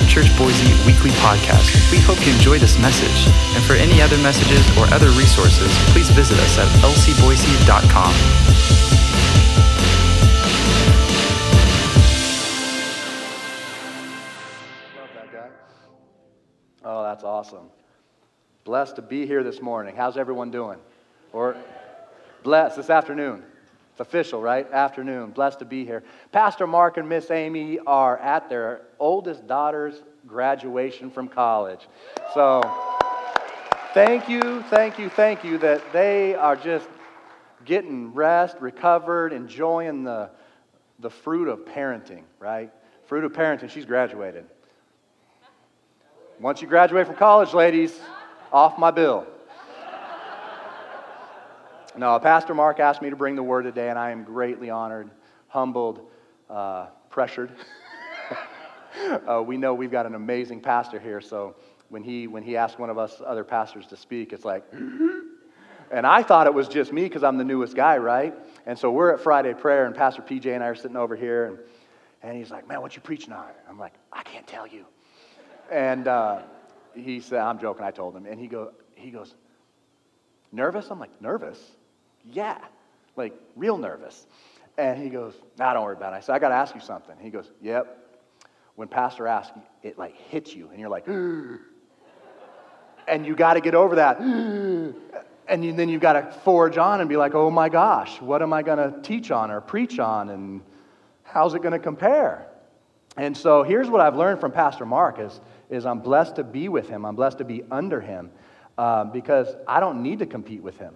Church 0.00 0.36
Boise 0.36 0.72
weekly 0.86 1.10
podcast. 1.22 1.90
We 1.90 1.98
hope 1.98 2.24
you 2.26 2.32
enjoy 2.32 2.58
this 2.58 2.78
message. 2.78 3.32
And 3.54 3.64
for 3.64 3.74
any 3.74 4.02
other 4.02 4.18
messages 4.18 4.66
or 4.76 4.86
other 4.92 5.10
resources, 5.10 5.70
please 5.92 6.10
visit 6.10 6.38
us 6.38 6.58
at 6.58 6.68
lcboise.com. 6.82 8.12
Love 14.96 15.08
that 15.14 15.32
guy. 15.32 15.48
Oh, 16.84 17.02
that's 17.02 17.24
awesome. 17.24 17.70
Blessed 18.64 18.96
to 18.96 19.02
be 19.02 19.26
here 19.26 19.42
this 19.42 19.60
morning. 19.62 19.94
How's 19.96 20.16
everyone 20.16 20.50
doing? 20.50 20.78
Or 21.32 21.56
blessed 22.42 22.76
this 22.76 22.90
afternoon. 22.90 23.42
It's 23.94 24.00
official, 24.00 24.42
right? 24.42 24.68
Afternoon. 24.72 25.30
Blessed 25.30 25.60
to 25.60 25.64
be 25.64 25.84
here. 25.84 26.02
Pastor 26.32 26.66
Mark 26.66 26.96
and 26.96 27.08
Miss 27.08 27.30
Amy 27.30 27.78
are 27.86 28.18
at 28.18 28.48
their 28.48 28.80
oldest 28.98 29.46
daughter's 29.46 30.02
graduation 30.26 31.12
from 31.12 31.28
college. 31.28 31.86
So, 32.34 32.60
thank 33.92 34.28
you, 34.28 34.62
thank 34.62 34.98
you, 34.98 35.08
thank 35.10 35.44
you 35.44 35.58
that 35.58 35.80
they 35.92 36.34
are 36.34 36.56
just 36.56 36.88
getting 37.64 38.12
rest, 38.12 38.56
recovered, 38.58 39.32
enjoying 39.32 40.02
the, 40.02 40.28
the 40.98 41.10
fruit 41.10 41.46
of 41.46 41.60
parenting, 41.60 42.24
right? 42.40 42.72
Fruit 43.06 43.22
of 43.22 43.32
parenting. 43.32 43.70
She's 43.70 43.86
graduated. 43.86 44.44
Once 46.40 46.60
you 46.60 46.66
graduate 46.66 47.06
from 47.06 47.14
college, 47.14 47.54
ladies, 47.54 47.96
off 48.52 48.76
my 48.76 48.90
bill. 48.90 49.24
No, 51.96 52.18
Pastor 52.18 52.54
Mark 52.54 52.80
asked 52.80 53.02
me 53.02 53.10
to 53.10 53.16
bring 53.16 53.36
the 53.36 53.42
word 53.42 53.62
today, 53.62 53.88
and 53.88 53.96
I 53.96 54.10
am 54.10 54.24
greatly 54.24 54.68
honored, 54.68 55.10
humbled, 55.46 56.10
uh, 56.50 56.86
pressured. 57.08 57.52
uh, 59.28 59.40
we 59.40 59.56
know 59.56 59.74
we've 59.74 59.92
got 59.92 60.04
an 60.04 60.16
amazing 60.16 60.60
pastor 60.60 60.98
here, 60.98 61.20
so 61.20 61.54
when 61.90 62.02
he, 62.02 62.26
when 62.26 62.42
he 62.42 62.56
asked 62.56 62.80
one 62.80 62.90
of 62.90 62.98
us 62.98 63.22
other 63.24 63.44
pastors 63.44 63.86
to 63.86 63.96
speak, 63.96 64.32
it's 64.32 64.44
like, 64.44 64.64
and 65.92 66.04
I 66.04 66.24
thought 66.24 66.48
it 66.48 66.54
was 66.54 66.66
just 66.66 66.92
me 66.92 67.04
because 67.04 67.22
I'm 67.22 67.38
the 67.38 67.44
newest 67.44 67.76
guy, 67.76 67.96
right? 67.98 68.34
And 68.66 68.76
so 68.76 68.90
we're 68.90 69.14
at 69.14 69.20
Friday 69.20 69.54
prayer, 69.54 69.86
and 69.86 69.94
Pastor 69.94 70.22
PJ 70.22 70.52
and 70.52 70.64
I 70.64 70.68
are 70.68 70.74
sitting 70.74 70.96
over 70.96 71.14
here, 71.14 71.46
and, 71.46 71.58
and 72.24 72.36
he's 72.36 72.50
like, 72.50 72.66
Man, 72.66 72.82
what 72.82 72.96
you 72.96 73.02
preaching 73.02 73.32
on? 73.32 73.46
I'm 73.68 73.78
like, 73.78 73.94
I 74.12 74.24
can't 74.24 74.48
tell 74.48 74.66
you. 74.66 74.84
And 75.70 76.08
uh, 76.08 76.42
he 76.96 77.20
said, 77.20 77.38
I'm 77.38 77.60
joking, 77.60 77.84
I 77.84 77.92
told 77.92 78.16
him. 78.16 78.26
And 78.26 78.40
he, 78.40 78.48
go, 78.48 78.72
he 78.96 79.10
goes, 79.12 79.32
Nervous? 80.50 80.90
I'm 80.90 80.98
like, 80.98 81.22
Nervous? 81.22 81.60
Yeah, 82.32 82.58
like 83.16 83.34
real 83.56 83.78
nervous. 83.78 84.26
And 84.76 85.00
he 85.00 85.08
goes, 85.08 85.34
Nah, 85.58 85.74
don't 85.74 85.84
worry 85.84 85.94
about 85.94 86.12
it. 86.12 86.16
I 86.16 86.20
said, 86.20 86.34
I 86.34 86.38
got 86.38 86.48
to 86.48 86.56
ask 86.56 86.74
you 86.74 86.80
something. 86.80 87.16
He 87.20 87.30
goes, 87.30 87.50
Yep. 87.62 88.00
When 88.76 88.88
Pastor 88.88 89.28
asks, 89.28 89.56
it 89.82 89.98
like 89.98 90.16
hits 90.16 90.54
you, 90.54 90.68
and 90.70 90.80
you're 90.80 90.88
like, 90.88 91.06
and 93.08 93.26
you 93.26 93.36
got 93.36 93.54
to 93.54 93.60
get 93.60 93.74
over 93.74 93.96
that. 93.96 94.20
and 95.48 95.64
you, 95.64 95.72
then 95.72 95.88
you've 95.88 96.00
got 96.00 96.14
to 96.14 96.32
forge 96.40 96.78
on 96.78 97.00
and 97.00 97.08
be 97.08 97.16
like, 97.16 97.34
oh 97.34 97.50
my 97.50 97.68
gosh, 97.68 98.20
what 98.20 98.42
am 98.42 98.52
I 98.52 98.62
going 98.62 98.78
to 98.78 99.00
teach 99.02 99.30
on 99.30 99.50
or 99.50 99.60
preach 99.60 99.98
on? 99.98 100.30
And 100.30 100.62
how's 101.22 101.54
it 101.54 101.62
going 101.62 101.72
to 101.72 101.78
compare? 101.78 102.46
And 103.16 103.36
so 103.36 103.62
here's 103.62 103.88
what 103.88 104.00
I've 104.00 104.16
learned 104.16 104.40
from 104.40 104.52
Pastor 104.52 104.84
Mark 104.84 105.20
is, 105.20 105.40
is 105.70 105.86
I'm 105.86 106.00
blessed 106.00 106.36
to 106.36 106.44
be 106.44 106.68
with 106.68 106.88
him. 106.88 107.04
I'm 107.04 107.14
blessed 107.14 107.38
to 107.38 107.44
be 107.44 107.62
under 107.70 108.00
him 108.00 108.30
uh, 108.76 109.04
because 109.04 109.54
I 109.68 109.80
don't 109.80 110.02
need 110.02 110.18
to 110.20 110.26
compete 110.26 110.62
with 110.62 110.78
him. 110.78 110.94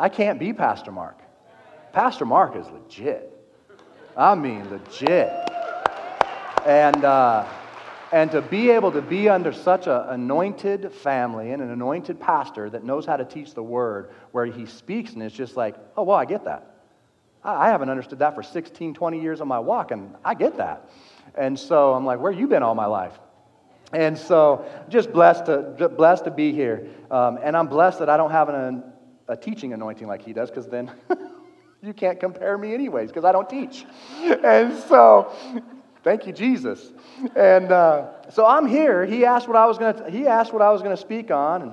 I 0.00 0.08
can't 0.08 0.40
be 0.40 0.54
Pastor 0.54 0.90
Mark. 0.90 1.18
Pastor 1.92 2.24
Mark 2.24 2.56
is 2.56 2.66
legit. 2.70 3.30
I 4.16 4.34
mean, 4.34 4.68
legit. 4.70 5.30
And, 6.64 7.04
uh, 7.04 7.46
and 8.10 8.30
to 8.30 8.40
be 8.40 8.70
able 8.70 8.92
to 8.92 9.02
be 9.02 9.28
under 9.28 9.52
such 9.52 9.86
an 9.86 10.00
anointed 10.08 10.90
family 10.90 11.52
and 11.52 11.60
an 11.60 11.70
anointed 11.70 12.18
pastor 12.18 12.70
that 12.70 12.82
knows 12.82 13.04
how 13.04 13.18
to 13.18 13.26
teach 13.26 13.52
the 13.52 13.62
word, 13.62 14.10
where 14.32 14.46
he 14.46 14.64
speaks 14.64 15.12
and 15.12 15.22
it's 15.22 15.34
just 15.34 15.54
like, 15.54 15.76
oh, 15.98 16.04
well, 16.04 16.16
I 16.16 16.24
get 16.24 16.46
that. 16.46 16.76
I 17.44 17.68
haven't 17.68 17.90
understood 17.90 18.20
that 18.20 18.34
for 18.34 18.42
16, 18.42 18.94
20 18.94 19.20
years 19.20 19.42
of 19.42 19.46
my 19.48 19.58
walk, 19.58 19.90
and 19.90 20.14
I 20.24 20.32
get 20.32 20.56
that. 20.56 20.90
And 21.34 21.58
so 21.58 21.92
I'm 21.92 22.06
like, 22.06 22.20
where 22.20 22.32
you 22.32 22.48
been 22.48 22.62
all 22.62 22.74
my 22.74 22.86
life? 22.86 23.18
And 23.92 24.16
so 24.16 24.64
just 24.88 25.12
blessed 25.12 25.46
to, 25.46 25.90
blessed 25.94 26.24
to 26.24 26.30
be 26.30 26.52
here. 26.52 26.88
Um, 27.10 27.38
and 27.42 27.54
I'm 27.54 27.66
blessed 27.66 27.98
that 27.98 28.08
I 28.08 28.16
don't 28.16 28.30
have 28.30 28.48
an, 28.48 28.82
a 29.30 29.36
teaching 29.36 29.72
anointing 29.72 30.08
like 30.08 30.22
he 30.22 30.32
does, 30.32 30.50
because 30.50 30.66
then 30.66 30.90
you 31.82 31.94
can't 31.94 32.18
compare 32.18 32.58
me 32.58 32.74
anyways, 32.74 33.08
because 33.08 33.24
I 33.24 33.30
don't 33.30 33.48
teach. 33.48 33.86
And 34.44 34.76
so 34.80 35.32
thank 36.02 36.26
you, 36.26 36.32
Jesus. 36.32 36.92
And 37.36 37.70
uh, 37.70 38.28
so 38.30 38.44
I'm 38.44 38.66
here. 38.66 39.06
He 39.06 39.24
asked 39.24 39.46
what 39.46 39.56
I 39.56 39.66
was 39.66 39.78
going 39.78 39.94
to, 39.94 40.10
he 40.10 40.26
asked 40.26 40.52
what 40.52 40.62
I 40.62 40.72
was 40.72 40.82
going 40.82 40.94
to 40.94 41.00
speak 41.00 41.30
on, 41.30 41.62
and, 41.62 41.72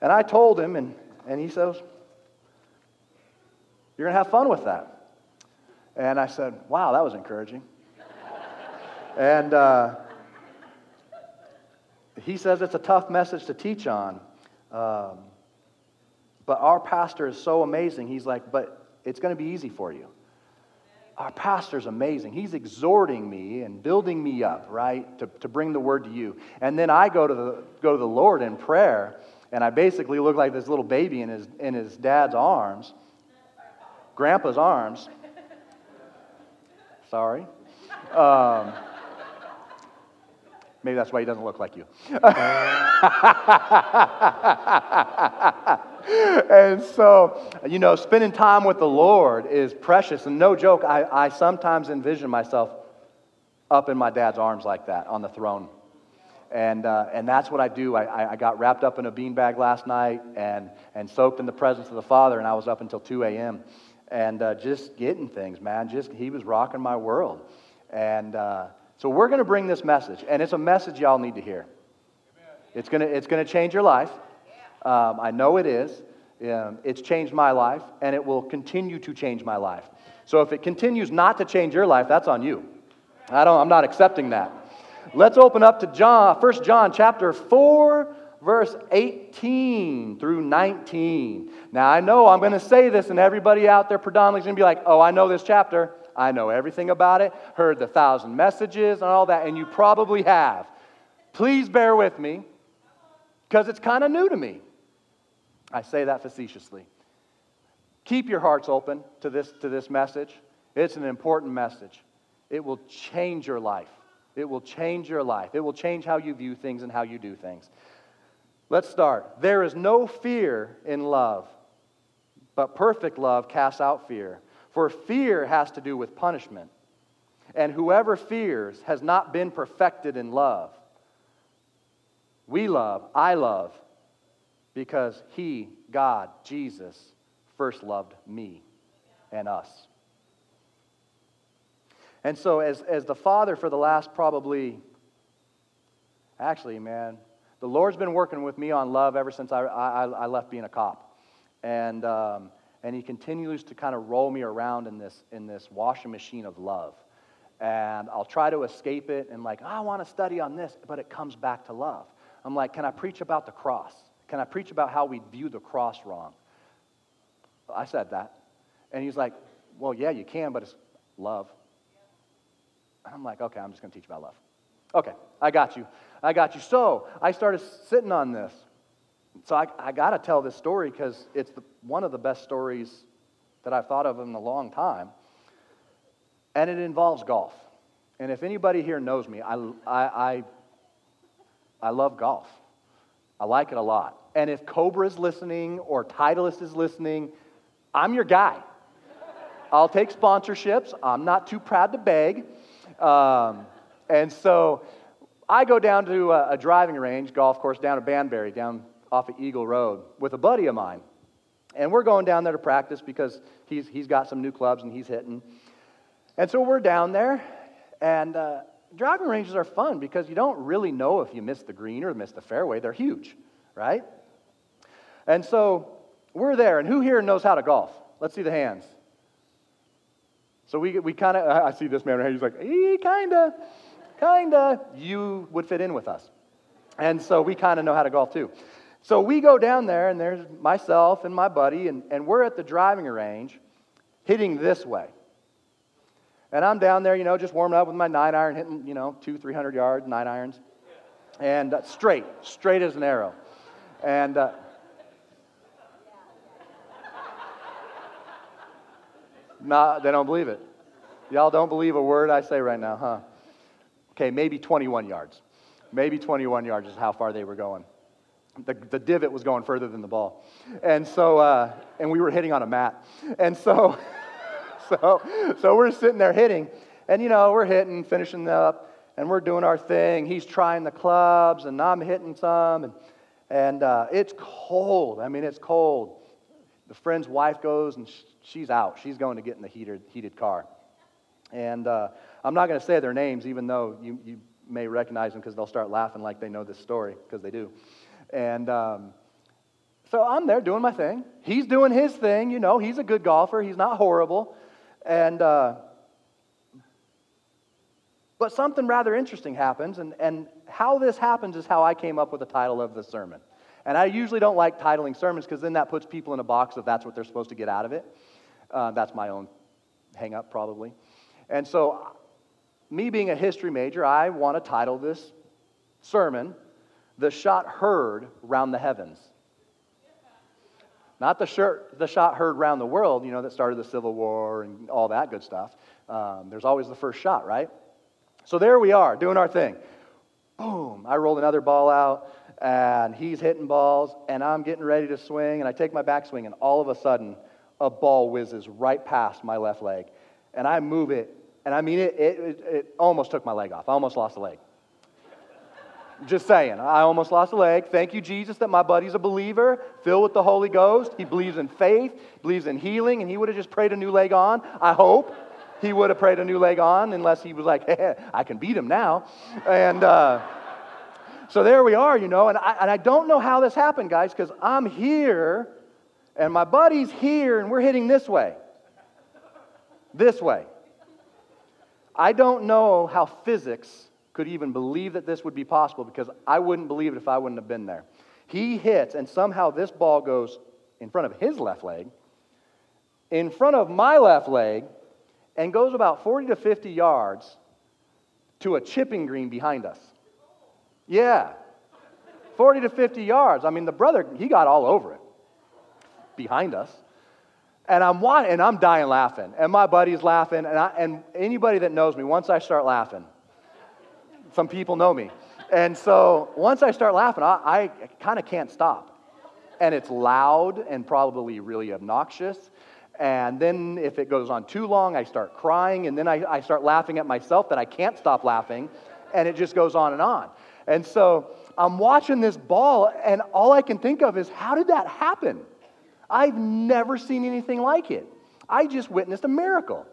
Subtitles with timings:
[0.00, 0.94] and I told him, and,
[1.28, 1.76] and he says,
[3.98, 5.12] you're going to have fun with that.
[5.94, 7.62] And I said, Wow, that was encouraging.
[9.18, 9.96] and uh,
[12.22, 14.18] he says it's a tough message to teach on.
[14.72, 15.18] Um,
[16.50, 18.08] but our pastor is so amazing.
[18.08, 20.08] He's like, But it's going to be easy for you.
[21.16, 22.32] Our pastor's amazing.
[22.32, 26.40] He's exhorting me and building me up, right, to, to bring the word to you.
[26.60, 29.20] And then I go to, the, go to the Lord in prayer,
[29.52, 32.94] and I basically look like this little baby in his, in his dad's arms
[34.16, 35.08] grandpa's arms.
[37.12, 37.46] Sorry.
[38.12, 38.72] Um,
[40.82, 41.84] maybe that's why he doesn't look like you.
[46.50, 50.26] and so, you know, spending time with the Lord is precious.
[50.26, 52.70] And no joke, I, I sometimes envision myself
[53.70, 55.68] up in my dad's arms like that on the throne.
[56.50, 57.94] And, uh, and that's what I do.
[57.94, 61.52] I, I got wrapped up in a beanbag last night and, and soaked in the
[61.52, 63.62] presence of the Father, and I was up until 2 a.m
[64.10, 65.88] and uh, just getting things, man.
[65.88, 67.40] Just he was rocking my world,
[67.90, 68.66] and uh,
[69.00, 71.64] so we're going to bring this message, and it's a message y'all need to hear.
[72.74, 74.10] It's gonna it's gonna change your life.
[74.82, 76.02] Um, I know it is.
[76.42, 79.84] Um, it's changed my life, and it will continue to change my life.
[80.26, 82.68] So if it continues not to change your life, that's on you.
[83.30, 83.58] I don't.
[83.58, 84.52] I'm not accepting that.
[85.14, 91.50] Let's open up to John, 1 John chapter 4, verse 18 through 19.
[91.72, 94.56] Now, I know I'm going to say this, and everybody out there predominantly is going
[94.56, 95.92] to be like, oh, I know this chapter.
[96.16, 100.22] I know everything about it, heard the thousand messages and all that, and you probably
[100.22, 100.66] have.
[101.32, 102.44] Please bear with me
[103.48, 104.60] because it's kind of new to me.
[105.72, 106.84] I say that facetiously.
[108.04, 110.34] Keep your hearts open to this, to this message.
[110.74, 112.02] It's an important message.
[112.48, 113.88] It will change your life.
[114.34, 115.50] It will change your life.
[115.54, 117.70] It will change how you view things and how you do things.
[118.70, 119.40] Let's start.
[119.40, 121.48] There is no fear in love,
[122.54, 124.40] but perfect love casts out fear.
[124.70, 126.70] For fear has to do with punishment.
[127.56, 130.70] And whoever fears has not been perfected in love.
[132.46, 133.72] We love, I love,
[134.72, 136.96] because He, God, Jesus,
[137.56, 138.62] first loved me
[139.32, 139.68] and us.
[142.22, 144.78] And so, as, as the father for the last probably,
[146.38, 147.16] actually, man,
[147.60, 150.64] the Lord's been working with me on love ever since I, I, I left being
[150.64, 151.18] a cop.
[151.62, 152.50] And, um,
[152.82, 156.46] and He continues to kind of roll me around in this, in this washing machine
[156.46, 156.94] of love.
[157.60, 160.78] And I'll try to escape it and, like, oh, I want to study on this,
[160.88, 162.06] but it comes back to love.
[162.42, 163.92] I'm like, can I preach about the cross?
[164.28, 166.32] Can I preach about how we view the cross wrong?
[167.74, 168.32] I said that.
[168.92, 169.34] And he's like,
[169.78, 170.74] well, yeah, you can, but it's
[171.18, 171.48] love.
[173.04, 174.34] I'm like, okay, I'm just going to teach about love.
[174.94, 175.86] Okay, I got you.
[176.22, 176.60] I got you.
[176.60, 178.52] So I started sitting on this.
[179.44, 182.42] So I, I got to tell this story because it's the, one of the best
[182.42, 183.04] stories
[183.64, 185.08] that I've thought of in a long time.
[186.54, 187.54] And it involves golf.
[188.18, 189.54] And if anybody here knows me, I,
[189.86, 190.44] I, I,
[191.80, 192.48] I love golf.
[193.38, 194.18] I like it a lot.
[194.34, 197.30] And if Cobra is listening or Titleist is listening,
[197.94, 198.62] I'm your guy.
[199.72, 200.92] I'll take sponsorships.
[201.02, 202.44] I'm not too proud to beg.
[203.00, 203.66] Um,
[204.08, 204.82] and so
[205.50, 209.28] I go down to a, a, driving range, golf course down at Banbury, down off
[209.28, 211.00] of Eagle Road, with a buddy of mine.
[211.74, 214.92] And we're going down there to practice because he's, he's got some new clubs and
[214.92, 215.42] he's hitting.
[216.36, 217.42] And so we're down there,
[218.00, 218.60] and uh,
[218.94, 222.14] driving ranges are fun because you don't really know if you missed the green or
[222.14, 222.78] missed the fairway.
[222.78, 223.36] They're huge,
[223.74, 224.04] right?
[225.26, 225.98] And so
[226.32, 227.90] we're there, and who here knows how to golf?
[228.20, 228.84] Let's see the hands.
[230.66, 233.32] So we, we kind of, I see this man right here, he's like, eh, kind
[233.32, 233.52] of,
[234.20, 234.80] kind of.
[234.94, 236.30] You would fit in with us.
[236.98, 238.50] And so we kind of know how to golf too.
[239.02, 242.56] So we go down there, and there's myself and my buddy, and, and we're at
[242.56, 243.58] the driving range
[244.24, 245.06] hitting this way.
[246.52, 248.92] And I'm down there, you know, just warming up with my nine iron, hitting, you
[248.92, 250.60] know, two, 300 yards, nine irons.
[251.38, 253.32] And uh, straight, straight as an arrow.
[254.04, 254.50] And, uh,
[259.62, 260.60] Nah, they don't believe it.
[261.30, 263.20] Y'all don't believe a word I say right now, huh?
[264.20, 265.40] Okay, maybe 21 yards.
[265.94, 267.84] Maybe 21 yards is how far they were going.
[268.66, 270.44] The, the divot was going further than the ball.
[270.82, 273.02] And so, uh, and we were hitting on a mat.
[273.38, 273.98] And so,
[274.90, 275.22] so,
[275.62, 276.68] so we're sitting there hitting.
[277.08, 280.26] And, you know, we're hitting, finishing up, and we're doing our thing.
[280.26, 282.84] He's trying the clubs, and I'm hitting some.
[282.84, 282.92] And,
[283.48, 285.20] and uh, it's cold.
[285.20, 286.18] I mean, it's cold.
[286.88, 288.06] The friend's wife goes and
[288.42, 288.98] she's out.
[289.02, 290.66] She's going to get in the heated, heated car.
[291.52, 292.08] And uh,
[292.44, 295.54] I'm not going to say their names, even though you, you may recognize them because
[295.54, 297.70] they'll start laughing like they know this story, because they do.
[298.32, 299.12] And um,
[300.10, 301.24] so I'm there doing my thing.
[301.42, 302.50] He's doing his thing.
[302.50, 304.54] You know, he's a good golfer, he's not horrible.
[305.04, 305.76] And, uh,
[308.38, 312.32] but something rather interesting happens, and, and how this happens is how I came up
[312.32, 313.40] with the title of the sermon.
[313.84, 316.76] And I usually don't like titling sermons because then that puts people in a box
[316.76, 318.04] if that's what they're supposed to get out of it.
[318.70, 319.48] Uh, that's my own
[320.14, 320.92] hang up, probably.
[321.48, 322.14] And so,
[322.90, 325.32] me being a history major, I want to title this
[326.02, 326.54] sermon,
[327.18, 329.18] The Shot Heard Round the Heavens.
[331.20, 334.14] Not the, shirt, the shot heard round the world, you know, that started the Civil
[334.14, 335.76] War and all that good stuff.
[336.08, 337.68] Um, there's always the first shot, right?
[338.46, 339.76] So there we are, doing our thing.
[340.56, 345.18] Boom, I rolled another ball out, and he's hitting balls, and I'm getting ready to
[345.18, 347.36] swing, and I take my backswing, and all of a sudden,
[347.82, 350.06] a ball whizzes right past my left leg.
[350.54, 353.88] And I move it, and I mean, it, it, it almost took my leg off.
[353.88, 354.58] I almost lost a leg.
[356.26, 357.86] Just saying, I almost lost a leg.
[357.86, 361.12] Thank you, Jesus, that my buddy's a believer, filled with the Holy Ghost.
[361.16, 362.12] He believes in faith,
[362.42, 364.60] believes in healing, and he would have just prayed a new leg on.
[364.82, 365.34] I hope
[365.80, 368.58] he would have prayed a new leg on, unless he was like, hey, I can
[368.58, 369.24] beat him now.
[369.66, 370.42] And uh,
[371.48, 372.48] so there we are, you know.
[372.48, 375.68] And I, and I don't know how this happened, guys, because I'm here
[376.36, 378.54] and my buddy's here, and we're hitting this way.
[380.14, 380.64] This way.
[382.20, 386.58] I don't know how physics could even believe that this would be possible because I
[386.58, 388.04] wouldn't believe it if I wouldn't have been there.
[388.46, 390.58] He hits, and somehow this ball goes
[391.00, 392.08] in front of his left leg,
[393.30, 394.84] in front of my left leg,
[395.56, 397.56] and goes about 40 to 50 yards
[398.58, 399.98] to a chipping green behind us.
[401.06, 401.54] Yeah.
[402.58, 403.64] 40 to 50 yards.
[403.64, 405.20] I mean, the brother, he got all over it
[406.36, 406.94] behind us.
[407.88, 409.52] And I'm, and I'm dying laughing.
[409.58, 410.58] And my buddy's laughing.
[410.64, 413.24] And, I, and anybody that knows me, once I start laughing,
[414.54, 415.30] some people know me.
[415.72, 419.16] And so once I start laughing, I, I kind of can't stop.
[419.80, 422.70] And it's loud and probably really obnoxious.
[423.18, 426.06] And then if it goes on too long, I start crying.
[426.06, 428.88] And then I, I start laughing at myself that I can't stop laughing.
[429.34, 430.48] And it just goes on and on.
[430.86, 434.88] And so I'm watching this ball, and all I can think of is, how did
[434.88, 435.60] that happen?
[436.30, 438.26] I've never seen anything like it.
[438.68, 440.06] I just witnessed a miracle.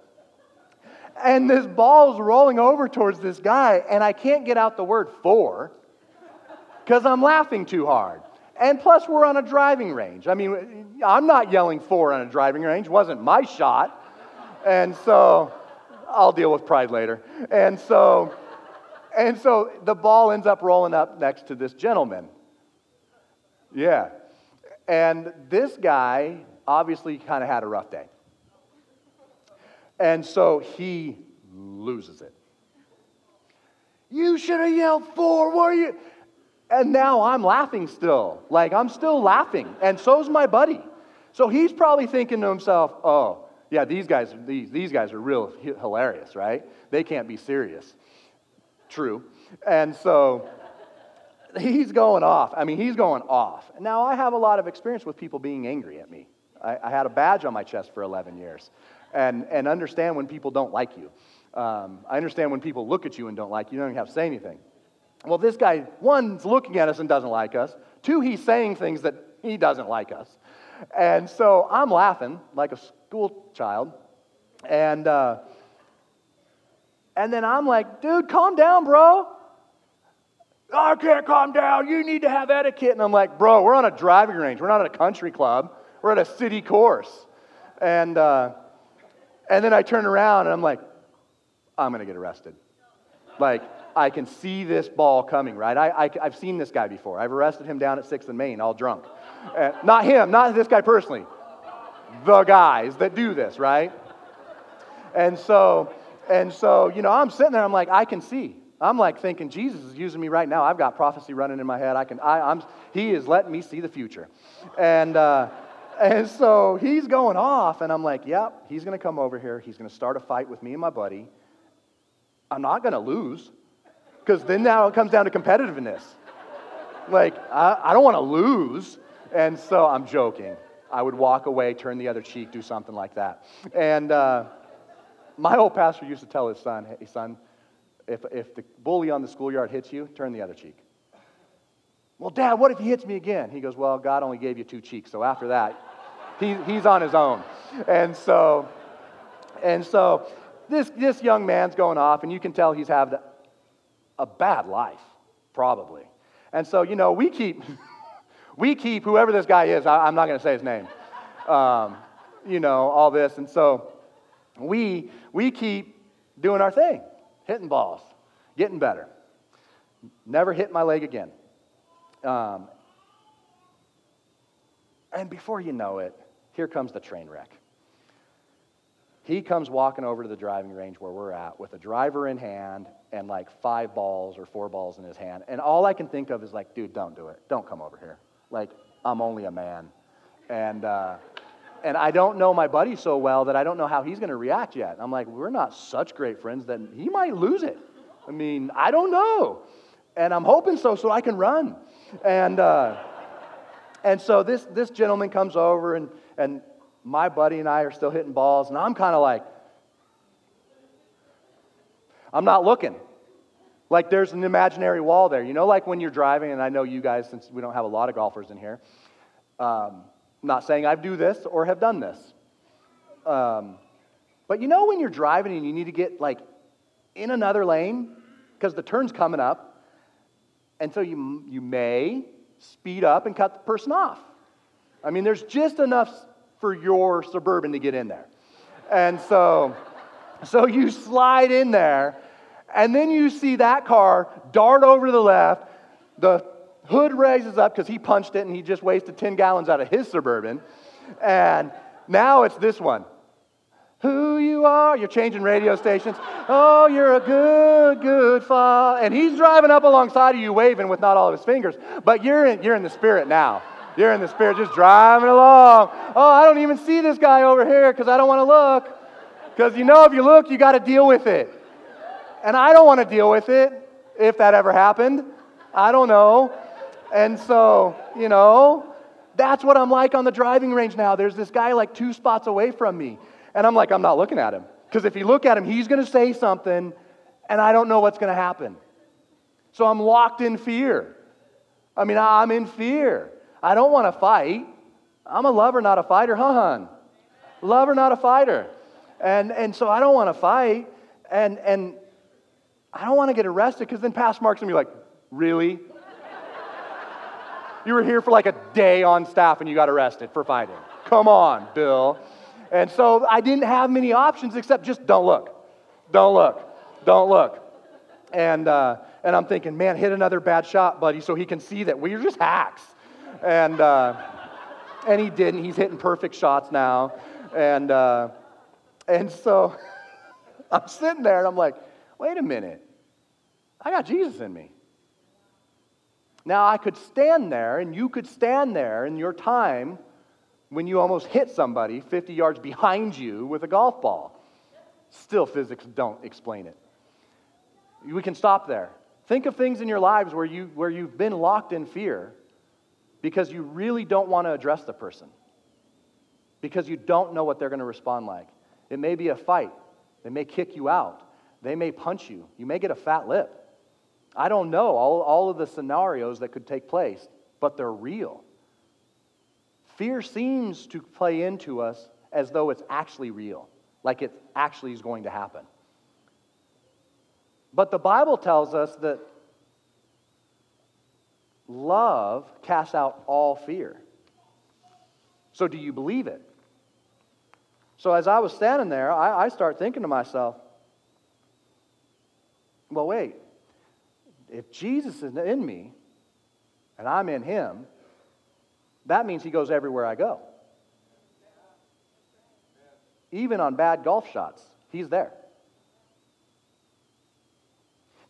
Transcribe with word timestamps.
And 1.23 1.49
this 1.49 1.65
ball's 1.65 2.19
rolling 2.19 2.59
over 2.59 2.87
towards 2.87 3.19
this 3.19 3.39
guy, 3.39 3.83
and 3.89 4.03
I 4.03 4.13
can't 4.13 4.45
get 4.45 4.57
out 4.57 4.77
the 4.77 4.83
word 4.83 5.09
for 5.21 5.71
because 6.83 7.05
I'm 7.05 7.21
laughing 7.21 7.65
too 7.65 7.85
hard. 7.85 8.21
And 8.59 8.79
plus, 8.79 9.07
we're 9.07 9.25
on 9.25 9.37
a 9.37 9.41
driving 9.41 9.93
range. 9.93 10.27
I 10.27 10.33
mean, 10.33 11.01
I'm 11.05 11.27
not 11.27 11.51
yelling 11.51 11.79
for 11.79 12.13
on 12.13 12.21
a 12.21 12.25
driving 12.25 12.63
range. 12.63 12.87
Wasn't 12.87 13.21
my 13.21 13.43
shot. 13.43 13.93
And 14.65 14.95
so, 15.05 15.51
I'll 16.09 16.31
deal 16.31 16.51
with 16.51 16.65
pride 16.65 16.89
later. 16.89 17.21
And 17.51 17.79
so, 17.79 18.33
and 19.15 19.37
so 19.37 19.71
the 19.83 19.93
ball 19.93 20.31
ends 20.31 20.47
up 20.47 20.61
rolling 20.61 20.93
up 20.93 21.19
next 21.19 21.47
to 21.47 21.55
this 21.55 21.73
gentleman. 21.73 22.29
Yeah. 23.73 24.09
And 24.87 25.33
this 25.49 25.77
guy 25.77 26.45
obviously 26.67 27.17
kind 27.17 27.43
of 27.43 27.49
had 27.49 27.63
a 27.63 27.67
rough 27.67 27.91
day. 27.91 28.05
And 29.99 30.25
so 30.25 30.59
he 30.59 31.17
loses 31.53 32.21
it. 32.21 32.33
You 34.09 34.37
should 34.37 34.59
have 34.59 34.73
yelled 34.73 35.05
for, 35.15 35.55
were 35.55 35.73
you? 35.73 35.95
And 36.69 36.91
now 36.91 37.21
I'm 37.21 37.43
laughing 37.43 37.87
still. 37.87 38.41
Like, 38.49 38.73
I'm 38.73 38.89
still 38.89 39.21
laughing. 39.21 39.75
And 39.81 39.99
so's 39.99 40.29
my 40.29 40.47
buddy. 40.47 40.81
So 41.33 41.49
he's 41.49 41.71
probably 41.71 42.07
thinking 42.07 42.41
to 42.41 42.47
himself, 42.47 42.93
oh, 43.03 43.45
yeah, 43.69 43.85
these 43.85 44.07
guys, 44.07 44.33
these, 44.45 44.71
these 44.71 44.91
guys 44.91 45.11
are 45.11 45.19
real 45.19 45.53
hilarious, 45.61 46.35
right? 46.35 46.63
They 46.89 47.03
can't 47.03 47.27
be 47.27 47.37
serious. 47.37 47.95
True. 48.89 49.23
And 49.67 49.93
so 49.95 50.49
he's 51.61 51.91
going 51.91 52.23
off. 52.23 52.53
I 52.55 52.63
mean, 52.63 52.77
he's 52.77 52.95
going 52.95 53.21
off. 53.23 53.71
Now, 53.79 54.03
I 54.03 54.15
have 54.15 54.33
a 54.33 54.37
lot 54.37 54.59
of 54.59 54.67
experience 54.67 55.05
with 55.05 55.17
people 55.17 55.39
being 55.39 55.67
angry 55.67 55.99
at 55.99 56.09
me. 56.09 56.27
I, 56.61 56.77
I 56.83 56.89
had 56.89 57.05
a 57.05 57.09
badge 57.09 57.45
on 57.45 57.53
my 57.53 57.63
chest 57.63 57.93
for 57.93 58.03
11 58.03 58.37
years 58.37 58.71
and, 59.13 59.45
and 59.51 59.67
understand 59.67 60.15
when 60.15 60.27
people 60.27 60.51
don't 60.51 60.73
like 60.73 60.97
you. 60.97 61.11
Um, 61.59 61.99
I 62.09 62.17
understand 62.17 62.51
when 62.51 62.61
people 62.61 62.87
look 62.87 63.05
at 63.05 63.17
you 63.17 63.27
and 63.27 63.37
don't 63.37 63.51
like 63.51 63.71
you, 63.71 63.77
you 63.77 63.79
don't 63.79 63.89
even 63.89 63.97
have 63.97 64.07
to 64.07 64.13
say 64.13 64.25
anything. 64.25 64.59
Well, 65.25 65.37
this 65.37 65.57
guy, 65.57 65.85
one's 65.99 66.45
looking 66.45 66.77
at 66.77 66.89
us 66.89 66.99
and 66.99 67.09
doesn't 67.09 67.29
like 67.29 67.55
us. 67.55 67.75
Two, 68.03 68.21
he's 68.21 68.43
saying 68.43 68.75
things 68.75 69.01
that 69.01 69.15
he 69.41 69.57
doesn't 69.57 69.89
like 69.89 70.11
us. 70.11 70.27
And 70.97 71.29
so 71.29 71.67
I'm 71.69 71.89
laughing 71.89 72.39
like 72.53 72.71
a 72.71 72.77
school 72.77 73.49
child. 73.53 73.93
And, 74.67 75.07
uh, 75.07 75.39
and 77.15 77.33
then 77.33 77.43
I'm 77.43 77.65
like, 77.65 78.01
dude, 78.01 78.29
calm 78.29 78.55
down, 78.55 78.85
bro. 78.85 79.27
I 80.73 80.95
can't 80.95 81.25
calm 81.25 81.53
down. 81.53 81.87
You 81.87 82.03
need 82.05 82.23
to 82.23 82.29
have 82.29 82.49
etiquette. 82.49 82.91
And 82.91 83.01
I'm 83.01 83.11
like, 83.11 83.37
bro, 83.37 83.63
we're 83.63 83.75
on 83.75 83.85
a 83.85 83.91
driving 83.91 84.35
range. 84.35 84.59
We're 84.59 84.67
not 84.67 84.81
at 84.81 84.87
a 84.87 84.97
country 84.97 85.31
club. 85.31 85.73
We're 86.01 86.11
at 86.11 86.17
a 86.17 86.25
city 86.25 86.61
course. 86.61 87.09
And, 87.81 88.17
uh, 88.17 88.53
and 89.49 89.63
then 89.63 89.73
I 89.73 89.81
turn 89.81 90.05
around 90.05 90.47
and 90.47 90.53
I'm 90.53 90.61
like, 90.61 90.81
I'm 91.77 91.91
going 91.91 91.99
to 91.99 92.05
get 92.05 92.17
arrested. 92.17 92.55
Like, 93.39 93.63
I 93.95 94.09
can 94.09 94.25
see 94.25 94.63
this 94.63 94.89
ball 94.89 95.23
coming, 95.23 95.55
right? 95.55 95.77
I, 95.77 96.05
I, 96.05 96.23
have 96.23 96.35
seen 96.35 96.57
this 96.57 96.71
guy 96.71 96.87
before. 96.87 97.19
I've 97.19 97.31
arrested 97.31 97.65
him 97.65 97.79
down 97.79 97.97
at 97.97 98.05
6th 98.05 98.27
and 98.27 98.37
Main, 98.37 98.61
all 98.61 98.73
drunk. 98.73 99.05
Uh, 99.55 99.71
not 99.83 100.05
him, 100.05 100.31
not 100.31 100.53
this 100.53 100.67
guy 100.67 100.81
personally. 100.81 101.25
The 102.25 102.43
guys 102.43 102.95
that 102.97 103.15
do 103.15 103.33
this, 103.33 103.57
right? 103.57 103.91
And 105.15 105.37
so, 105.37 105.93
and 106.29 106.51
so, 106.51 106.89
you 106.89 107.01
know, 107.01 107.11
I'm 107.11 107.29
sitting 107.29 107.53
there, 107.53 107.63
I'm 107.63 107.73
like, 107.73 107.89
I 107.89 108.05
can 108.05 108.21
see. 108.21 108.55
I'm 108.79 108.97
like 108.97 109.19
thinking, 109.19 109.49
Jesus 109.49 109.81
is 109.81 109.97
using 109.97 110.21
me 110.21 110.27
right 110.27 110.47
now. 110.47 110.63
I've 110.63 110.77
got 110.77 110.95
prophecy 110.95 111.33
running 111.33 111.59
in 111.59 111.65
my 111.65 111.79
head. 111.79 111.95
I 111.95 112.03
can, 112.03 112.19
I, 112.19 112.51
am 112.51 112.61
he 112.93 113.09
is 113.09 113.27
letting 113.27 113.51
me 113.51 113.61
see 113.61 113.79
the 113.79 113.89
future. 113.89 114.27
And, 114.77 115.17
uh, 115.17 115.49
and 115.99 116.27
so 116.27 116.77
he's 116.79 117.07
going 117.07 117.37
off, 117.37 117.81
and 117.81 117.91
I'm 117.91 118.03
like, 118.03 118.27
yep, 118.27 118.65
he's 118.69 118.83
going 118.83 118.97
to 118.97 119.01
come 119.01 119.17
over 119.17 119.39
here. 119.39 119.59
He's 119.59 119.77
going 119.77 119.89
to 119.89 119.95
start 119.95 120.15
a 120.15 120.19
fight 120.19 120.47
with 120.47 120.61
me 120.61 120.73
and 120.73 120.81
my 120.81 120.91
buddy. 120.91 121.27
I'm 122.51 122.61
not 122.61 122.83
going 122.83 122.93
to 122.93 122.99
lose. 122.99 123.49
Because 124.19 124.43
then 124.43 124.61
now 124.61 124.87
it 124.87 124.93
comes 124.93 125.09
down 125.09 125.25
to 125.25 125.31
competitiveness. 125.31 126.01
Like, 127.09 127.35
I, 127.51 127.79
I 127.83 127.93
don't 127.93 128.03
want 128.03 128.15
to 128.15 128.21
lose. 128.21 128.99
And 129.33 129.57
so 129.57 129.85
I'm 129.85 130.05
joking. 130.05 130.55
I 130.91 131.01
would 131.01 131.15
walk 131.15 131.47
away, 131.47 131.73
turn 131.73 131.97
the 131.97 132.09
other 132.09 132.21
cheek, 132.21 132.51
do 132.51 132.61
something 132.61 132.93
like 132.93 133.15
that. 133.15 133.43
And 133.73 134.11
uh, 134.11 134.45
my 135.37 135.57
old 135.57 135.73
pastor 135.73 136.05
used 136.05 136.21
to 136.21 136.27
tell 136.27 136.47
his 136.47 136.59
son, 136.59 136.85
hey, 136.85 137.05
son, 137.05 137.37
if, 138.07 138.25
if 138.31 138.55
the 138.55 138.63
bully 138.83 139.09
on 139.09 139.21
the 139.21 139.27
schoolyard 139.27 139.71
hits 139.71 139.91
you, 139.91 140.07
turn 140.15 140.33
the 140.33 140.41
other 140.41 140.53
cheek. 140.53 140.77
Well, 142.19 142.29
Dad, 142.31 142.53
what 142.53 142.71
if 142.71 142.79
he 142.79 142.89
hits 142.89 143.05
me 143.05 143.15
again? 143.15 143.51
He 143.51 143.59
goes, 143.59 143.75
Well, 143.75 143.97
God 143.99 144.23
only 144.23 144.37
gave 144.37 144.57
you 144.57 144.63
two 144.63 144.81
cheeks. 144.81 145.11
So 145.11 145.23
after 145.23 145.49
that, 145.49 145.79
he, 146.39 146.55
he's 146.65 146.85
on 146.85 147.01
his 147.01 147.13
own. 147.13 147.43
And 147.87 148.15
so, 148.15 148.67
and 149.61 149.85
so 149.85 150.27
this, 150.69 150.89
this 150.91 151.21
young 151.21 151.45
man's 151.45 151.75
going 151.75 151.97
off, 151.97 152.23
and 152.23 152.31
you 152.31 152.39
can 152.39 152.53
tell 152.53 152.73
he's 152.73 152.87
having 152.87 153.19
a 154.19 154.25
bad 154.25 154.67
life, 154.67 154.99
probably. 155.53 156.03
And 156.53 156.65
so, 156.65 156.81
you 156.81 156.95
know, 156.95 157.11
we 157.11 157.29
keep, 157.29 157.63
we 158.57 158.75
keep 158.75 159.03
whoever 159.03 159.31
this 159.31 159.45
guy 159.45 159.65
is, 159.65 159.85
I, 159.85 160.07
am 160.07 160.15
not 160.15 160.27
going 160.27 160.39
to 160.39 160.43
say 160.43 160.53
his 160.53 160.63
name, 160.63 160.87
um, 161.47 161.97
you 162.47 162.59
know, 162.59 162.89
all 162.89 163.11
this. 163.11 163.37
And 163.37 163.49
so 163.49 163.93
we, 164.59 165.11
we 165.33 165.51
keep 165.51 165.95
doing 166.39 166.61
our 166.61 166.71
thing, 166.71 167.01
hitting 167.47 167.67
balls, 167.67 168.01
getting 168.57 168.77
better. 168.77 169.07
Never 170.25 170.53
hit 170.53 170.71
my 170.71 170.83
leg 170.83 171.03
again. 171.03 171.31
Um, 172.23 172.67
and 175.11 175.29
before 175.29 175.61
you 175.61 175.71
know 175.71 175.99
it, 175.99 176.13
here 176.53 176.67
comes 176.67 176.91
the 176.91 176.99
train 176.99 177.27
wreck. 177.27 177.49
He 179.23 179.41
comes 179.41 179.69
walking 179.69 180.05
over 180.05 180.23
to 180.23 180.29
the 180.29 180.37
driving 180.37 180.71
range 180.71 180.97
where 180.97 181.11
we're 181.11 181.31
at 181.31 181.59
with 181.59 181.73
a 181.73 181.77
driver 181.77 182.27
in 182.27 182.37
hand 182.37 182.87
and 183.11 183.27
like 183.27 183.49
five 183.61 183.93
balls 183.93 184.37
or 184.37 184.45
four 184.45 184.69
balls 184.69 184.99
in 184.99 185.03
his 185.03 185.17
hand. 185.17 185.43
And 185.47 185.59
all 185.59 185.85
I 185.85 185.93
can 185.93 186.07
think 186.07 186.29
of 186.29 186.43
is 186.43 186.53
like, 186.53 186.73
dude, 186.73 186.93
don't 186.93 187.15
do 187.15 187.27
it. 187.27 187.39
Don't 187.49 187.67
come 187.67 187.81
over 187.81 187.97
here. 187.97 188.19
Like, 188.51 188.69
I'm 189.03 189.21
only 189.21 189.45
a 189.45 189.51
man. 189.51 189.89
And, 190.49 190.85
uh, 190.85 191.17
and 191.83 191.97
I 191.97 192.11
don't 192.11 192.37
know 192.37 192.53
my 192.53 192.67
buddy 192.67 192.95
so 192.95 193.17
well 193.17 193.45
that 193.45 193.55
I 193.55 193.63
don't 193.63 193.77
know 193.77 193.87
how 193.87 194.03
he's 194.03 194.19
going 194.19 194.29
to 194.29 194.35
react 194.35 194.75
yet. 194.75 194.97
I'm 194.99 195.11
like, 195.11 195.27
we're 195.27 195.49
not 195.49 195.73
such 195.73 196.15
great 196.15 196.41
friends 196.41 196.65
that 196.67 196.79
he 196.95 197.09
might 197.09 197.35
lose 197.35 197.63
it. 197.63 197.77
I 198.27 198.31
mean, 198.31 198.71
I 198.75 198.91
don't 198.91 199.11
know. 199.11 199.61
And 200.15 200.33
I'm 200.33 200.43
hoping 200.43 200.77
so, 200.77 200.95
so 200.95 201.11
I 201.11 201.21
can 201.21 201.37
run. 201.37 201.75
And, 202.25 202.59
uh, 202.59 202.97
and 204.03 204.19
so 204.19 204.43
this, 204.43 204.65
this 204.71 204.89
gentleman 204.89 205.29
comes 205.29 205.55
over, 205.55 205.95
and, 205.95 206.09
and 206.37 206.61
my 207.03 207.29
buddy 207.29 207.59
and 207.59 207.69
I 207.69 207.81
are 207.81 207.91
still 207.91 208.09
hitting 208.09 208.33
balls, 208.33 208.69
and 208.69 208.77
I'm 208.77 208.93
kind 208.93 209.15
of 209.15 209.21
like, 209.21 209.43
I'm 212.33 212.45
not 212.45 212.65
looking. 212.65 212.95
Like 213.89 214.09
there's 214.09 214.33
an 214.33 214.43
imaginary 214.43 214.99
wall 214.99 215.29
there. 215.29 215.43
You 215.43 215.53
know, 215.53 215.65
like 215.65 215.87
when 215.87 216.01
you're 216.01 216.11
driving, 216.11 216.51
and 216.51 216.61
I 216.61 216.69
know 216.69 216.83
you 216.83 216.99
guys, 216.99 217.29
since 217.29 217.49
we 217.51 217.61
don't 217.61 217.73
have 217.73 217.85
a 217.85 217.87
lot 217.87 218.09
of 218.09 218.15
golfers 218.15 218.51
in 218.51 218.57
here, 218.57 218.81
um, 219.59 220.03
not 220.47 220.63
saying 220.63 220.85
I 220.85 220.95
do 220.95 221.15
this 221.15 221.45
or 221.45 221.65
have 221.65 221.79
done 221.79 221.99
this. 221.99 222.17
Um, 223.25 223.75
but 224.47 224.61
you 224.61 224.67
know 224.67 224.87
when 224.87 224.99
you're 224.99 225.09
driving 225.09 225.55
and 225.55 225.65
you 225.65 225.73
need 225.73 225.85
to 225.85 225.91
get 225.91 226.21
like 226.21 226.39
in 227.15 227.31
another 227.31 227.65
lane 227.65 228.15
because 228.57 228.73
the 228.73 228.81
turn's 228.81 229.11
coming 229.11 229.39
up, 229.39 229.83
and 230.79 230.93
so 230.93 231.01
you, 231.01 231.43
you 231.47 231.61
may 231.61 232.23
speed 232.59 233.03
up 233.03 233.25
and 233.25 233.35
cut 233.35 233.53
the 233.53 233.59
person 233.59 233.91
off. 233.91 234.19
I 235.03 235.11
mean, 235.11 235.23
there's 235.23 235.43
just 235.43 235.79
enough 235.79 236.09
for 236.59 236.73
your 236.73 237.23
suburban 237.23 237.71
to 237.73 237.79
get 237.79 237.93
in 237.93 238.07
there. 238.07 238.25
And 238.91 239.19
so, 239.21 239.75
so 240.43 240.65
you 240.65 240.89
slide 240.89 241.51
in 241.51 241.71
there, 241.71 242.17
and 242.73 242.95
then 242.95 243.11
you 243.11 243.29
see 243.29 243.57
that 243.57 243.85
car 243.85 244.29
dart 244.51 244.83
over 244.83 245.07
to 245.07 245.11
the 245.11 245.21
left. 245.21 245.67
The 246.17 246.45
hood 246.87 247.13
raises 247.13 247.57
up 247.57 247.75
because 247.75 247.87
he 247.87 247.99
punched 247.99 248.35
it 248.35 248.45
and 248.45 248.55
he 248.55 248.61
just 248.61 248.83
wasted 248.83 249.17
10 249.17 249.35
gallons 249.35 249.69
out 249.69 249.81
of 249.81 249.89
his 249.89 250.07
suburban. 250.07 250.61
And 251.21 251.71
now 252.07 252.43
it's 252.43 252.55
this 252.57 252.79
one. 252.79 253.05
Who 254.01 254.37
you 254.37 254.65
are, 254.65 254.95
you're 254.95 255.07
changing 255.07 255.41
radio 255.41 255.75
stations. 255.75 256.15
Oh, 256.47 256.87
you're 256.87 257.15
a 257.15 257.19
good, 257.19 258.01
good 258.01 258.43
father. 258.43 259.03
And 259.03 259.11
he's 259.13 259.35
driving 259.37 259.71
up 259.71 259.83
alongside 259.83 260.35
of 260.35 260.41
you, 260.41 260.53
waving 260.53 260.87
with 260.87 260.99
not 260.99 261.17
all 261.17 261.29
of 261.29 261.37
his 261.37 261.43
fingers. 261.43 261.75
But 262.05 262.23
you're 262.23 262.45
in, 262.45 262.61
you're 262.61 262.75
in 262.75 262.83
the 262.83 262.91
spirit 262.91 263.27
now. 263.27 263.63
You're 263.97 264.13
in 264.13 264.21
the 264.21 264.27
spirit, 264.27 264.57
just 264.57 264.73
driving 264.73 265.29
along. 265.29 265.89
Oh, 266.15 266.29
I 266.29 266.45
don't 266.45 266.59
even 266.59 266.77
see 266.77 267.01
this 267.01 267.17
guy 267.17 267.41
over 267.41 267.65
here 267.65 267.91
because 267.91 268.07
I 268.07 268.17
don't 268.17 268.27
want 268.27 268.39
to 268.39 268.43
look. 268.43 268.99
Because 269.55 269.75
you 269.75 269.83
know, 269.83 270.03
if 270.03 270.13
you 270.13 270.21
look, 270.21 270.51
you 270.51 270.59
got 270.59 270.73
to 270.73 270.79
deal 270.79 271.07
with 271.07 271.25
it. 271.25 271.51
And 272.43 272.55
I 272.55 272.73
don't 272.73 272.85
want 272.85 272.99
to 272.99 273.05
deal 273.05 273.31
with 273.31 273.49
it 273.49 273.73
if 274.19 274.37
that 274.37 274.53
ever 274.53 274.71
happened. 274.71 275.23
I 275.73 275.91
don't 275.91 276.07
know. 276.07 276.55
And 277.13 277.39
so, 277.39 277.95
you 278.17 278.29
know, 278.29 278.93
that's 279.35 279.63
what 279.63 279.77
I'm 279.77 279.89
like 279.89 280.15
on 280.15 280.25
the 280.25 280.31
driving 280.31 280.73
range 280.73 280.95
now. 280.95 281.15
There's 281.15 281.35
this 281.35 281.51
guy 281.51 281.73
like 281.73 281.93
two 281.93 282.13
spots 282.13 282.47
away 282.47 282.71
from 282.71 282.97
me. 282.97 283.17
And 283.53 283.65
I'm 283.65 283.75
like, 283.75 283.91
I'm 283.91 284.01
not 284.01 284.17
looking 284.17 284.39
at 284.39 284.53
him. 284.53 284.63
Because 284.87 285.05
if 285.05 285.15
you 285.15 285.25
look 285.25 285.45
at 285.45 285.57
him, 285.57 285.65
he's 285.65 285.87
going 285.87 286.03
to 286.03 286.09
say 286.09 286.33
something, 286.33 286.93
and 287.49 287.61
I 287.61 287.71
don't 287.71 287.89
know 287.89 287.99
what's 287.99 288.17
going 288.17 288.29
to 288.29 288.35
happen. 288.35 288.77
So 289.73 289.85
I'm 289.85 289.99
locked 289.99 290.41
in 290.41 290.57
fear. 290.57 291.15
I 291.95 292.03
mean, 292.03 292.17
I'm 292.17 292.51
in 292.51 292.65
fear. 292.65 293.31
I 293.61 293.75
don't 293.75 293.91
want 293.91 294.13
to 294.13 294.19
fight. 294.19 294.65
I'm 295.25 295.45
a 295.45 295.51
lover, 295.51 295.81
not 295.81 295.97
a 295.97 296.03
fighter, 296.03 296.35
huh, 296.35 296.53
hon? 296.53 296.89
Lover, 297.61 297.93
not 297.95 298.11
a 298.11 298.15
fighter. 298.15 298.67
And, 299.19 299.51
and 299.51 299.75
so 299.75 299.89
I 299.89 299.99
don't 299.99 300.13
want 300.13 300.29
to 300.29 300.39
fight. 300.39 300.87
And, 301.29 301.57
and 301.59 301.95
I 302.93 303.05
don't 303.05 303.17
want 303.17 303.29
to 303.29 303.33
get 303.33 303.45
arrested 303.45 303.87
because 303.87 303.99
then 303.99 304.13
Pastor 304.13 304.43
Mark's 304.43 304.61
going 304.61 304.69
to 304.69 304.71
be 304.71 304.75
like, 304.75 304.89
really? 305.31 305.79
You 307.87 307.93
were 307.93 308.03
here 308.03 308.21
for 308.21 308.31
like 308.31 308.45
a 308.45 308.55
day 308.73 309.03
on 309.03 309.25
staff 309.25 309.61
and 309.61 309.69
you 309.69 309.75
got 309.75 309.89
arrested 309.89 310.31
for 310.31 310.43
fighting. 310.43 310.75
Come 311.05 311.27
on, 311.27 311.67
Bill. 311.73 312.19
And 312.71 312.91
so 312.91 313.25
I 313.25 313.41
didn't 313.41 313.63
have 313.63 313.89
many 313.89 314.13
options 314.13 314.55
except 314.55 314.85
just 314.85 315.05
don't 315.05 315.25
look. 315.25 315.55
Don't 316.11 316.33
look. 316.33 317.05
Don't 317.05 317.29
look. 317.29 317.63
And, 318.33 318.67
uh, 318.67 318.97
and 319.23 319.35
I'm 319.35 319.45
thinking, 319.45 319.77
man, 319.77 319.95
hit 319.95 320.11
another 320.11 320.39
bad 320.39 320.65
shot, 320.65 320.99
buddy, 320.99 321.21
so 321.21 321.33
he 321.33 321.45
can 321.45 321.59
see 321.59 321.83
that 321.85 321.97
we're 321.97 322.21
just 322.21 322.37
hacks. 322.37 322.81
And, 323.41 323.79
uh, 323.79 324.21
and 325.07 325.21
he 325.21 325.29
didn't. 325.29 325.63
He's 325.63 325.77
hitting 325.77 325.97
perfect 325.97 326.35
shots 326.35 326.71
now. 326.71 327.13
And, 327.55 327.89
uh, 327.89 328.29
and 329.07 329.31
so 329.31 329.75
I'm 330.71 330.87
sitting 330.87 331.23
there 331.23 331.39
and 331.39 331.47
I'm 331.47 331.55
like, 331.55 331.75
wait 332.19 332.37
a 332.37 332.43
minute. 332.43 332.83
I 333.81 333.91
got 333.91 334.05
Jesus 334.05 334.41
in 334.41 334.53
me. 334.53 334.71
Now, 336.47 336.65
I 336.65 336.77
could 336.77 336.95
stand 336.95 337.51
there, 337.51 337.79
and 337.79 337.93
you 337.93 338.07
could 338.07 338.25
stand 338.25 338.73
there 338.73 339.05
in 339.05 339.17
your 339.17 339.33
time 339.33 339.99
when 340.69 340.87
you 340.87 341.01
almost 341.01 341.27
hit 341.27 341.49
somebody 341.49 341.99
50 341.99 342.33
yards 342.33 342.57
behind 342.57 343.17
you 343.17 343.45
with 343.45 343.63
a 343.63 343.67
golf 343.67 344.01
ball. 344.01 344.41
Still, 345.09 345.45
physics 345.45 345.85
don't 345.93 346.23
explain 346.23 346.65
it. 346.65 346.77
We 348.05 348.21
can 348.21 348.33
stop 348.33 348.65
there. 348.65 348.91
Think 349.27 349.45
of 349.45 349.57
things 349.57 349.81
in 349.81 349.89
your 349.89 349.99
lives 349.99 350.33
where, 350.33 350.45
you, 350.45 350.71
where 350.73 350.89
you've 350.89 351.17
been 351.17 351.33
locked 351.33 351.73
in 351.73 351.85
fear 351.85 352.31
because 353.21 353.51
you 353.51 353.63
really 353.63 354.05
don't 354.05 354.29
want 354.29 354.47
to 354.47 354.53
address 354.53 354.85
the 354.85 354.93
person, 354.93 355.27
because 356.61 356.87
you 356.87 356.95
don't 356.95 357.33
know 357.33 357.43
what 357.43 357.59
they're 357.59 357.67
going 357.67 357.79
to 357.79 357.85
respond 357.85 358.25
like. 358.25 358.47
It 358.89 358.99
may 358.99 359.15
be 359.15 359.27
a 359.27 359.35
fight, 359.35 359.73
they 360.23 360.29
may 360.29 360.45
kick 360.45 360.77
you 360.77 360.87
out, 360.87 361.23
they 361.61 361.75
may 361.75 361.91
punch 361.91 362.29
you, 362.29 362.47
you 362.57 362.65
may 362.65 362.79
get 362.79 362.89
a 362.89 362.95
fat 362.95 363.27
lip. 363.27 363.66
I 364.37 364.49
don't 364.49 364.69
know 364.69 364.95
all, 364.95 365.21
all 365.21 365.49
of 365.49 365.57
the 365.57 365.65
scenarios 365.65 366.39
that 366.39 366.49
could 366.49 366.67
take 366.67 366.87
place, 366.87 367.27
but 367.59 367.75
they're 367.75 367.91
real. 367.91 368.43
Fear 369.97 370.21
seems 370.21 370.85
to 370.87 371.01
play 371.01 371.41
into 371.41 371.81
us 371.81 372.07
as 372.31 372.51
though 372.51 372.69
it's 372.69 372.83
actually 372.87 373.31
real, 373.31 373.67
like 374.03 374.21
it 374.21 374.31
actually 374.55 374.93
is 374.93 375.01
going 375.01 375.23
to 375.23 375.31
happen. 375.31 375.61
But 377.73 377.89
the 377.89 377.97
Bible 377.97 378.37
tells 378.37 378.75
us 378.75 378.95
that 378.97 379.19
love 381.67 382.47
casts 382.61 382.93
out 382.93 383.23
all 383.25 383.55
fear. 383.55 383.99
So, 385.51 385.67
do 385.67 385.77
you 385.77 385.91
believe 385.91 386.27
it? 386.27 386.41
So, 387.97 388.13
as 388.13 388.27
I 388.27 388.37
was 388.37 388.53
standing 388.53 388.89
there, 388.89 389.11
I, 389.11 389.45
I 389.45 389.49
start 389.49 389.79
thinking 389.79 390.03
to 390.03 390.07
myself, 390.07 390.55
well, 392.91 393.07
wait. 393.07 393.35
If 394.49 394.71
Jesus 394.71 395.21
is 395.23 395.35
in 395.35 395.65
me 395.65 395.91
and 396.97 397.07
I'm 397.07 397.29
in 397.29 397.43
him, 397.43 397.85
that 399.05 399.25
means 399.25 399.43
he 399.43 399.49
goes 399.49 399.71
everywhere 399.71 400.05
I 400.05 400.15
go. 400.15 400.39
Even 403.31 403.59
on 403.59 403.75
bad 403.75 404.03
golf 404.03 404.31
shots, 404.31 404.63
he's 404.89 405.09
there. 405.09 405.33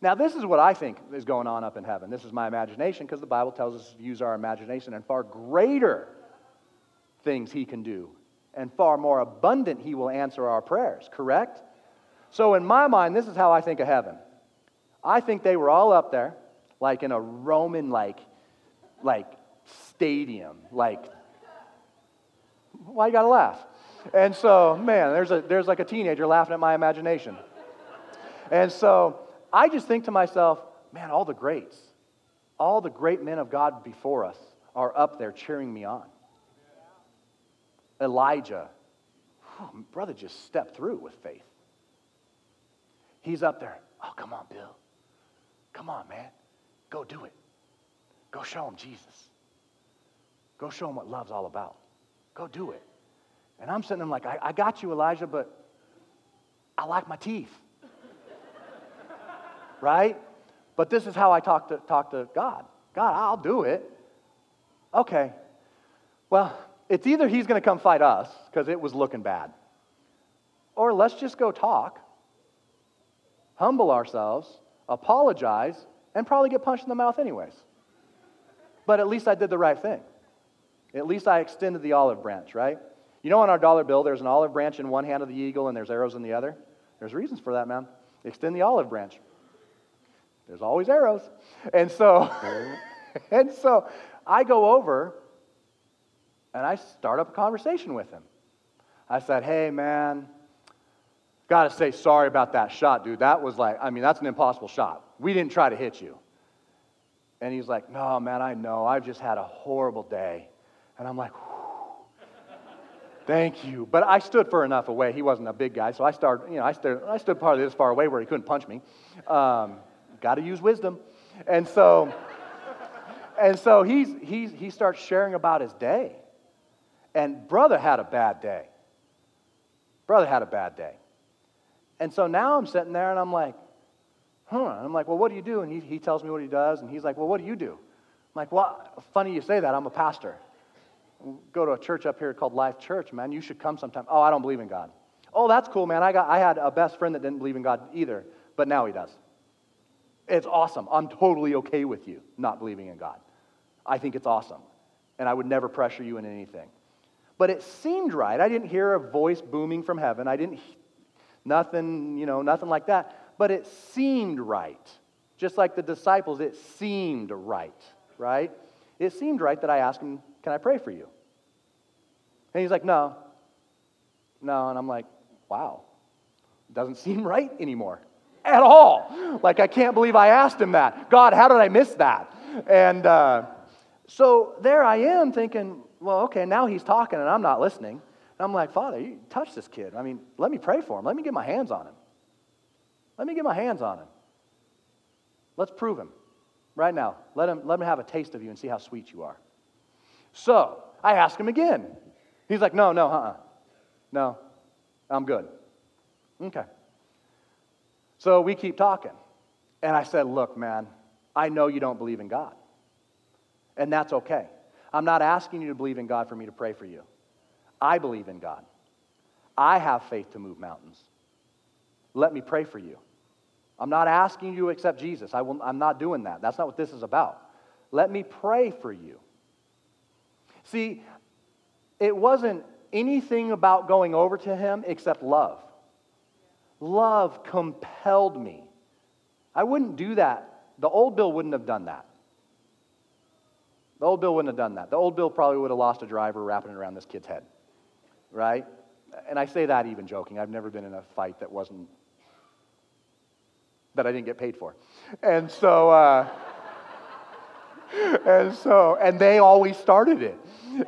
Now, 0.00 0.14
this 0.14 0.34
is 0.34 0.46
what 0.46 0.60
I 0.60 0.74
think 0.74 0.98
is 1.12 1.24
going 1.24 1.48
on 1.48 1.64
up 1.64 1.76
in 1.76 1.82
heaven. 1.82 2.08
This 2.08 2.24
is 2.24 2.32
my 2.32 2.46
imagination 2.46 3.06
because 3.06 3.20
the 3.20 3.26
Bible 3.26 3.50
tells 3.50 3.80
us 3.80 3.94
to 3.94 4.02
use 4.02 4.22
our 4.22 4.34
imagination 4.34 4.94
and 4.94 5.04
far 5.04 5.24
greater 5.24 6.08
things 7.24 7.50
he 7.50 7.64
can 7.64 7.82
do 7.82 8.10
and 8.54 8.72
far 8.72 8.96
more 8.96 9.20
abundant 9.20 9.80
he 9.82 9.94
will 9.94 10.10
answer 10.10 10.46
our 10.46 10.62
prayers, 10.62 11.08
correct? 11.10 11.60
So, 12.30 12.54
in 12.54 12.64
my 12.64 12.86
mind, 12.86 13.16
this 13.16 13.26
is 13.26 13.36
how 13.36 13.50
I 13.52 13.60
think 13.60 13.80
of 13.80 13.88
heaven. 13.88 14.16
I 15.02 15.20
think 15.20 15.42
they 15.42 15.56
were 15.56 15.70
all 15.70 15.92
up 15.92 16.10
there, 16.10 16.34
like 16.80 17.02
in 17.02 17.12
a 17.12 17.20
Roman, 17.20 17.90
like, 17.90 18.18
like 19.02 19.26
stadium, 19.90 20.56
like. 20.72 21.04
Why 22.84 23.06
you 23.06 23.12
gotta 23.12 23.28
laugh? 23.28 23.58
And 24.14 24.34
so, 24.34 24.76
man, 24.76 25.12
there's 25.12 25.30
a 25.30 25.40
there's 25.40 25.66
like 25.66 25.80
a 25.80 25.84
teenager 25.84 26.26
laughing 26.26 26.54
at 26.54 26.60
my 26.60 26.74
imagination. 26.74 27.36
And 28.50 28.72
so 28.72 29.20
I 29.52 29.68
just 29.68 29.86
think 29.86 30.04
to 30.04 30.10
myself, 30.10 30.60
man, 30.92 31.10
all 31.10 31.24
the 31.24 31.34
greats, 31.34 31.76
all 32.58 32.80
the 32.80 32.90
great 32.90 33.22
men 33.22 33.38
of 33.38 33.50
God 33.50 33.84
before 33.84 34.24
us 34.24 34.38
are 34.74 34.96
up 34.96 35.18
there 35.18 35.32
cheering 35.32 35.72
me 35.72 35.84
on. 35.84 36.04
Elijah, 38.00 38.68
brother 39.92 40.12
just 40.12 40.44
stepped 40.46 40.76
through 40.76 40.96
with 40.96 41.14
faith. 41.22 41.42
He's 43.20 43.42
up 43.42 43.60
there. 43.60 43.78
Oh, 44.02 44.12
come 44.16 44.32
on, 44.32 44.46
Bill. 44.48 44.77
Come 45.78 45.90
on, 45.90 46.08
man. 46.08 46.26
Go 46.90 47.04
do 47.04 47.24
it. 47.24 47.32
Go 48.32 48.42
show 48.42 48.66
him 48.66 48.74
Jesus. 48.74 49.28
Go 50.58 50.70
show 50.70 50.88
him 50.88 50.96
what 50.96 51.08
love's 51.08 51.30
all 51.30 51.46
about. 51.46 51.76
Go 52.34 52.48
do 52.48 52.72
it. 52.72 52.82
And 53.60 53.70
I'm 53.70 53.84
sitting 53.84 53.98
there 53.98 54.08
like, 54.08 54.26
I, 54.26 54.38
I 54.42 54.52
got 54.52 54.82
you, 54.82 54.90
Elijah, 54.90 55.28
but 55.28 55.64
I 56.76 56.84
like 56.84 57.08
my 57.08 57.14
teeth 57.14 57.52
right? 59.80 60.16
But 60.74 60.90
this 60.90 61.06
is 61.06 61.14
how 61.14 61.30
I 61.30 61.38
talk 61.38 61.68
to, 61.68 61.76
talk 61.86 62.10
to 62.10 62.28
God 62.34 62.64
God, 62.92 63.14
I'll 63.14 63.36
do 63.36 63.62
it. 63.62 63.88
Okay. 64.92 65.30
Well, 66.30 66.58
it's 66.88 67.06
either 67.06 67.28
he's 67.28 67.46
going 67.46 67.60
to 67.60 67.64
come 67.64 67.78
fight 67.78 68.02
us 68.02 68.28
because 68.50 68.66
it 68.66 68.80
was 68.80 68.92
looking 68.92 69.22
bad, 69.22 69.52
or 70.74 70.92
let's 70.92 71.14
just 71.14 71.38
go 71.38 71.52
talk, 71.52 72.00
humble 73.54 73.92
ourselves, 73.92 74.48
apologize, 74.88 75.86
and 76.14 76.26
probably 76.26 76.48
get 76.50 76.62
punched 76.62 76.84
in 76.84 76.88
the 76.88 76.94
mouth 76.94 77.18
anyways. 77.18 77.52
But 78.86 79.00
at 79.00 79.08
least 79.08 79.28
I 79.28 79.34
did 79.34 79.50
the 79.50 79.58
right 79.58 79.80
thing. 79.80 80.00
At 80.94 81.06
least 81.06 81.28
I 81.28 81.40
extended 81.40 81.82
the 81.82 81.92
olive 81.92 82.22
branch, 82.22 82.54
right? 82.54 82.78
You 83.22 83.30
know, 83.30 83.40
on 83.40 83.50
our 83.50 83.58
dollar 83.58 83.84
bill, 83.84 84.02
there's 84.02 84.20
an 84.20 84.26
olive 84.26 84.52
branch 84.52 84.80
in 84.80 84.88
one 84.88 85.04
hand 85.04 85.22
of 85.22 85.28
the 85.28 85.34
eagle 85.34 85.68
and 85.68 85.76
there's 85.76 85.90
arrows 85.90 86.14
in 86.14 86.22
the 86.22 86.32
other. 86.32 86.56
There's 86.98 87.12
reasons 87.12 87.40
for 87.40 87.52
that, 87.52 87.68
man. 87.68 87.86
Extend 88.24 88.56
the 88.56 88.62
olive 88.62 88.88
branch. 88.88 89.18
There's 90.48 90.62
always 90.62 90.88
arrows. 90.88 91.20
And 91.74 91.90
so, 91.90 92.30
and 93.30 93.52
so 93.52 93.88
I 94.26 94.44
go 94.44 94.76
over 94.76 95.14
and 96.54 96.64
I 96.64 96.76
start 96.76 97.20
up 97.20 97.28
a 97.28 97.32
conversation 97.32 97.94
with 97.94 98.10
him. 98.10 98.22
I 99.08 99.18
said, 99.20 99.42
hey, 99.42 99.70
man, 99.70 100.28
got 101.48 101.70
to 101.70 101.76
say 101.76 101.90
sorry 101.90 102.28
about 102.28 102.52
that 102.52 102.70
shot, 102.70 103.04
dude. 103.04 103.20
That 103.20 103.42
was 103.42 103.56
like, 103.56 103.78
I 103.82 103.90
mean, 103.90 104.02
that's 104.02 104.20
an 104.20 104.26
impossible 104.26 104.68
shot. 104.68 105.04
We 105.18 105.32
didn't 105.32 105.52
try 105.52 105.68
to 105.68 105.76
hit 105.76 106.00
you. 106.00 106.18
And 107.40 107.54
he's 107.54 107.68
like, 107.68 107.90
no, 107.90 108.18
man, 108.20 108.42
I 108.42 108.54
know. 108.54 108.84
I've 108.84 109.04
just 109.04 109.20
had 109.20 109.38
a 109.38 109.44
horrible 109.44 110.02
day. 110.02 110.48
And 110.98 111.06
I'm 111.06 111.16
like, 111.16 111.32
thank 113.26 113.64
you. 113.64 113.86
But 113.90 114.04
I 114.04 114.18
stood 114.18 114.50
far 114.50 114.64
enough 114.64 114.88
away. 114.88 115.12
He 115.12 115.22
wasn't 115.22 115.48
a 115.48 115.52
big 115.52 115.74
guy, 115.74 115.92
so 115.92 116.04
I 116.04 116.10
started, 116.10 116.50
you 116.50 116.58
know, 116.58 116.64
I 116.64 116.72
stood, 116.72 117.02
I 117.06 117.18
stood 117.18 117.38
part 117.38 117.58
of 117.58 117.64
this 117.64 117.74
far 117.74 117.90
away 117.90 118.08
where 118.08 118.20
he 118.20 118.26
couldn't 118.26 118.46
punch 118.46 118.66
me. 118.66 118.80
Um, 119.26 119.76
Got 120.20 120.36
to 120.36 120.42
use 120.42 120.60
wisdom. 120.60 120.98
And 121.46 121.66
so, 121.68 122.12
and 123.40 123.58
so 123.58 123.82
he's, 123.82 124.08
he's, 124.22 124.52
he 124.52 124.70
starts 124.70 125.00
sharing 125.00 125.34
about 125.34 125.60
his 125.60 125.72
day. 125.74 126.16
And 127.14 127.46
brother 127.48 127.78
had 127.78 128.00
a 128.00 128.04
bad 128.04 128.40
day. 128.40 128.66
Brother 130.06 130.26
had 130.26 130.42
a 130.42 130.46
bad 130.46 130.76
day. 130.76 130.94
And 132.00 132.12
so 132.12 132.26
now 132.26 132.56
I'm 132.56 132.66
sitting 132.66 132.92
there 132.92 133.10
and 133.10 133.18
I'm 133.18 133.32
like, 133.32 133.54
huh. 134.46 134.64
I'm 134.64 134.92
like, 134.92 135.08
well, 135.08 135.18
what 135.18 135.30
do 135.30 135.36
you 135.36 135.42
do? 135.42 135.60
And 135.62 135.72
he, 135.72 135.80
he 135.80 135.98
tells 135.98 136.22
me 136.22 136.30
what 136.30 136.40
he 136.40 136.46
does. 136.46 136.80
And 136.80 136.90
he's 136.90 137.04
like, 137.04 137.16
well, 137.16 137.28
what 137.28 137.40
do 137.40 137.46
you 137.46 137.56
do? 137.56 137.72
I'm 137.72 138.34
like, 138.34 138.52
well, 138.52 139.02
funny 139.12 139.34
you 139.34 139.40
say 139.40 139.60
that. 139.60 139.74
I'm 139.74 139.86
a 139.86 139.90
pastor. 139.90 140.36
Go 141.52 141.66
to 141.66 141.72
a 141.72 141.78
church 141.78 142.06
up 142.06 142.18
here 142.18 142.32
called 142.32 142.54
Life 142.54 142.78
Church, 142.78 143.12
man. 143.12 143.32
You 143.32 143.40
should 143.40 143.58
come 143.58 143.76
sometime. 143.76 144.04
Oh, 144.08 144.20
I 144.20 144.30
don't 144.30 144.42
believe 144.42 144.60
in 144.60 144.68
God. 144.68 144.90
Oh, 145.34 145.48
that's 145.48 145.68
cool, 145.68 145.86
man. 145.86 146.02
I, 146.02 146.12
got, 146.12 146.28
I 146.28 146.38
had 146.38 146.58
a 146.58 146.70
best 146.70 146.98
friend 146.98 147.14
that 147.14 147.22
didn't 147.22 147.38
believe 147.38 147.56
in 147.56 147.62
God 147.62 147.80
either, 147.92 148.24
but 148.56 148.68
now 148.68 148.86
he 148.86 148.92
does. 148.92 149.10
It's 150.28 150.46
awesome. 150.46 150.88
I'm 150.90 151.08
totally 151.08 151.54
okay 151.56 151.84
with 151.84 152.06
you 152.06 152.20
not 152.36 152.58
believing 152.58 152.88
in 152.88 152.96
God. 152.96 153.18
I 153.84 153.98
think 153.98 154.14
it's 154.14 154.26
awesome. 154.26 154.60
And 155.18 155.28
I 155.28 155.34
would 155.34 155.46
never 155.46 155.68
pressure 155.68 156.04
you 156.04 156.18
in 156.18 156.24
anything. 156.24 156.68
But 157.38 157.50
it 157.50 157.62
seemed 157.62 158.12
right. 158.12 158.40
I 158.40 158.48
didn't 158.48 158.68
hear 158.68 158.94
a 158.94 159.00
voice 159.00 159.40
booming 159.40 159.82
from 159.82 159.98
heaven. 159.98 160.28
I 160.28 160.36
didn't, 160.36 160.60
nothing, 161.48 162.16
you 162.16 162.26
know, 162.26 162.42
nothing 162.42 162.68
like 162.68 162.86
that. 162.86 163.34
But 163.38 163.50
it 163.50 163.66
seemed 163.66 164.38
right. 164.38 164.88
Just 165.36 165.56
like 165.56 165.74
the 165.74 165.82
disciples, 165.82 166.40
it 166.40 166.56
seemed 166.78 167.30
right, 167.30 167.80
right? 168.18 168.50
It 168.98 169.12
seemed 169.12 169.40
right 169.40 169.60
that 169.60 169.70
I 169.70 169.78
asked 169.78 170.00
him, 170.00 170.20
Can 170.42 170.52
I 170.52 170.58
pray 170.58 170.78
for 170.78 170.90
you? 170.90 171.08
And 172.54 172.62
he's 172.62 172.70
like, 172.70 172.84
No. 172.84 173.16
No. 174.42 174.68
And 174.68 174.78
I'm 174.78 174.88
like, 174.88 175.06
Wow. 175.48 175.82
Doesn't 176.72 176.96
seem 176.98 177.26
right 177.26 177.50
anymore 177.58 178.00
at 178.44 178.62
all. 178.62 179.40
Like, 179.42 179.60
I 179.60 179.66
can't 179.66 179.94
believe 179.94 180.16
I 180.16 180.28
asked 180.28 180.60
him 180.60 180.72
that. 180.72 181.10
God, 181.10 181.34
how 181.34 181.48
did 181.48 181.58
I 181.58 181.68
miss 181.68 181.90
that? 181.94 182.34
And 182.66 183.06
uh, 183.06 183.46
so 184.06 184.54
there 184.62 184.82
I 184.82 184.96
am 184.96 185.32
thinking, 185.32 185.82
well, 186.00 186.20
okay, 186.22 186.44
now 186.44 186.66
he's 186.66 186.82
talking 186.82 187.18
and 187.18 187.28
I'm 187.28 187.42
not 187.42 187.60
listening. 187.60 188.00
And 188.38 188.44
I'm 188.44 188.52
like, 188.52 188.72
Father, 188.72 189.00
you 189.00 189.18
touch 189.30 189.54
this 189.54 189.66
kid. 189.66 189.94
I 189.96 190.02
mean, 190.02 190.20
let 190.36 190.50
me 190.50 190.58
pray 190.58 190.80
for 190.80 190.98
him. 190.98 191.04
Let 191.04 191.16
me 191.16 191.22
get 191.22 191.34
my 191.34 191.44
hands 191.44 191.70
on 191.70 191.86
him. 191.86 191.94
Let 193.16 193.26
me 193.26 193.34
get 193.34 193.44
my 193.44 193.54
hands 193.54 193.82
on 193.82 193.98
him. 193.98 194.06
Let's 195.56 195.72
prove 195.76 195.98
him 195.98 196.10
right 196.76 196.94
now. 196.94 197.16
Let 197.34 197.48
him, 197.48 197.62
let 197.64 197.80
him 197.80 197.86
have 197.86 197.98
a 197.98 198.04
taste 198.04 198.36
of 198.36 198.42
you 198.42 198.50
and 198.50 198.58
see 198.58 198.68
how 198.68 198.78
sweet 198.78 199.10
you 199.12 199.24
are. 199.24 199.36
So 200.32 200.84
I 201.02 201.14
ask 201.14 201.38
him 201.38 201.48
again. 201.48 201.86
He's 202.48 202.60
like, 202.60 202.74
No, 202.74 202.92
no, 202.92 203.08
uh 203.08 203.10
uh 203.10 203.36
No, 204.12 204.38
I'm 205.10 205.26
good. 205.26 205.48
Okay. 206.40 206.64
So 208.18 208.40
we 208.40 208.54
keep 208.54 208.76
talking. 208.76 209.12
And 209.82 209.96
I 209.96 210.04
said, 210.04 210.26
Look, 210.26 210.56
man, 210.56 210.86
I 211.34 211.48
know 211.48 211.66
you 211.66 211.80
don't 211.80 211.98
believe 211.98 212.20
in 212.20 212.28
God. 212.28 212.54
And 213.76 213.92
that's 213.92 214.12
okay. 214.12 214.46
I'm 214.92 215.04
not 215.04 215.22
asking 215.22 215.62
you 215.62 215.68
to 215.68 215.74
believe 215.74 215.98
in 215.98 216.06
God 216.06 216.28
for 216.28 216.36
me 216.36 216.46
to 216.46 216.52
pray 216.52 216.72
for 216.72 216.86
you. 216.86 217.02
I 217.80 217.98
believe 217.98 218.28
in 218.28 218.38
God. 218.38 218.64
I 219.56 219.78
have 219.78 220.04
faith 220.04 220.32
to 220.32 220.38
move 220.38 220.58
mountains. 220.58 220.98
Let 222.14 222.32
me 222.32 222.40
pray 222.40 222.64
for 222.64 222.78
you. 222.78 222.98
I'm 223.78 223.90
not 223.90 224.08
asking 224.08 224.54
you 224.54 224.60
to 224.60 224.70
accept 224.70 225.00
Jesus. 225.00 225.34
I 225.34 225.42
will, 225.42 225.60
I'm 225.62 225.78
not 225.78 225.98
doing 225.98 226.24
that. 226.24 226.40
That's 226.40 226.58
not 226.58 226.66
what 226.66 226.76
this 226.76 226.92
is 226.92 227.02
about. 227.02 227.40
Let 227.92 228.10
me 228.10 228.22
pray 228.22 228.70
for 228.70 228.92
you. 228.92 229.18
See, 230.64 231.02
it 231.98 232.16
wasn't 232.16 232.64
anything 232.92 233.52
about 233.52 233.88
going 233.88 234.14
over 234.14 234.36
to 234.38 234.56
him 234.56 234.84
except 234.86 235.22
love. 235.22 235.62
Love 236.80 237.42
compelled 237.44 238.40
me. 238.42 238.64
I 239.54 239.64
wouldn't 239.64 239.96
do 239.96 240.14
that. 240.16 240.60
The 240.78 240.88
old 240.88 241.16
Bill 241.16 241.32
wouldn't 241.32 241.54
have 241.54 241.66
done 241.66 241.86
that. 241.86 242.04
The 243.98 244.06
old 244.06 244.20
Bill 244.20 244.34
wouldn't 244.34 244.50
have 244.50 244.56
done 244.56 244.76
that. 244.76 244.90
The 244.90 244.96
old 244.96 245.16
Bill 245.16 245.30
probably 245.30 245.58
would 245.58 245.70
have 245.70 245.78
lost 245.78 246.02
a 246.02 246.06
driver 246.06 246.44
wrapping 246.44 246.70
it 246.70 246.74
around 246.74 246.94
this 246.94 247.06
kid's 247.06 247.26
head, 247.26 247.42
right? 248.30 248.64
And 249.28 249.38
I 249.38 249.46
say 249.46 249.66
that 249.66 249.86
even 249.86 250.06
joking. 250.06 250.38
I've 250.38 250.50
never 250.50 250.70
been 250.70 250.84
in 250.84 250.94
a 250.94 251.02
fight 251.16 251.40
that 251.40 251.50
wasn't, 251.50 251.88
that 253.94 254.06
I 254.06 254.12
didn't 254.12 254.26
get 254.26 254.38
paid 254.38 254.56
for. 254.56 254.76
And 255.22 255.50
so, 255.50 255.90
uh, 255.90 256.28
and 258.26 258.54
so, 258.54 258.98
and 259.00 259.18
they 259.18 259.38
always 259.38 259.76
started 259.76 260.22
it. 260.22 260.38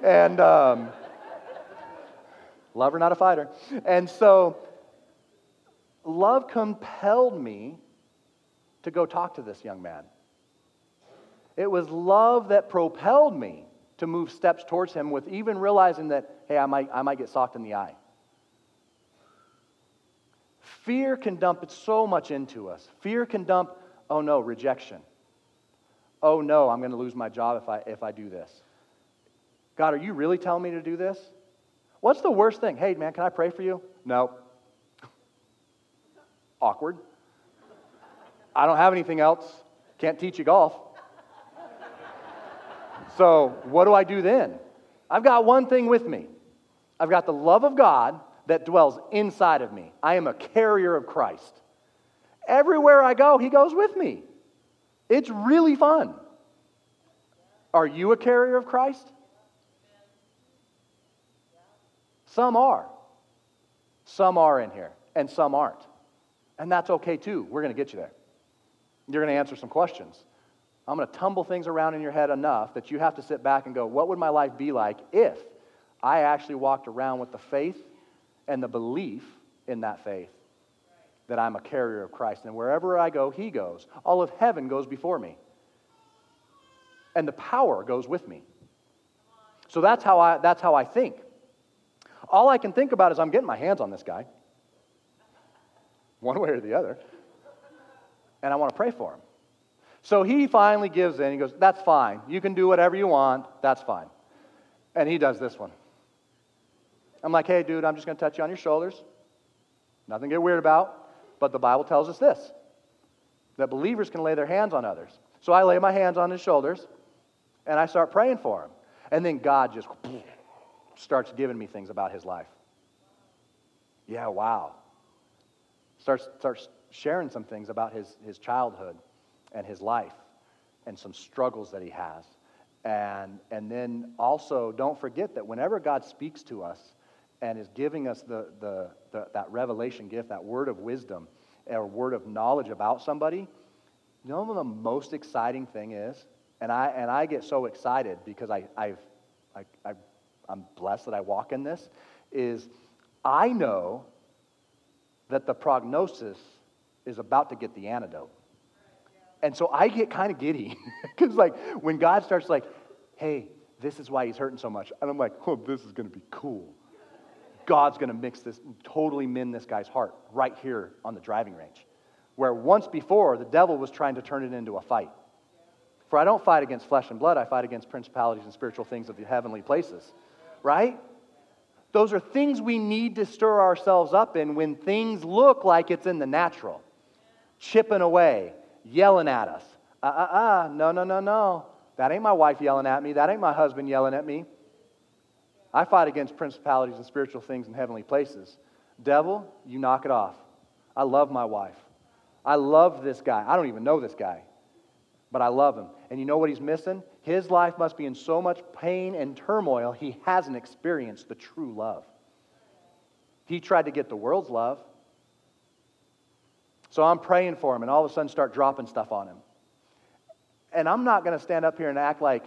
And, 0.02 0.40
um, 0.40 0.90
lover, 2.74 2.98
not 2.98 3.12
a 3.12 3.16
fighter. 3.16 3.48
And 3.84 4.08
so, 4.08 4.56
love 6.04 6.48
compelled 6.48 7.40
me 7.40 7.78
to 8.82 8.90
go 8.90 9.06
talk 9.06 9.34
to 9.34 9.42
this 9.42 9.64
young 9.64 9.82
man. 9.82 10.04
It 11.56 11.70
was 11.70 11.88
love 11.88 12.48
that 12.48 12.68
propelled 12.70 13.38
me 13.38 13.64
to 14.00 14.06
move 14.06 14.30
steps 14.30 14.64
towards 14.66 14.92
him 14.92 15.10
with 15.10 15.28
even 15.28 15.58
realizing 15.58 16.08
that, 16.08 16.30
hey, 16.48 16.56
I 16.58 16.66
might, 16.66 16.88
I 16.92 17.02
might 17.02 17.18
get 17.18 17.28
socked 17.28 17.54
in 17.54 17.62
the 17.62 17.74
eye. 17.74 17.94
Fear 20.84 21.18
can 21.18 21.36
dump 21.36 21.70
so 21.70 22.06
much 22.06 22.30
into 22.30 22.68
us. 22.68 22.88
Fear 23.00 23.26
can 23.26 23.44
dump, 23.44 23.72
oh 24.08 24.22
no, 24.22 24.40
rejection. 24.40 25.02
Oh 26.22 26.40
no, 26.40 26.70
I'm 26.70 26.78
going 26.78 26.92
to 26.92 26.96
lose 26.96 27.14
my 27.14 27.28
job 27.28 27.62
if 27.62 27.68
I, 27.68 27.82
if 27.86 28.02
I 28.02 28.10
do 28.10 28.30
this. 28.30 28.50
God, 29.76 29.92
are 29.92 29.98
you 29.98 30.14
really 30.14 30.38
telling 30.38 30.62
me 30.62 30.70
to 30.70 30.82
do 30.82 30.96
this? 30.96 31.18
What's 32.00 32.22
the 32.22 32.30
worst 32.30 32.60
thing? 32.60 32.78
Hey, 32.78 32.94
man, 32.94 33.12
can 33.12 33.24
I 33.24 33.28
pray 33.28 33.50
for 33.50 33.62
you? 33.62 33.82
No. 34.06 34.30
Awkward. 36.62 36.96
I 38.56 38.64
don't 38.64 38.78
have 38.78 38.94
anything 38.94 39.20
else. 39.20 39.44
Can't 39.98 40.18
teach 40.18 40.38
you 40.38 40.44
golf. 40.44 40.74
So, 43.20 43.58
what 43.64 43.84
do 43.84 43.92
I 43.92 44.04
do 44.04 44.22
then? 44.22 44.54
I've 45.10 45.22
got 45.22 45.44
one 45.44 45.66
thing 45.66 45.88
with 45.88 46.08
me 46.08 46.24
I've 46.98 47.10
got 47.10 47.26
the 47.26 47.34
love 47.34 47.64
of 47.64 47.76
God 47.76 48.18
that 48.46 48.64
dwells 48.64 48.98
inside 49.12 49.60
of 49.60 49.74
me. 49.74 49.92
I 50.02 50.14
am 50.14 50.26
a 50.26 50.32
carrier 50.32 50.96
of 50.96 51.06
Christ. 51.06 51.60
Everywhere 52.48 53.02
I 53.02 53.12
go, 53.12 53.36
He 53.36 53.50
goes 53.50 53.74
with 53.74 53.94
me. 53.94 54.22
It's 55.10 55.28
really 55.28 55.76
fun. 55.76 56.14
Are 57.74 57.86
you 57.86 58.12
a 58.12 58.16
carrier 58.16 58.56
of 58.56 58.64
Christ? 58.64 59.06
Some 62.24 62.56
are. 62.56 62.86
Some 64.06 64.38
are 64.38 64.60
in 64.60 64.70
here, 64.70 64.92
and 65.14 65.28
some 65.28 65.54
aren't. 65.54 65.86
And 66.58 66.72
that's 66.72 66.88
okay 66.88 67.18
too. 67.18 67.42
We're 67.50 67.60
going 67.60 67.74
to 67.74 67.76
get 67.76 67.92
you 67.92 67.98
there. 67.98 68.12
You're 69.08 69.22
going 69.22 69.34
to 69.34 69.38
answer 69.38 69.56
some 69.56 69.68
questions. 69.68 70.24
I'm 70.90 70.96
going 70.96 71.06
to 71.06 71.14
tumble 71.16 71.44
things 71.44 71.68
around 71.68 71.94
in 71.94 72.00
your 72.00 72.10
head 72.10 72.30
enough 72.30 72.74
that 72.74 72.90
you 72.90 72.98
have 72.98 73.14
to 73.14 73.22
sit 73.22 73.44
back 73.44 73.66
and 73.66 73.74
go, 73.76 73.86
what 73.86 74.08
would 74.08 74.18
my 74.18 74.28
life 74.28 74.58
be 74.58 74.72
like 74.72 74.98
if 75.12 75.38
I 76.02 76.22
actually 76.22 76.56
walked 76.56 76.88
around 76.88 77.20
with 77.20 77.30
the 77.30 77.38
faith 77.38 77.80
and 78.48 78.60
the 78.60 78.66
belief 78.66 79.22
in 79.68 79.82
that 79.82 80.02
faith 80.02 80.30
that 81.28 81.38
I'm 81.38 81.54
a 81.54 81.60
carrier 81.60 82.02
of 82.02 82.10
Christ? 82.10 82.44
And 82.44 82.56
wherever 82.56 82.98
I 82.98 83.08
go, 83.08 83.30
He 83.30 83.52
goes. 83.52 83.86
All 84.04 84.20
of 84.20 84.30
heaven 84.30 84.66
goes 84.66 84.84
before 84.84 85.16
me. 85.20 85.38
And 87.14 87.28
the 87.28 87.32
power 87.32 87.84
goes 87.84 88.08
with 88.08 88.26
me. 88.26 88.42
So 89.68 89.80
that's 89.80 90.02
how 90.02 90.18
I, 90.18 90.38
that's 90.38 90.60
how 90.60 90.74
I 90.74 90.82
think. 90.82 91.14
All 92.28 92.48
I 92.48 92.58
can 92.58 92.72
think 92.72 92.90
about 92.90 93.12
is 93.12 93.20
I'm 93.20 93.30
getting 93.30 93.46
my 93.46 93.56
hands 93.56 93.80
on 93.80 93.92
this 93.92 94.02
guy, 94.02 94.26
one 96.18 96.40
way 96.40 96.50
or 96.50 96.60
the 96.60 96.74
other, 96.74 96.98
and 98.42 98.52
I 98.52 98.56
want 98.56 98.70
to 98.70 98.76
pray 98.76 98.90
for 98.90 99.12
him. 99.12 99.20
So 100.02 100.22
he 100.22 100.46
finally 100.46 100.88
gives 100.88 101.20
in. 101.20 101.32
He 101.32 101.38
goes, 101.38 101.52
That's 101.58 101.80
fine. 101.82 102.20
You 102.28 102.40
can 102.40 102.54
do 102.54 102.66
whatever 102.68 102.96
you 102.96 103.06
want. 103.06 103.46
That's 103.62 103.82
fine. 103.82 104.06
And 104.94 105.08
he 105.08 105.18
does 105.18 105.38
this 105.38 105.58
one. 105.58 105.70
I'm 107.22 107.32
like, 107.32 107.46
Hey, 107.46 107.62
dude, 107.62 107.84
I'm 107.84 107.94
just 107.94 108.06
going 108.06 108.16
to 108.16 108.20
touch 108.20 108.38
you 108.38 108.44
on 108.44 108.50
your 108.50 108.56
shoulders. 108.56 109.02
Nothing 110.08 110.30
to 110.30 110.34
get 110.34 110.42
weird 110.42 110.58
about. 110.58 110.96
But 111.38 111.52
the 111.52 111.58
Bible 111.58 111.84
tells 111.84 112.08
us 112.08 112.18
this 112.18 112.52
that 113.56 113.68
believers 113.68 114.08
can 114.08 114.22
lay 114.22 114.34
their 114.34 114.46
hands 114.46 114.72
on 114.72 114.86
others. 114.86 115.10
So 115.40 115.52
I 115.52 115.64
lay 115.64 115.78
my 115.78 115.92
hands 115.92 116.16
on 116.16 116.30
his 116.30 116.40
shoulders 116.40 116.86
and 117.66 117.78
I 117.78 117.86
start 117.86 118.10
praying 118.10 118.38
for 118.38 118.64
him. 118.64 118.70
And 119.10 119.24
then 119.24 119.38
God 119.38 119.74
just 119.74 119.86
starts 120.96 121.32
giving 121.36 121.58
me 121.58 121.66
things 121.66 121.90
about 121.90 122.10
his 122.10 122.24
life. 122.24 122.46
Yeah, 124.06 124.28
wow. 124.28 124.76
Starts, 125.98 126.28
starts 126.38 126.68
sharing 126.90 127.28
some 127.28 127.44
things 127.44 127.68
about 127.68 127.92
his, 127.92 128.16
his 128.24 128.38
childhood 128.38 128.96
and 129.52 129.66
his 129.66 129.80
life 129.80 130.12
and 130.86 130.98
some 130.98 131.12
struggles 131.12 131.70
that 131.70 131.82
he 131.82 131.90
has. 131.90 132.24
And, 132.84 133.38
and 133.50 133.70
then 133.70 134.12
also, 134.18 134.72
don't 134.72 134.98
forget 134.98 135.34
that 135.34 135.46
whenever 135.46 135.78
God 135.78 136.04
speaks 136.04 136.42
to 136.44 136.62
us 136.62 136.94
and 137.42 137.58
is 137.58 137.68
giving 137.74 138.08
us 138.08 138.22
the, 138.22 138.48
the, 138.60 138.90
the, 139.12 139.26
that 139.34 139.50
revelation 139.50 140.08
gift, 140.08 140.28
that 140.30 140.44
word 140.44 140.68
of 140.68 140.78
wisdom, 140.78 141.28
or 141.66 141.86
word 141.86 142.14
of 142.14 142.26
knowledge 142.26 142.68
about 142.68 143.02
somebody, 143.02 143.46
you 144.24 144.30
know 144.30 144.52
the 144.54 144.64
most 144.64 145.12
exciting 145.12 145.66
thing 145.66 145.92
is? 145.92 146.26
And 146.60 146.70
I, 146.70 146.92
and 146.94 147.10
I 147.10 147.26
get 147.26 147.44
so 147.44 147.66
excited 147.66 148.18
because 148.24 148.50
I, 148.50 148.64
I've, 148.76 148.98
I, 149.54 149.64
I, 149.84 149.92
I'm 150.48 150.64
blessed 150.76 151.06
that 151.06 151.14
I 151.14 151.20
walk 151.20 151.52
in 151.52 151.62
this, 151.62 151.88
is 152.32 152.68
I 153.24 153.48
know 153.48 154.04
that 155.28 155.46
the 155.46 155.54
prognosis 155.54 156.38
is 157.06 157.18
about 157.18 157.50
to 157.50 157.56
get 157.56 157.74
the 157.74 157.88
antidote. 157.88 158.30
And 159.42 159.56
so 159.56 159.70
I 159.72 159.88
get 159.88 160.10
kind 160.10 160.30
of 160.30 160.38
giddy 160.38 160.76
because, 161.02 161.34
like, 161.34 161.56
when 161.82 161.98
God 161.98 162.24
starts, 162.24 162.48
like, 162.48 162.64
hey, 163.16 163.48
this 163.80 163.98
is 163.98 164.10
why 164.10 164.26
he's 164.26 164.36
hurting 164.36 164.58
so 164.58 164.70
much. 164.70 164.92
And 165.00 165.10
I'm 165.10 165.18
like, 165.18 165.32
oh, 165.46 165.56
this 165.56 165.82
is 165.84 165.92
going 165.92 166.08
to 166.08 166.14
be 166.14 166.22
cool. 166.30 166.74
God's 167.66 167.98
going 167.98 168.08
to 168.08 168.14
mix 168.14 168.40
this, 168.40 168.60
totally 168.84 169.26
mend 169.26 169.54
this 169.54 169.64
guy's 169.64 169.88
heart 169.88 170.14
right 170.32 170.56
here 170.62 170.92
on 171.04 171.14
the 171.14 171.20
driving 171.20 171.54
range. 171.54 171.86
Where 172.36 172.52
once 172.52 172.86
before, 172.86 173.36
the 173.36 173.44
devil 173.44 173.76
was 173.76 173.90
trying 173.90 174.14
to 174.16 174.22
turn 174.22 174.44
it 174.44 174.52
into 174.52 174.76
a 174.76 174.80
fight. 174.80 175.10
For 176.08 176.18
I 176.18 176.24
don't 176.24 176.44
fight 176.44 176.62
against 176.62 176.88
flesh 176.88 177.10
and 177.10 177.18
blood, 177.18 177.36
I 177.36 177.44
fight 177.44 177.64
against 177.64 177.88
principalities 177.88 178.44
and 178.44 178.52
spiritual 178.52 178.84
things 178.84 179.08
of 179.08 179.16
the 179.16 179.24
heavenly 179.24 179.62
places. 179.62 180.12
Right? 180.62 180.98
Those 181.92 182.12
are 182.12 182.20
things 182.20 182.60
we 182.60 182.78
need 182.78 183.16
to 183.16 183.26
stir 183.26 183.60
ourselves 183.60 184.12
up 184.12 184.36
in 184.36 184.54
when 184.54 184.74
things 184.74 185.24
look 185.24 185.64
like 185.64 185.90
it's 185.90 186.06
in 186.06 186.18
the 186.18 186.26
natural, 186.26 186.82
chipping 187.58 188.00
away, 188.00 188.52
yelling 188.90 189.28
at 189.28 189.48
us. 189.48 189.64
Uh 190.02 190.06
uh 190.06 190.10
uh, 190.10 190.68
no, 190.72 190.92
no, 190.92 191.04
no, 191.04 191.20
no. 191.20 191.66
That 191.96 192.12
ain't 192.12 192.22
my 192.22 192.32
wife 192.32 192.60
yelling 192.60 192.86
at 192.86 193.02
me. 193.02 193.12
That 193.12 193.30
ain't 193.30 193.40
my 193.40 193.52
husband 193.52 193.88
yelling 193.88 194.14
at 194.14 194.26
me. 194.26 194.44
I 195.72 195.84
fight 195.84 196.08
against 196.08 196.36
principalities 196.36 196.96
and 196.96 197.06
spiritual 197.06 197.40
things 197.40 197.68
in 197.68 197.74
heavenly 197.74 198.02
places. 198.02 198.58
Devil, 199.02 199.46
you 199.66 199.78
knock 199.78 200.04
it 200.04 200.10
off. 200.10 200.34
I 200.96 201.04
love 201.04 201.30
my 201.30 201.44
wife. 201.44 201.76
I 202.44 202.56
love 202.56 203.04
this 203.04 203.20
guy. 203.20 203.44
I 203.46 203.56
don't 203.56 203.68
even 203.68 203.84
know 203.84 204.00
this 204.00 204.14
guy, 204.14 204.42
but 205.30 205.42
I 205.42 205.48
love 205.48 205.76
him. 205.76 205.86
And 206.10 206.18
you 206.18 206.26
know 206.26 206.38
what 206.38 206.48
he's 206.48 206.60
missing? 206.60 207.02
His 207.22 207.50
life 207.50 207.78
must 207.78 207.96
be 207.96 208.06
in 208.06 208.14
so 208.14 208.40
much 208.40 208.60
pain 208.78 209.14
and 209.14 209.36
turmoil, 209.36 209.92
he 209.92 210.18
hasn't 210.24 210.56
experienced 210.56 211.28
the 211.28 211.34
true 211.34 211.74
love. 211.74 212.04
He 213.44 213.60
tried 213.60 213.86
to 213.86 213.90
get 213.90 214.08
the 214.08 214.16
world's 214.16 214.48
love. 214.48 214.78
So 216.90 217.04
I'm 217.04 217.18
praying 217.18 217.56
for 217.56 217.74
him, 217.74 217.82
and 217.82 217.90
all 217.90 218.04
of 218.04 218.10
a 218.10 218.14
sudden 218.14 218.28
start 218.28 218.52
dropping 218.52 218.86
stuff 218.86 219.12
on 219.12 219.28
him. 219.28 219.36
And 220.72 220.88
I'm 220.88 221.04
not 221.04 221.24
going 221.24 221.36
to 221.36 221.42
stand 221.42 221.64
up 221.64 221.78
here 221.78 221.88
and 221.88 221.98
act 221.98 222.20
like 222.20 222.44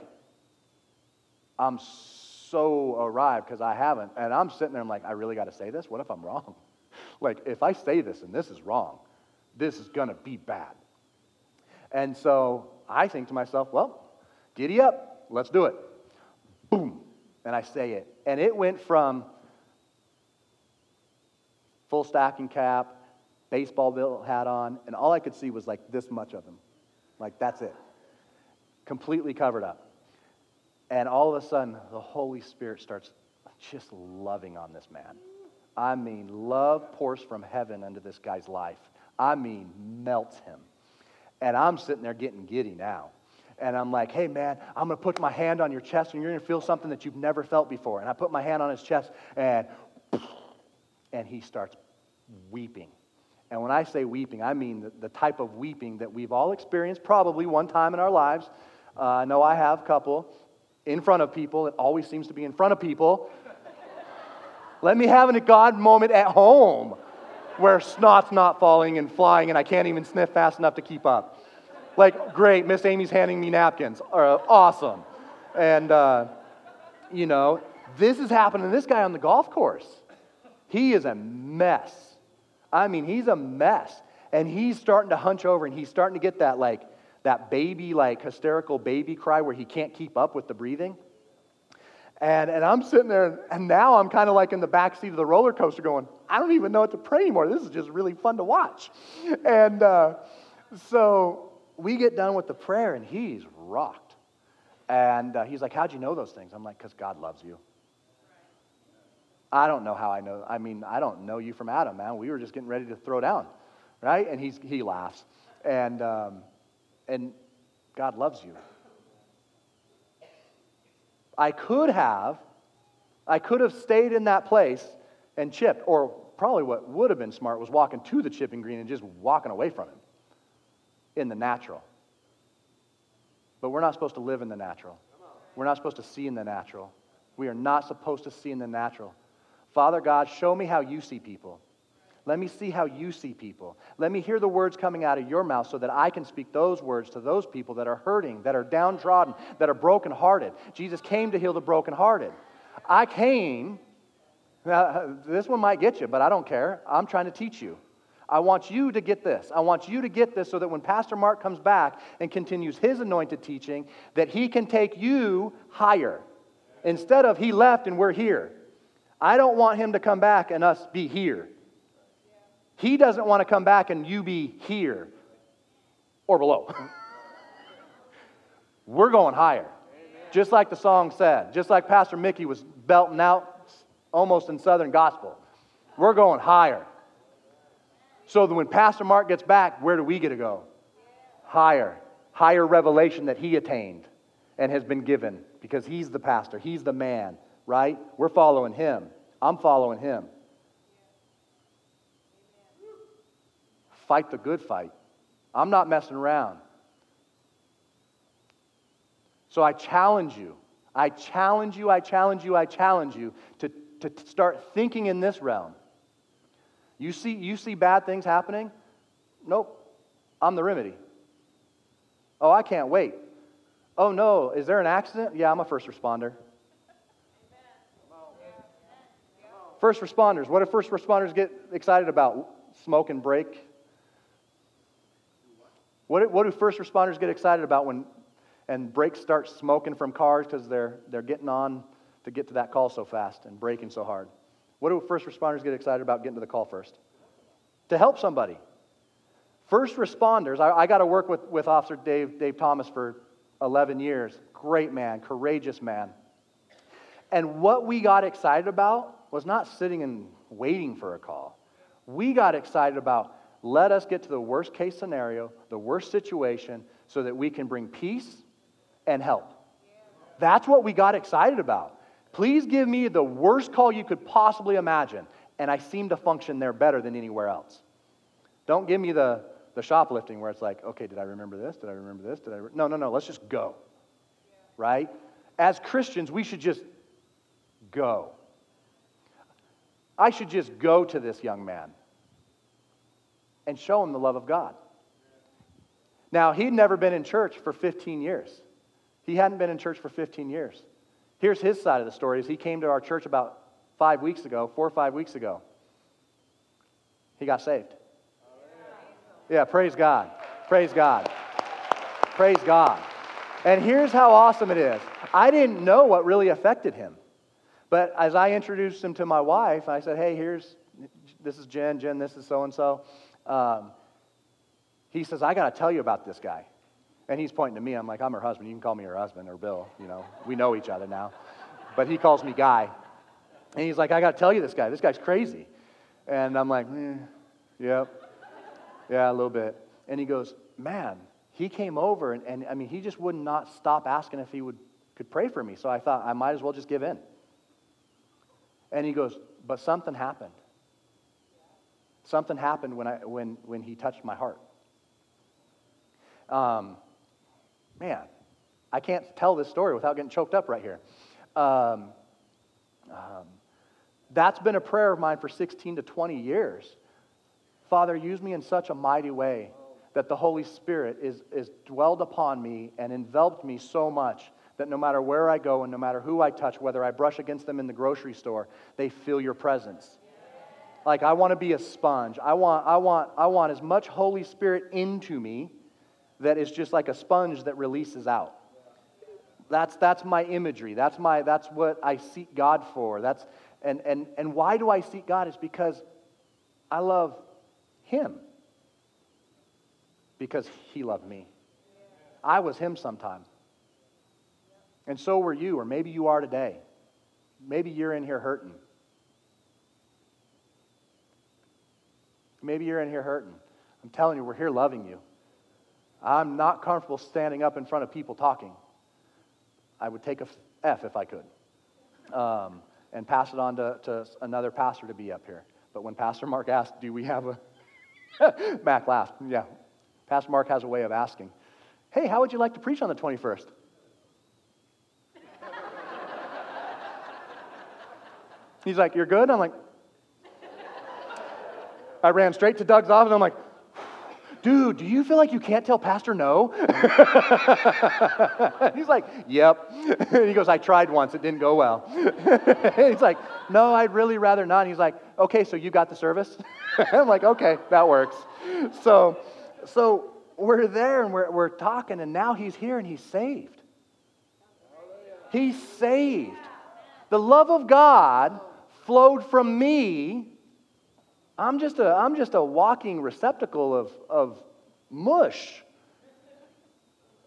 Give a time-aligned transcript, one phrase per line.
[1.58, 4.12] I'm so arrived because I haven't.
[4.18, 5.90] And I'm sitting there, I'm like, I really got to say this?
[5.90, 6.56] What if I'm wrong?
[7.22, 9.00] like, if I say this and this is wrong,
[9.56, 10.74] This is going to be bad.
[11.92, 14.04] And so I think to myself, well,
[14.56, 15.76] giddy up, let's do it.
[16.70, 17.02] Boom.
[17.46, 18.08] And I say it.
[18.26, 19.26] And it went from
[21.90, 22.96] full stacking cap,
[23.54, 26.56] baseball hat on, and all I could see was like this much of him.
[27.20, 27.76] Like, that's it.
[28.84, 29.92] Completely covered up.
[30.90, 33.12] And all of a sudden, the Holy Spirit starts
[33.72, 35.18] just loving on this man.
[35.78, 38.80] I mean, love pours from heaven into this guy's life.
[39.20, 39.70] I mean,
[40.04, 40.60] melts him.
[41.40, 43.12] And I'm sitting there getting giddy now.
[43.60, 46.24] And I'm like, hey, man, I'm going to put my hand on your chest and
[46.24, 48.02] you're going to feel something that you've never felt before.
[48.02, 49.68] And I put my hand on his chest and,
[51.12, 51.76] and he starts
[52.50, 52.90] weeping.
[53.54, 56.54] And when I say weeping, I mean the, the type of weeping that we've all
[56.54, 58.50] experienced probably one time in our lives.
[58.98, 60.26] Uh, I know I have a couple
[60.88, 61.68] in front of people.
[61.68, 63.30] It always seems to be in front of people.
[64.82, 66.96] Let me have a God moment at home
[67.58, 71.06] where snot's not falling and flying and I can't even sniff fast enough to keep
[71.06, 71.46] up.
[71.96, 74.02] Like, great, Miss Amy's handing me napkins.
[74.12, 75.04] Uh, awesome.
[75.56, 76.26] And, uh,
[77.12, 77.62] you know,
[78.00, 79.86] this is happening this guy on the golf course.
[80.70, 82.13] He is a mess.
[82.74, 84.02] I mean, he's a mess.
[84.34, 86.82] And he's starting to hunch over and he's starting to get that, like,
[87.22, 90.98] that baby, like, hysterical baby cry where he can't keep up with the breathing.
[92.20, 95.10] And, and I'm sitting there, and now I'm kind of like in the back seat
[95.10, 97.48] of the roller coaster going, I don't even know what to pray anymore.
[97.48, 98.92] This is just really fun to watch.
[99.46, 100.16] And uh,
[100.90, 104.16] so we get done with the prayer, and he's rocked.
[104.90, 106.54] And uh, he's like, How'd you know those things?
[106.54, 107.58] I'm like, Because God loves you.
[109.54, 110.44] I don't know how I know.
[110.50, 112.18] I mean, I don't know you from Adam, man.
[112.18, 113.46] We were just getting ready to throw down,
[114.02, 114.28] right?
[114.28, 115.24] And he's, he laughs.
[115.64, 116.40] And, um,
[117.08, 117.34] and
[117.96, 118.56] God loves you.
[121.38, 122.40] I could have,
[123.28, 124.84] I could have stayed in that place
[125.38, 128.80] and chipped, or probably what would have been smart was walking to the chipping green
[128.80, 130.00] and just walking away from him
[131.16, 131.84] in the natural.
[133.62, 134.98] But we're not supposed to live in the natural.
[135.56, 136.92] We're not supposed to see in the natural.
[137.38, 139.14] We are not supposed to see in the natural.
[139.74, 141.60] Father God, show me how you see people.
[142.26, 143.78] Let me see how you see people.
[143.98, 146.54] Let me hear the words coming out of your mouth so that I can speak
[146.54, 150.54] those words to those people that are hurting, that are downtrodden, that are brokenhearted.
[150.74, 152.32] Jesus came to heal the brokenhearted.
[152.88, 153.80] I came,
[154.64, 156.82] now, this one might get you, but I don't care.
[156.88, 157.78] I'm trying to teach you.
[158.30, 159.52] I want you to get this.
[159.54, 162.78] I want you to get this so that when Pastor Mark comes back and continues
[162.78, 166.22] his anointed teaching, that he can take you higher.
[166.86, 168.54] Instead of he left and we're here.
[169.24, 171.48] I don't want him to come back and us be here.
[172.76, 175.08] He doesn't want to come back and you be here
[176.28, 176.76] or below.
[178.86, 179.68] We're going higher.
[180.34, 183.70] Just like the song said, just like Pastor Mickey was belting out
[184.12, 185.38] almost in Southern gospel.
[185.96, 186.86] We're going higher.
[188.26, 190.64] So that when Pastor Mark gets back, where do we get to go?
[191.46, 191.98] Higher.
[192.34, 194.04] Higher revelation that he attained
[194.58, 197.98] and has been given because he's the pastor, he's the man, right?
[198.18, 199.08] We're following him.
[199.42, 200.26] I'm following him.
[204.08, 204.92] Fight the good fight.
[205.54, 206.60] I'm not messing around.
[209.50, 210.56] So I challenge you.
[210.96, 213.70] I challenge you, I challenge you, I challenge you to,
[214.02, 215.74] to start thinking in this realm.
[216.98, 218.72] You see, you see bad things happening?
[219.46, 219.80] Nope.
[220.42, 220.94] I'm the remedy.
[222.40, 223.16] Oh, I can't wait.
[223.98, 224.52] Oh, no.
[224.52, 225.36] Is there an accident?
[225.36, 226.34] Yeah, I'm a first responder.
[229.84, 230.48] First responders.
[230.48, 232.48] What do first responders get excited about?
[232.86, 233.68] Smoke and break
[236.08, 238.06] what, what do first responders get excited about when
[238.68, 241.84] and brakes start smoking from cars because they're, they're getting on
[242.24, 244.30] to get to that call so fast and braking so hard?
[244.80, 247.00] What do first responders get excited about getting to the call first?
[247.90, 248.58] To help somebody.
[249.70, 253.18] First responders, I, I got to work with, with Officer Dave, Dave Thomas for
[253.62, 254.40] 11 years.
[254.54, 256.12] Great man, courageous man.
[257.32, 261.58] And what we got excited about was not sitting and waiting for a call.
[262.06, 266.84] We got excited about let us get to the worst case scenario, the worst situation,
[267.08, 268.44] so that we can bring peace
[269.08, 269.52] and help.
[270.38, 272.00] That's what we got excited about.
[272.32, 275.26] Please give me the worst call you could possibly imagine,
[275.58, 277.82] and I seem to function there better than anywhere else.
[278.68, 281.76] Don't give me the, the shoplifting where it's like, okay, did I remember this?
[281.78, 282.40] Did I remember this?
[282.40, 282.58] Did I?
[282.58, 282.72] Re-?
[282.76, 283.10] No, no, no.
[283.10, 283.78] Let's just go.
[284.78, 285.10] Right?
[285.58, 286.82] As Christians, we should just
[287.90, 288.34] go.
[290.18, 291.92] I should just go to this young man
[293.66, 294.76] and show him the love of God.
[296.32, 298.50] Now, he'd never been in church for 15 years.
[299.24, 300.82] He hadn't been in church for 15 years.
[301.38, 303.60] Here's his side of the story is he came to our church about
[303.98, 305.62] five weeks ago, four or five weeks ago.
[307.40, 307.94] He got saved.
[309.50, 310.32] Yeah, praise God.
[310.68, 311.30] Praise God.
[312.36, 313.02] Praise God.
[313.66, 315.02] And here's how awesome it is
[315.34, 317.16] I didn't know what really affected him.
[317.94, 320.78] But as I introduced him to my wife, I said, hey, here's,
[321.44, 323.04] this is Jen, Jen, this is so and so.
[325.12, 326.66] He says, I got to tell you about this guy.
[327.30, 327.94] And he's pointing to me.
[327.94, 328.68] I'm like, I'm her husband.
[328.68, 329.88] You can call me her husband or Bill.
[330.00, 331.34] You know, we know each other now.
[331.96, 332.90] But he calls me Guy.
[333.76, 334.90] And he's like, I got to tell you this guy.
[334.90, 335.68] This guy's crazy.
[336.28, 337.14] And I'm like, eh,
[337.78, 338.12] yep.
[339.08, 339.78] Yeah, a little bit.
[340.08, 341.20] And he goes, man,
[341.52, 344.62] he came over and, and I mean, he just would not stop asking if he
[344.64, 344.80] would,
[345.14, 345.76] could pray for me.
[345.76, 347.20] So I thought I might as well just give in.
[348.94, 350.54] And he goes, but something happened.
[352.24, 354.60] Something happened when, I, when, when he touched my heart.
[356.48, 356.96] Um,
[358.00, 358.22] man,
[358.92, 361.00] I can't tell this story without getting choked up right here.
[361.56, 362.10] Um,
[363.12, 363.48] um,
[364.32, 366.96] that's been a prayer of mine for 16 to 20 years.
[367.90, 369.72] Father, use me in such a mighty way
[370.14, 374.90] that the Holy Spirit is, is dwelled upon me and enveloped me so much that
[374.90, 377.66] no matter where I go and no matter who I touch, whether I brush against
[377.66, 380.10] them in the grocery store, they feel your presence.
[381.06, 382.40] Like I want to be a sponge.
[382.42, 385.70] I want, I want, I want as much Holy Spirit into me
[386.40, 388.56] that is just like a sponge that releases out.
[389.70, 390.94] That's, that's my imagery.
[390.94, 393.22] That's, my, that's what I seek God for.
[393.22, 393.46] That's,
[393.82, 395.48] and, and, and why do I seek God?
[395.48, 396.02] Is because
[396.92, 397.38] I love
[398.04, 398.36] Him.
[400.38, 401.48] Because He loved me.
[402.44, 403.46] I was Him sometime.
[405.08, 406.78] And so were you, or maybe you are today.
[407.66, 408.72] Maybe you're in here hurting.
[412.62, 413.54] Maybe you're in here hurting.
[414.04, 415.20] I'm telling you, we're here loving you.
[416.22, 418.72] I'm not comfortable standing up in front of people talking.
[420.00, 420.48] I would take a
[420.84, 421.44] F if I could
[422.34, 425.64] um, and pass it on to, to another pastor to be up here.
[425.94, 427.60] But when Pastor Mark asked, Do we have a.
[428.84, 429.36] Mac laughed.
[429.48, 429.64] Yeah.
[430.28, 431.52] Pastor Mark has a way of asking,
[432.10, 433.66] Hey, how would you like to preach on the 21st?
[438.84, 439.50] He's like, You're good?
[439.50, 439.74] I'm like,
[442.24, 443.34] I ran straight to Doug's office.
[443.34, 443.56] I'm like,
[444.64, 446.72] dude, do you feel like you can't tell Pastor no?
[448.96, 449.92] He's like, yep.
[450.32, 452.10] And he goes, I tried once, it didn't go well.
[452.96, 453.38] He's like,
[453.70, 454.88] no, I'd really rather not.
[454.88, 456.58] He's like, okay, so you got the service?
[457.12, 458.38] I'm like, okay, that works.
[459.04, 459.38] So,
[459.86, 463.82] so we're there and we're, we're talking, and now he's here and he's saved.
[465.52, 466.56] He's saved.
[467.30, 468.62] The love of God
[469.06, 470.54] flowed from me
[471.58, 474.62] I'm just a, I'm just a walking receptacle of, of
[475.10, 475.84] mush.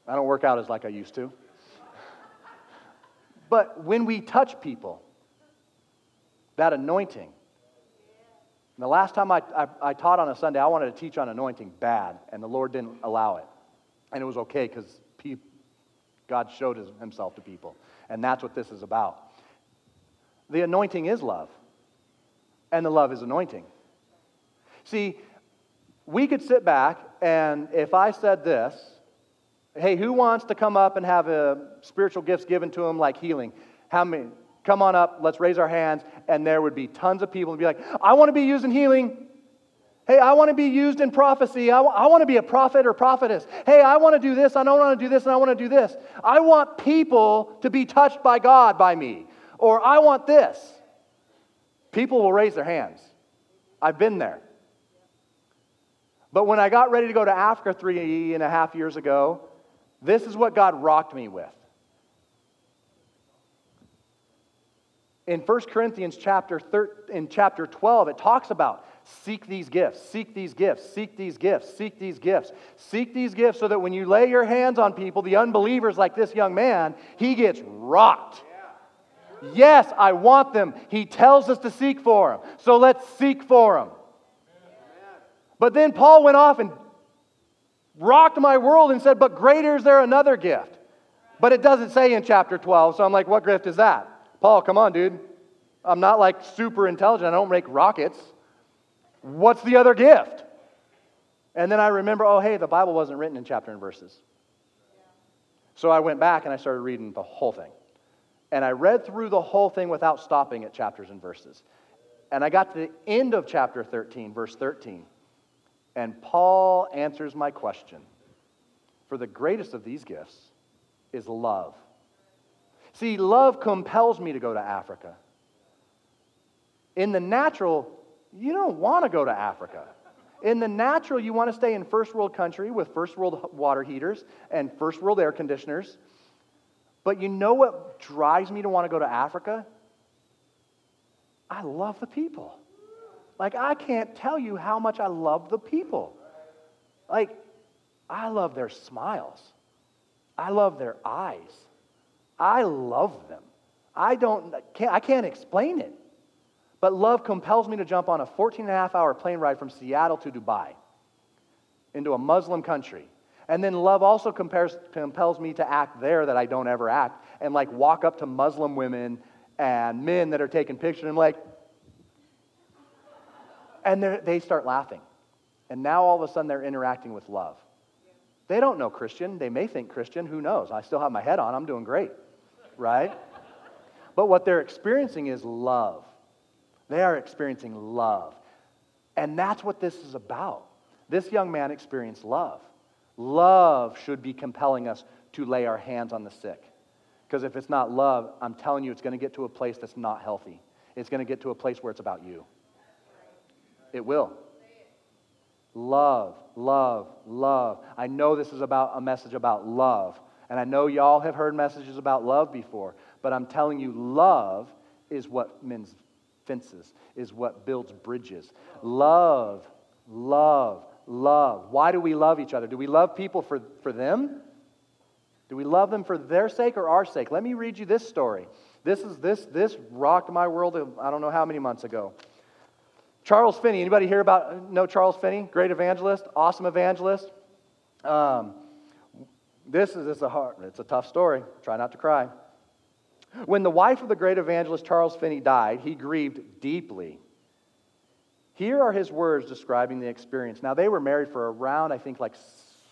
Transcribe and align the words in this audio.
I 0.07 0.15
don't 0.15 0.27
work 0.27 0.45
out 0.45 0.59
as 0.59 0.69
like 0.69 0.85
I 0.85 0.89
used 0.89 1.15
to. 1.17 1.33
But 3.49 3.85
when 3.85 4.07
we 4.07 4.21
touch 4.21 4.61
people, 4.61 5.03
that 6.57 6.73
anointing. 6.73 7.29
And 7.29 8.83
the 8.83 8.89
last 8.89 9.15
time 9.15 9.31
I, 9.31 9.41
I, 9.57 9.69
I, 9.81 9.95
taught 9.95 10.19
on 10.19 10.29
a 10.29 10.35
Sunday, 10.35 10.59
I 10.59 10.67
wanted 10.67 10.93
to 10.93 11.01
teach 11.01 11.17
on 11.17 11.29
anointing 11.29 11.73
bad, 11.79 12.19
and 12.33 12.43
the 12.43 12.49
Lord 12.49 12.73
didn't 12.73 12.99
allow 13.05 13.37
it. 13.37 13.45
And 14.13 14.21
it 14.21 14.25
was 14.25 14.37
okay 14.37 14.67
because 14.67 15.01
God 16.27 16.51
showed 16.51 16.77
his, 16.77 16.89
himself 16.99 17.37
to 17.37 17.41
people. 17.41 17.77
And 18.09 18.23
that's 18.23 18.43
what 18.43 18.55
this 18.55 18.71
is 18.73 18.83
about. 18.83 19.26
The 20.51 20.63
anointing 20.63 21.07
is 21.07 21.23
love, 21.23 21.49
and 22.71 22.85
the 22.87 22.91
love 22.91 23.13
is 23.13 23.23
anointing. 23.23 23.65
See, 24.85 25.19
we 26.07 26.27
could 26.27 26.41
sit 26.41 26.65
back 26.65 27.01
and 27.21 27.69
if 27.73 27.95
I 27.95 28.13
said 28.13 28.45
this, 28.45 28.75
hey, 29.75 29.97
who 29.97 30.13
wants 30.13 30.45
to 30.47 30.55
come 30.55 30.77
up 30.77 30.97
and 30.97 31.05
have 31.05 31.29
a 31.29 31.69
spiritual 31.81 32.23
gifts 32.23 32.45
given 32.45 32.71
to 32.73 32.83
them 32.83 32.99
like 32.99 33.17
healing? 33.17 33.53
How 33.89 34.05
many? 34.05 34.29
Come 34.65 34.83
on 34.83 34.95
up, 34.95 35.19
let's 35.21 35.41
raise 35.41 35.59
our 35.59 35.69
hands. 35.69 36.03
And 36.29 36.47
there 36.47 36.61
would 36.63 36.75
be 36.75 36.89
tons 36.89 37.23
of 37.23 37.33
people 37.33 37.53
and 37.53 37.59
be 37.59 37.65
like, 37.65 37.81
I 38.01 38.15
want 38.15 38.29
to 38.29 38.33
be 38.33 38.43
used 38.43 38.65
in 38.65 38.71
healing. 38.71 39.27
Hey, 40.07 40.19
I 40.19 40.35
want 40.35 40.51
to 40.51 40.55
be 40.55 40.67
used 40.67 41.01
in 41.01 41.11
prophecy. 41.11 41.73
I, 41.73 41.79
w- 41.79 41.95
I 41.95 42.07
want 42.07 42.23
to 42.23 42.27
be 42.27 42.37
a 42.37 42.43
prophet 42.43 42.87
or 42.87 42.93
prophetess. 42.93 43.45
Hey, 43.65 43.81
I 43.81 43.97
want 43.97 44.15
to 44.15 44.21
do 44.21 44.37
this. 44.37 44.55
I 44.55 44.63
don't 44.63 44.79
want 44.79 44.99
to 44.99 45.05
do 45.05 45.09
this 45.09 45.25
and 45.25 45.33
I 45.33 45.37
want 45.37 45.57
to 45.57 45.65
do 45.65 45.69
this. 45.69 45.97
I 46.23 46.39
want 46.39 46.79
people 46.79 47.59
to 47.63 47.71
be 47.71 47.85
touched 47.85 48.23
by 48.23 48.39
God 48.39 48.79
by 48.79 48.95
me. 48.95 49.27
Or 49.59 49.85
I 49.85 49.99
want 50.01 50.27
this. 50.27 50.59
People 51.93 52.23
will 52.23 52.33
raise 52.33 52.55
their 52.55 52.65
hands. 52.65 53.01
I've 53.81 53.99
been 53.99 54.19
there. 54.19 54.41
But 56.33 56.45
when 56.45 56.61
I 56.61 56.69
got 56.69 56.91
ready 56.91 57.07
to 57.07 57.13
go 57.13 57.25
to 57.25 57.33
Africa 57.33 57.73
three 57.79 58.35
and 58.35 58.43
a 58.43 58.51
half 58.51 58.75
years 58.75 58.97
ago, 58.97 59.41
this 60.03 60.25
is 60.25 60.37
what 60.37 60.55
God 60.55 60.83
rocked 60.83 61.15
me 61.15 61.29
with. 61.29 61.47
In 65.27 65.41
1 65.41 65.61
Corinthians 65.63 66.17
chapter, 66.17 66.61
13, 66.61 67.17
in 67.17 67.29
chapter 67.29 67.67
12, 67.67 68.09
it 68.09 68.19
talks 68.19 68.51
about 68.51 68.87
seek 69.25 69.47
these 69.47 69.69
gifts, 69.69 70.01
seek 70.09 70.35
these 70.35 70.55
gifts, 70.55 70.89
seek 70.89 71.17
these 71.17 71.37
gifts, 71.37 71.77
seek 71.77 71.99
these 71.99 72.19
gifts, 72.19 72.53
seek 72.77 73.13
these 73.13 73.35
gifts 73.35 73.59
so 73.59 73.67
that 73.67 73.81
when 73.81 73.93
you 73.93 74.07
lay 74.07 74.29
your 74.29 74.45
hands 74.45 74.79
on 74.79 74.93
people, 74.93 75.23
the 75.23 75.37
unbelievers 75.37 75.99
like 75.99 76.15
this 76.15 76.35
young 76.35 76.55
man, 76.55 76.95
he 77.17 77.35
gets 77.35 77.61
rocked. 77.65 78.45
Yes, 79.53 79.93
I 79.97 80.13
want 80.13 80.53
them. 80.53 80.75
He 80.89 81.05
tells 81.05 81.49
us 81.49 81.59
to 81.59 81.71
seek 81.71 82.01
for 82.01 82.31
them. 82.31 82.41
So 82.59 82.77
let's 82.77 83.07
seek 83.19 83.43
for 83.43 83.79
them. 83.79 83.89
But 85.59 85.75
then 85.75 85.93
Paul 85.93 86.23
went 86.23 86.37
off 86.37 86.59
and 86.59 86.71
rocked 87.99 88.39
my 88.39 88.59
world 88.59 88.91
and 88.91 89.01
said, 89.01 89.19
But 89.19 89.35
greater 89.37 89.77
is 89.77 89.85
there 89.85 90.01
another 90.01 90.37
gift. 90.37 90.79
But 91.41 91.53
it 91.53 91.63
doesn't 91.63 91.91
say 91.91 92.15
in 92.15 92.25
chapter 92.25 92.59
12. 92.59 92.97
So 92.97 93.05
I'm 93.05 93.13
like, 93.13 93.29
What 93.29 93.45
gift 93.45 93.67
is 93.67 93.77
that? 93.77 94.09
Paul, 94.41 94.63
come 94.63 94.79
on, 94.79 94.93
dude. 94.93 95.19
I'm 95.85 96.01
not 96.01 96.19
like 96.19 96.45
super 96.57 96.89
intelligent. 96.89 97.29
I 97.29 97.31
don't 97.31 97.49
make 97.49 97.65
rockets. 97.69 98.19
What's 99.23 99.63
the 99.63 99.77
other 99.77 99.95
gift? 99.95 100.45
And 101.55 101.73
then 101.73 101.81
I 101.81 101.89
remember, 101.89 102.25
oh, 102.25 102.39
hey, 102.39 102.59
the 102.59 102.67
Bible 102.67 102.93
wasn't 102.93 103.19
written 103.19 103.37
in 103.37 103.45
chapter 103.45 103.71
and 103.71 103.81
verses. 103.81 104.15
So 105.75 105.91
I 105.91 106.01
went 106.01 106.21
back 106.21 106.45
and 106.45 106.53
I 106.53 106.59
started 106.59 106.81
reading 106.81 107.13
the 107.13 107.23
whole 107.23 107.53
thing. 107.53 107.71
And 108.53 108.65
I 108.65 108.71
read 108.71 109.05
through 109.05 109.29
the 109.29 109.41
whole 109.41 109.71
thing 109.71 109.89
without 109.89 110.21
stopping 110.21 110.65
at 110.65 110.73
chapters 110.73 111.11
and 111.11 111.21
verses. 111.21 111.63
And 112.31 112.45
I 112.45 112.49
got 112.49 112.73
to 112.75 112.79
the 112.81 112.91
end 113.07 113.35
of 113.35 113.47
chapter 113.47 113.83
13, 113.85 114.33
verse 114.33 114.55
13. 114.57 115.05
And 115.95 116.21
Paul 116.23 116.89
answers 116.95 117.35
my 117.35 117.51
question. 117.51 118.03
For 119.09 119.17
the 119.17 119.27
greatest 119.27 119.75
of 119.75 119.85
these 119.85 120.05
gifts 120.05 120.37
is 121.13 121.29
love. 121.29 121.75
See, 122.93 123.17
love 123.17 123.61
compels 123.61 124.19
me 124.21 124.33
to 124.33 124.41
go 124.41 124.55
to 124.55 124.61
Africa. 124.61 125.15
In 126.97 127.13
the 127.13 127.21
natural, 127.21 127.91
you 128.33 128.53
don't 128.53 128.79
want 128.79 129.05
to 129.05 129.09
go 129.09 129.25
to 129.25 129.31
Africa. 129.31 129.85
In 130.43 130.61
the 130.61 130.69
natural, 130.69 131.21
you 131.21 131.33
want 131.33 131.51
to 131.51 131.57
stay 131.57 131.75
in 131.75 131.85
first 131.85 132.15
world 132.15 132.35
country 132.35 132.71
with 132.71 132.93
first 132.95 133.17
world 133.17 133.51
water 133.53 133.83
heaters 133.83 134.25
and 134.51 134.73
first 134.79 135.03
world 135.03 135.21
air 135.21 135.33
conditioners. 135.33 135.99
But 137.07 137.23
you 137.23 137.29
know 137.29 137.55
what 137.55 138.01
drives 138.01 138.51
me 138.51 138.63
to 138.63 138.69
want 138.69 138.85
to 138.85 138.89
go 138.89 138.99
to 138.99 139.07
Africa? 139.07 139.65
I 141.49 141.63
love 141.63 142.01
the 142.01 142.07
people. 142.09 142.59
Like, 143.39 143.55
I 143.55 143.75
can't 143.77 144.17
tell 144.17 144.37
you 144.37 144.57
how 144.57 144.81
much 144.81 144.99
I 144.99 145.07
love 145.07 145.49
the 145.49 145.57
people. 145.57 146.17
Like, 147.09 147.31
I 148.11 148.27
love 148.27 148.57
their 148.57 148.69
smiles. 148.69 149.41
I 150.37 150.51
love 150.51 150.81
their 150.81 150.97
eyes. 151.05 151.53
I 152.41 152.65
love 152.65 153.29
them. 153.29 153.45
I 153.95 154.17
don't 154.17 154.53
can't, 154.75 154.93
I 154.93 154.99
can't 154.99 155.25
explain 155.25 155.81
it. 155.81 155.93
But 156.81 156.93
love 156.93 157.23
compels 157.23 157.69
me 157.69 157.77
to 157.77 157.85
jump 157.85 158.09
on 158.09 158.21
a 158.21 158.27
14 158.27 158.63
and 158.63 158.69
a 158.69 158.73
half 158.73 158.97
hour 158.97 159.15
plane 159.15 159.39
ride 159.39 159.61
from 159.61 159.71
Seattle 159.71 160.17
to 160.17 160.33
Dubai 160.33 160.73
into 161.95 162.15
a 162.15 162.19
Muslim 162.19 162.63
country. 162.63 163.07
And 163.49 163.63
then 163.63 163.75
love 163.75 164.03
also 164.03 164.33
compares, 164.33 164.77
compels 164.93 165.39
me 165.39 165.53
to 165.55 165.71
act 165.71 166.01
there 166.01 166.27
that 166.27 166.37
I 166.37 166.47
don't 166.47 166.67
ever 166.67 166.89
act 166.89 167.25
and 167.41 167.55
like 167.55 167.71
walk 167.71 168.05
up 168.05 168.19
to 168.19 168.27
Muslim 168.27 168.75
women 168.75 169.19
and 169.59 170.05
men 170.05 170.31
that 170.31 170.41
are 170.41 170.49
taking 170.49 170.77
pictures 170.77 171.03
and 171.03 171.11
I'm 171.11 171.17
like, 171.17 171.37
and 173.85 174.03
they 174.03 174.41
start 174.41 174.67
laughing. 174.67 175.01
And 175.71 175.83
now 175.83 176.03
all 176.03 176.23
of 176.23 176.29
a 176.29 176.33
sudden 176.33 176.49
they're 176.49 176.65
interacting 176.65 177.13
with 177.15 177.29
love. 177.29 177.57
They 178.49 178.61
don't 178.61 178.79
know 178.79 178.91
Christian. 178.91 179.39
They 179.39 179.49
may 179.49 179.67
think 179.67 179.89
Christian. 179.89 180.27
Who 180.27 180.41
knows? 180.41 180.71
I 180.71 180.83
still 180.83 181.01
have 181.01 181.13
my 181.13 181.23
head 181.23 181.39
on. 181.39 181.55
I'm 181.55 181.67
doing 181.67 181.85
great, 181.85 182.11
right? 182.77 183.17
but 184.17 184.27
what 184.27 184.45
they're 184.45 184.61
experiencing 184.61 185.29
is 185.29 185.45
love. 185.45 186.05
They 186.89 187.03
are 187.03 187.17
experiencing 187.17 187.95
love. 187.95 188.35
And 189.17 189.39
that's 189.39 189.65
what 189.65 189.81
this 189.81 189.95
is 189.97 190.15
about. 190.15 190.67
This 191.09 191.31
young 191.33 191.51
man 191.51 191.71
experienced 191.71 192.25
love. 192.25 192.61
Love 193.17 193.99
should 193.99 194.23
be 194.23 194.33
compelling 194.33 194.89
us 194.89 195.05
to 195.33 195.45
lay 195.45 195.67
our 195.67 195.79
hands 195.79 196.13
on 196.13 196.25
the 196.25 196.31
sick. 196.31 196.63
Because 197.27 197.43
if 197.43 197.57
it's 197.57 197.69
not 197.69 197.91
love, 197.91 198.33
I'm 198.41 198.55
telling 198.55 198.85
you, 198.85 198.93
it's 198.93 199.03
going 199.03 199.19
to 199.19 199.23
get 199.23 199.35
to 199.35 199.45
a 199.45 199.49
place 199.49 199.79
that's 199.79 199.97
not 199.97 200.23
healthy. 200.23 200.61
It's 200.95 201.09
going 201.09 201.19
to 201.19 201.25
get 201.25 201.41
to 201.43 201.51
a 201.51 201.55
place 201.55 201.79
where 201.79 201.91
it's 201.91 202.01
about 202.01 202.25
you. 202.25 202.45
It 203.93 204.05
will. 204.05 204.33
Love, 205.75 206.37
love, 206.55 207.09
love. 207.27 207.81
I 207.99 208.07
know 208.07 208.37
this 208.37 208.53
is 208.53 208.61
about 208.61 208.93
a 208.95 209.01
message 209.01 209.35
about 209.35 209.67
love. 209.67 210.19
And 210.49 210.59
I 210.59 210.65
know 210.65 210.87
y'all 210.87 211.21
have 211.21 211.35
heard 211.35 211.55
messages 211.55 211.99
about 211.99 212.25
love 212.25 212.53
before. 212.53 212.95
But 213.21 213.33
I'm 213.33 213.47
telling 213.47 213.79
you, 213.81 213.93
love 213.93 214.73
is 215.11 215.29
what 215.29 215.63
mends 215.63 215.95
fences, 216.47 216.95
is 217.15 217.33
what 217.33 217.67
builds 217.67 217.93
bridges. 217.93 218.53
Love, 218.83 219.69
love, 220.09 220.86
love. 221.07 221.71
Why 221.71 221.93
do 221.93 222.01
we 222.01 222.15
love 222.15 222.41
each 222.41 222.55
other? 222.55 222.67
Do 222.67 222.77
we 222.77 222.87
love 222.87 223.17
people 223.17 223.43
for, 223.43 223.61
for 223.83 223.93
them? 223.93 224.41
Do 225.49 225.57
we 225.57 225.65
love 225.65 225.91
them 225.91 226.05
for 226.05 226.19
their 226.19 226.49
sake 226.49 226.77
or 226.77 226.89
our 226.89 227.05
sake? 227.05 227.31
Let 227.31 227.43
me 227.43 227.55
read 227.55 227.79
you 227.79 227.87
this 227.87 228.07
story. 228.09 228.49
This 228.85 229.01
is 229.01 229.17
this 229.19 229.47
this 229.47 229.77
rocked 229.91 230.31
my 230.31 230.49
world 230.49 230.77
I 231.01 231.11
don't 231.11 231.21
know 231.21 231.31
how 231.31 231.45
many 231.45 231.59
months 231.59 231.85
ago. 231.85 232.13
Charles 233.25 233.59
Finney. 233.59 233.81
Anybody 233.81 234.07
hear 234.07 234.21
about 234.21 234.73
know 234.73 234.87
Charles 234.87 235.17
Finney? 235.17 235.49
Great 235.51 235.71
evangelist, 235.71 236.25
awesome 236.35 236.67
evangelist. 236.67 237.31
Um, 238.05 238.55
this 239.67 239.97
is 239.97 240.07
it's 240.07 240.23
a 240.23 240.29
hard, 240.29 240.57
it's 240.63 240.79
a 240.79 240.85
tough 240.85 241.07
story. 241.07 241.43
Try 241.63 241.77
not 241.77 241.93
to 241.93 241.99
cry. 241.99 242.29
When 243.45 243.63
the 243.63 243.71
wife 243.71 244.03
of 244.03 244.09
the 244.09 244.17
great 244.17 244.39
evangelist 244.39 244.85
Charles 244.85 245.17
Finney 245.17 245.41
died, 245.41 245.81
he 245.81 245.95
grieved 245.95 246.61
deeply. 246.61 247.19
Here 248.57 248.81
are 248.83 248.91
his 248.91 249.13
words 249.13 249.47
describing 249.47 250.01
the 250.01 250.09
experience. 250.09 250.63
Now, 250.63 250.73
they 250.73 250.89
were 250.89 250.99
married 250.99 251.29
for 251.29 251.53
around, 251.53 251.93
I 251.93 251.99
think, 251.99 252.21
like 252.21 252.35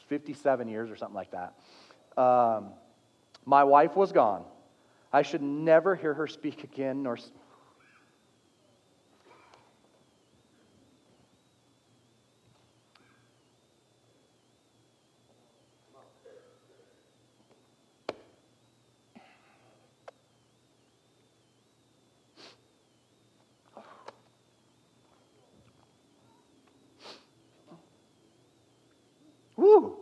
57 0.08 0.68
years 0.68 0.90
or 0.90 0.96
something 0.96 1.14
like 1.14 1.30
that. 1.30 1.54
Um, 2.20 2.68
my 3.46 3.64
wife 3.64 3.96
was 3.96 4.12
gone. 4.12 4.44
I 5.10 5.22
should 5.22 5.40
never 5.40 5.94
hear 5.94 6.12
her 6.12 6.26
speak 6.26 6.64
again, 6.64 7.02
nor. 7.02 7.16
Woo! 29.56 29.96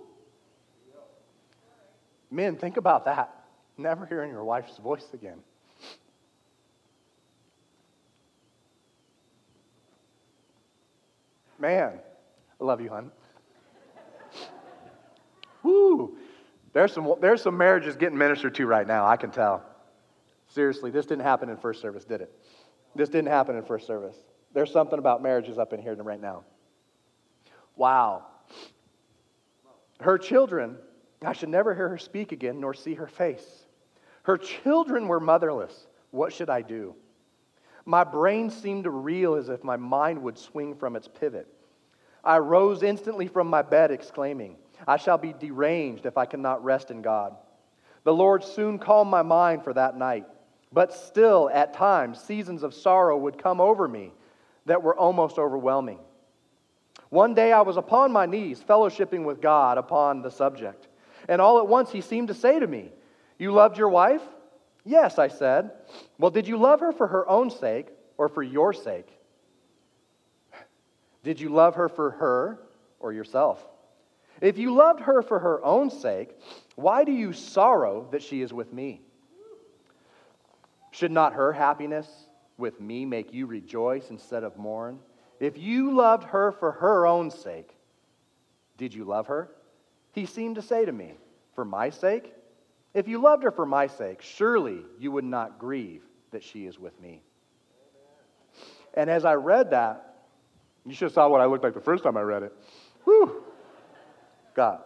Men, 2.43 2.57
think 2.57 2.77
about 2.77 3.05
that. 3.05 3.45
Never 3.79 4.05
hearing 4.05 4.33
your 4.33 4.43
wife's 4.43 4.77
voice 4.79 5.07
again. 5.15 5.39
Man, 11.61 12.01
I 12.61 12.65
love 12.65 12.81
you, 12.81 12.89
hon. 12.89 13.13
Woo! 15.63 16.17
There's 16.73 16.93
some, 16.93 17.15
there's 17.21 17.41
some 17.41 17.57
marriages 17.57 17.95
getting 17.95 18.19
ministered 18.19 18.57
to 18.57 18.67
right 18.67 18.89
now, 18.89 19.07
I 19.07 19.17
can 19.17 19.31
tell. 19.31 19.63
Seriously, 20.49 20.91
this 20.91 21.07
didn't 21.07 21.23
happen 21.23 21.49
in 21.49 21.57
first 21.57 21.81
service, 21.81 22.05
did 22.05 22.23
it? 22.23 22.37
This 22.97 23.09
didn't 23.09 23.29
happen 23.29 23.55
in 23.55 23.65
first 23.65 23.87
service. 23.87 24.17
There's 24.53 24.73
something 24.73 24.99
about 24.99 25.23
marriages 25.23 25.59
up 25.59 25.73
in 25.73 25.81
here 25.81 25.95
right 25.95 26.21
now. 26.21 26.43
Wow. 27.77 28.27
Her 30.01 30.19
children 30.19 30.77
I 31.25 31.33
should 31.33 31.49
never 31.49 31.75
hear 31.75 31.89
her 31.89 31.99
speak 31.99 32.33
again 32.33 32.61
nor 32.61 32.75
see 32.75 32.95
her 32.95 33.07
face. 33.07 33.67
Her 34.25 34.37
children 34.37 35.09
were 35.09 35.21
motherless. 35.21 35.87
What 36.11 36.33
should 36.33 36.51
I 36.51 36.63
do? 36.63 36.95
My 37.85 38.05
brain 38.05 38.51
seemed 38.51 38.85
to 38.85 38.91
reel 38.91 39.35
as 39.35 39.49
if 39.49 39.65
my 39.65 39.77
mind 39.77 40.23
would 40.23 40.39
swing 40.39 40.75
from 40.75 40.95
its 40.95 41.09
pivot. 41.09 41.49
I 42.25 42.39
rose 42.39 42.83
instantly 42.83 43.27
from 43.27 43.49
my 43.49 43.63
bed, 43.63 43.91
exclaiming, 43.91 44.57
I 44.87 44.97
shall 44.97 45.19
be 45.19 45.33
deranged 45.33 46.07
if 46.07 46.17
I 46.17 46.27
cannot 46.27 46.63
rest 46.63 46.91
in 46.91 47.03
God. 47.03 47.37
The 48.05 48.15
Lord 48.15 48.45
soon 48.45 48.79
calmed 48.79 49.11
my 49.11 49.23
mind 49.23 49.65
for 49.65 49.73
that 49.73 49.97
night, 49.97 50.27
but 50.73 50.93
still, 50.93 51.51
at 51.53 51.75
times, 51.75 52.21
seasons 52.21 52.63
of 52.63 52.75
sorrow 52.75 53.17
would 53.17 53.39
come 53.39 53.61
over 53.61 53.89
me 53.89 54.13
that 54.67 54.83
were 54.83 54.97
almost 54.97 55.39
overwhelming. 55.39 55.99
One 57.11 57.35
day 57.35 57.53
I 57.53 57.63
was 57.63 57.77
upon 57.77 58.13
my 58.13 58.27
knees, 58.27 58.63
fellowshipping 58.67 59.25
with 59.25 59.41
God 59.41 59.79
upon 59.79 60.23
the 60.23 60.31
subject. 60.31 60.89
And 61.29 61.41
all 61.41 61.59
at 61.59 61.69
once 61.69 61.91
he 61.91 62.01
seemed 62.01 62.29
to 62.29 62.35
say 62.35 62.59
to 62.59 62.67
me, 62.67 62.91
You 63.39 63.53
loved 63.53 63.79
your 63.79 63.89
wife? 63.89 64.23
Yes, 64.85 65.19
I 65.19 65.29
said. 65.29 65.71
Well, 66.19 66.31
did 66.31 66.49
you 66.49 66.57
love 66.57 66.81
her 66.81 66.93
for 66.93 67.07
her 67.07 67.29
own 67.29 67.51
sake 67.51 67.89
or 68.19 68.29
for 68.29 68.43
your 68.43 68.73
sake? 68.73 69.09
Did 71.23 71.41
you 71.41 71.51
love 71.51 71.77
her 71.77 71.89
for 71.89 72.11
her 72.11 72.59
or 72.99 73.13
yourself? 73.13 73.65
If 74.41 74.59
you 74.59 74.75
loved 74.75 75.01
her 75.01 75.23
for 75.23 75.39
her 75.39 75.65
own 75.65 75.89
sake, 75.89 76.37
why 76.75 77.05
do 77.05 77.13
you 77.13 77.33
sorrow 77.33 78.09
that 78.11 78.23
she 78.23 78.43
is 78.43 78.53
with 78.53 78.73
me? 78.73 79.03
Should 80.91 81.13
not 81.13 81.35
her 81.35 81.53
happiness 81.53 82.09
with 82.59 82.81
me 82.81 83.05
make 83.05 83.33
you 83.33 83.47
rejoice 83.47 84.11
instead 84.11 84.43
of 84.43 84.57
mourn? 84.57 84.99
If 85.39 85.57
you 85.57 85.95
loved 85.95 86.25
her 86.25 86.51
for 86.53 86.73
her 86.73 87.07
own 87.07 87.31
sake, 87.31 87.77
did 88.79 88.93
you 88.93 89.05
love 89.05 89.29
her? 89.29 89.49
He 90.13 90.27
seemed 90.27 90.57
to 90.57 90.63
say 90.63 90.85
to 90.85 90.93
me, 90.93 91.15
For 91.55 91.65
my 91.65 91.91
sake? 91.91 92.35
If 92.95 93.09
you 93.09 93.21
loved 93.21 93.43
her 93.43 93.51
for 93.51 93.65
my 93.65 93.87
sake, 93.87 94.21
surely 94.21 94.81
you 94.99 95.11
would 95.13 95.25
not 95.25 95.59
grieve 95.59 96.03
that 96.31 96.43
she 96.43 96.67
is 96.67 96.79
with 96.79 96.99
me. 97.01 97.23
And 98.95 99.09
as 99.09 99.25
I 99.25 99.35
read 99.35 99.71
that, 99.71 100.17
you 100.85 100.93
should 100.93 101.07
have 101.07 101.13
saw 101.13 101.29
what 101.29 101.41
I 101.41 101.47
looked 101.47 101.65
like 101.65 101.75
the 101.75 101.81
first 101.81 102.05
time 102.05 102.17
I 102.17 102.21
read 102.21 102.43
it. 102.43 102.53
Whew. 103.05 103.43
God. 104.55 104.81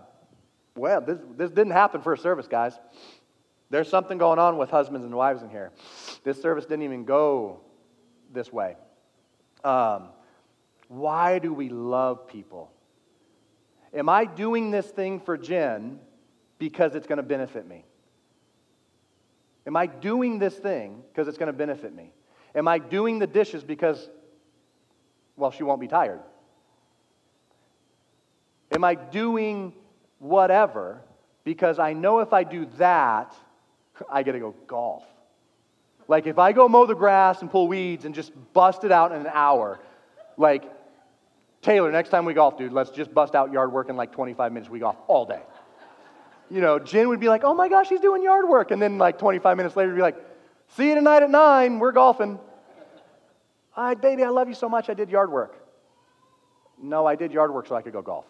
Well, 0.77 1.01
this, 1.01 1.19
this 1.37 1.51
didn't 1.51 1.73
happen 1.73 2.01
for 2.01 2.13
a 2.13 2.19
service, 2.19 2.47
guys. 2.47 2.79
There's 3.71 3.89
something 3.89 4.19
going 4.19 4.39
on 4.39 4.59
with 4.59 4.71
husbands 4.71 5.05
and 5.05 5.15
wives 5.15 5.43
in 5.43 5.51
here. 5.51 5.73
This 6.23 6.41
service 6.41 6.67
didn't 6.67 6.85
even 6.85 7.05
go 7.05 7.61
this 8.33 8.53
way. 8.53 8.77
Um, 9.65 10.11
why 10.89 11.41
do 11.41 11.53
we 11.53 11.69
love 11.69 12.29
people? 12.29 12.71
Am 13.95 14.09
I 14.09 14.25
doing 14.25 14.71
this 14.71 14.87
thing 14.87 15.21
for 15.21 15.37
Jen 15.37 15.99
because 16.59 16.95
it's 16.95 17.07
going 17.07 17.19
to 17.19 17.23
benefit 17.23 17.67
me? 17.67 17.85
Am 19.67 19.77
I 19.77 19.87
doing 19.87 20.39
this 20.39 20.55
thing 20.55 21.03
because 21.13 21.29
it's 21.29 21.39
going 21.39 21.49
to 21.49 21.53
benefit 21.53 21.95
me? 21.95 22.13
Am 22.55 22.69
I 22.69 22.79
doing 22.79 23.19
the 23.19 23.27
dishes 23.27 23.65
because, 23.65 24.09
well, 25.37 25.51
she 25.51 25.63
won't 25.63 25.81
be 25.81 25.89
tired? 25.89 26.21
Am 28.73 28.85
I 28.85 28.95
doing 28.95 29.73
whatever 30.19 31.03
because 31.45 31.79
I 31.79 31.93
know 31.93 32.21
if 32.21 32.33
I 32.33 32.45
do 32.45 32.67
that, 32.79 33.35
I 34.11 34.23
get 34.23 34.33
to 34.33 34.41
go 34.41 34.55
golf? 34.67 35.05
Like 36.09 36.27
if 36.27 36.39
I 36.39 36.53
go 36.53 36.69
mow 36.69 36.87
the 36.87 36.95
grass 36.95 37.41
and 37.41 37.51
pull 37.51 37.69
weeds 37.69 38.05
and 38.05 38.15
just 38.15 38.33
bust 38.53 38.85
it 38.85 38.93
out 38.93 39.13
in 39.13 39.21
an 39.21 39.31
hour, 39.33 39.81
like 40.37 40.65
Taylor, 41.67 41.91
next 41.91 42.11
time 42.11 42.25
we 42.25 42.33
golf, 42.33 42.57
dude, 42.57 42.73
let's 42.73 42.91
just 42.91 43.13
bust 43.13 43.35
out 43.35 43.53
yard 43.53 43.73
work 43.73 43.89
in 43.89 43.97
like 43.97 44.13
25 44.13 44.53
minutes. 44.53 44.71
We 44.71 44.79
golf 44.79 44.95
all 45.09 45.27
day. 45.27 45.43
You 46.49 46.61
know, 46.61 46.79
Jen 46.79 47.09
would 47.09 47.19
be 47.19 47.29
like, 47.29 47.43
oh 47.43 47.55
my 47.55 47.69
gosh, 47.69 47.89
he's 47.89 47.99
doing 47.99 48.23
yard 48.23 48.49
work. 48.49 48.71
And 48.71 48.81
then 48.81 48.99
like 48.99 49.19
25 49.19 49.57
minutes 49.57 49.75
later, 49.75 49.93
be 49.93 50.01
like, 50.01 50.15
see 50.77 50.91
you 50.91 50.95
tonight 50.95 51.25
at 51.25 51.31
nine. 51.31 51.81
We're 51.81 51.91
golfing. 51.91 52.39
I, 53.77 53.95
baby, 53.95 54.23
I 54.23 54.29
love 54.29 54.49
you 54.49 54.55
so 54.55 54.69
much. 54.69 54.89
I 54.89 54.95
did 54.95 55.11
yard 55.11 55.33
work. 55.33 55.61
No, 56.81 57.05
I 57.05 57.17
did 57.17 57.33
yard 57.33 57.53
work 57.53 57.67
so 57.67 57.75
I 57.75 57.83
could 57.83 57.93
go 57.93 58.01
golf. 58.01 58.27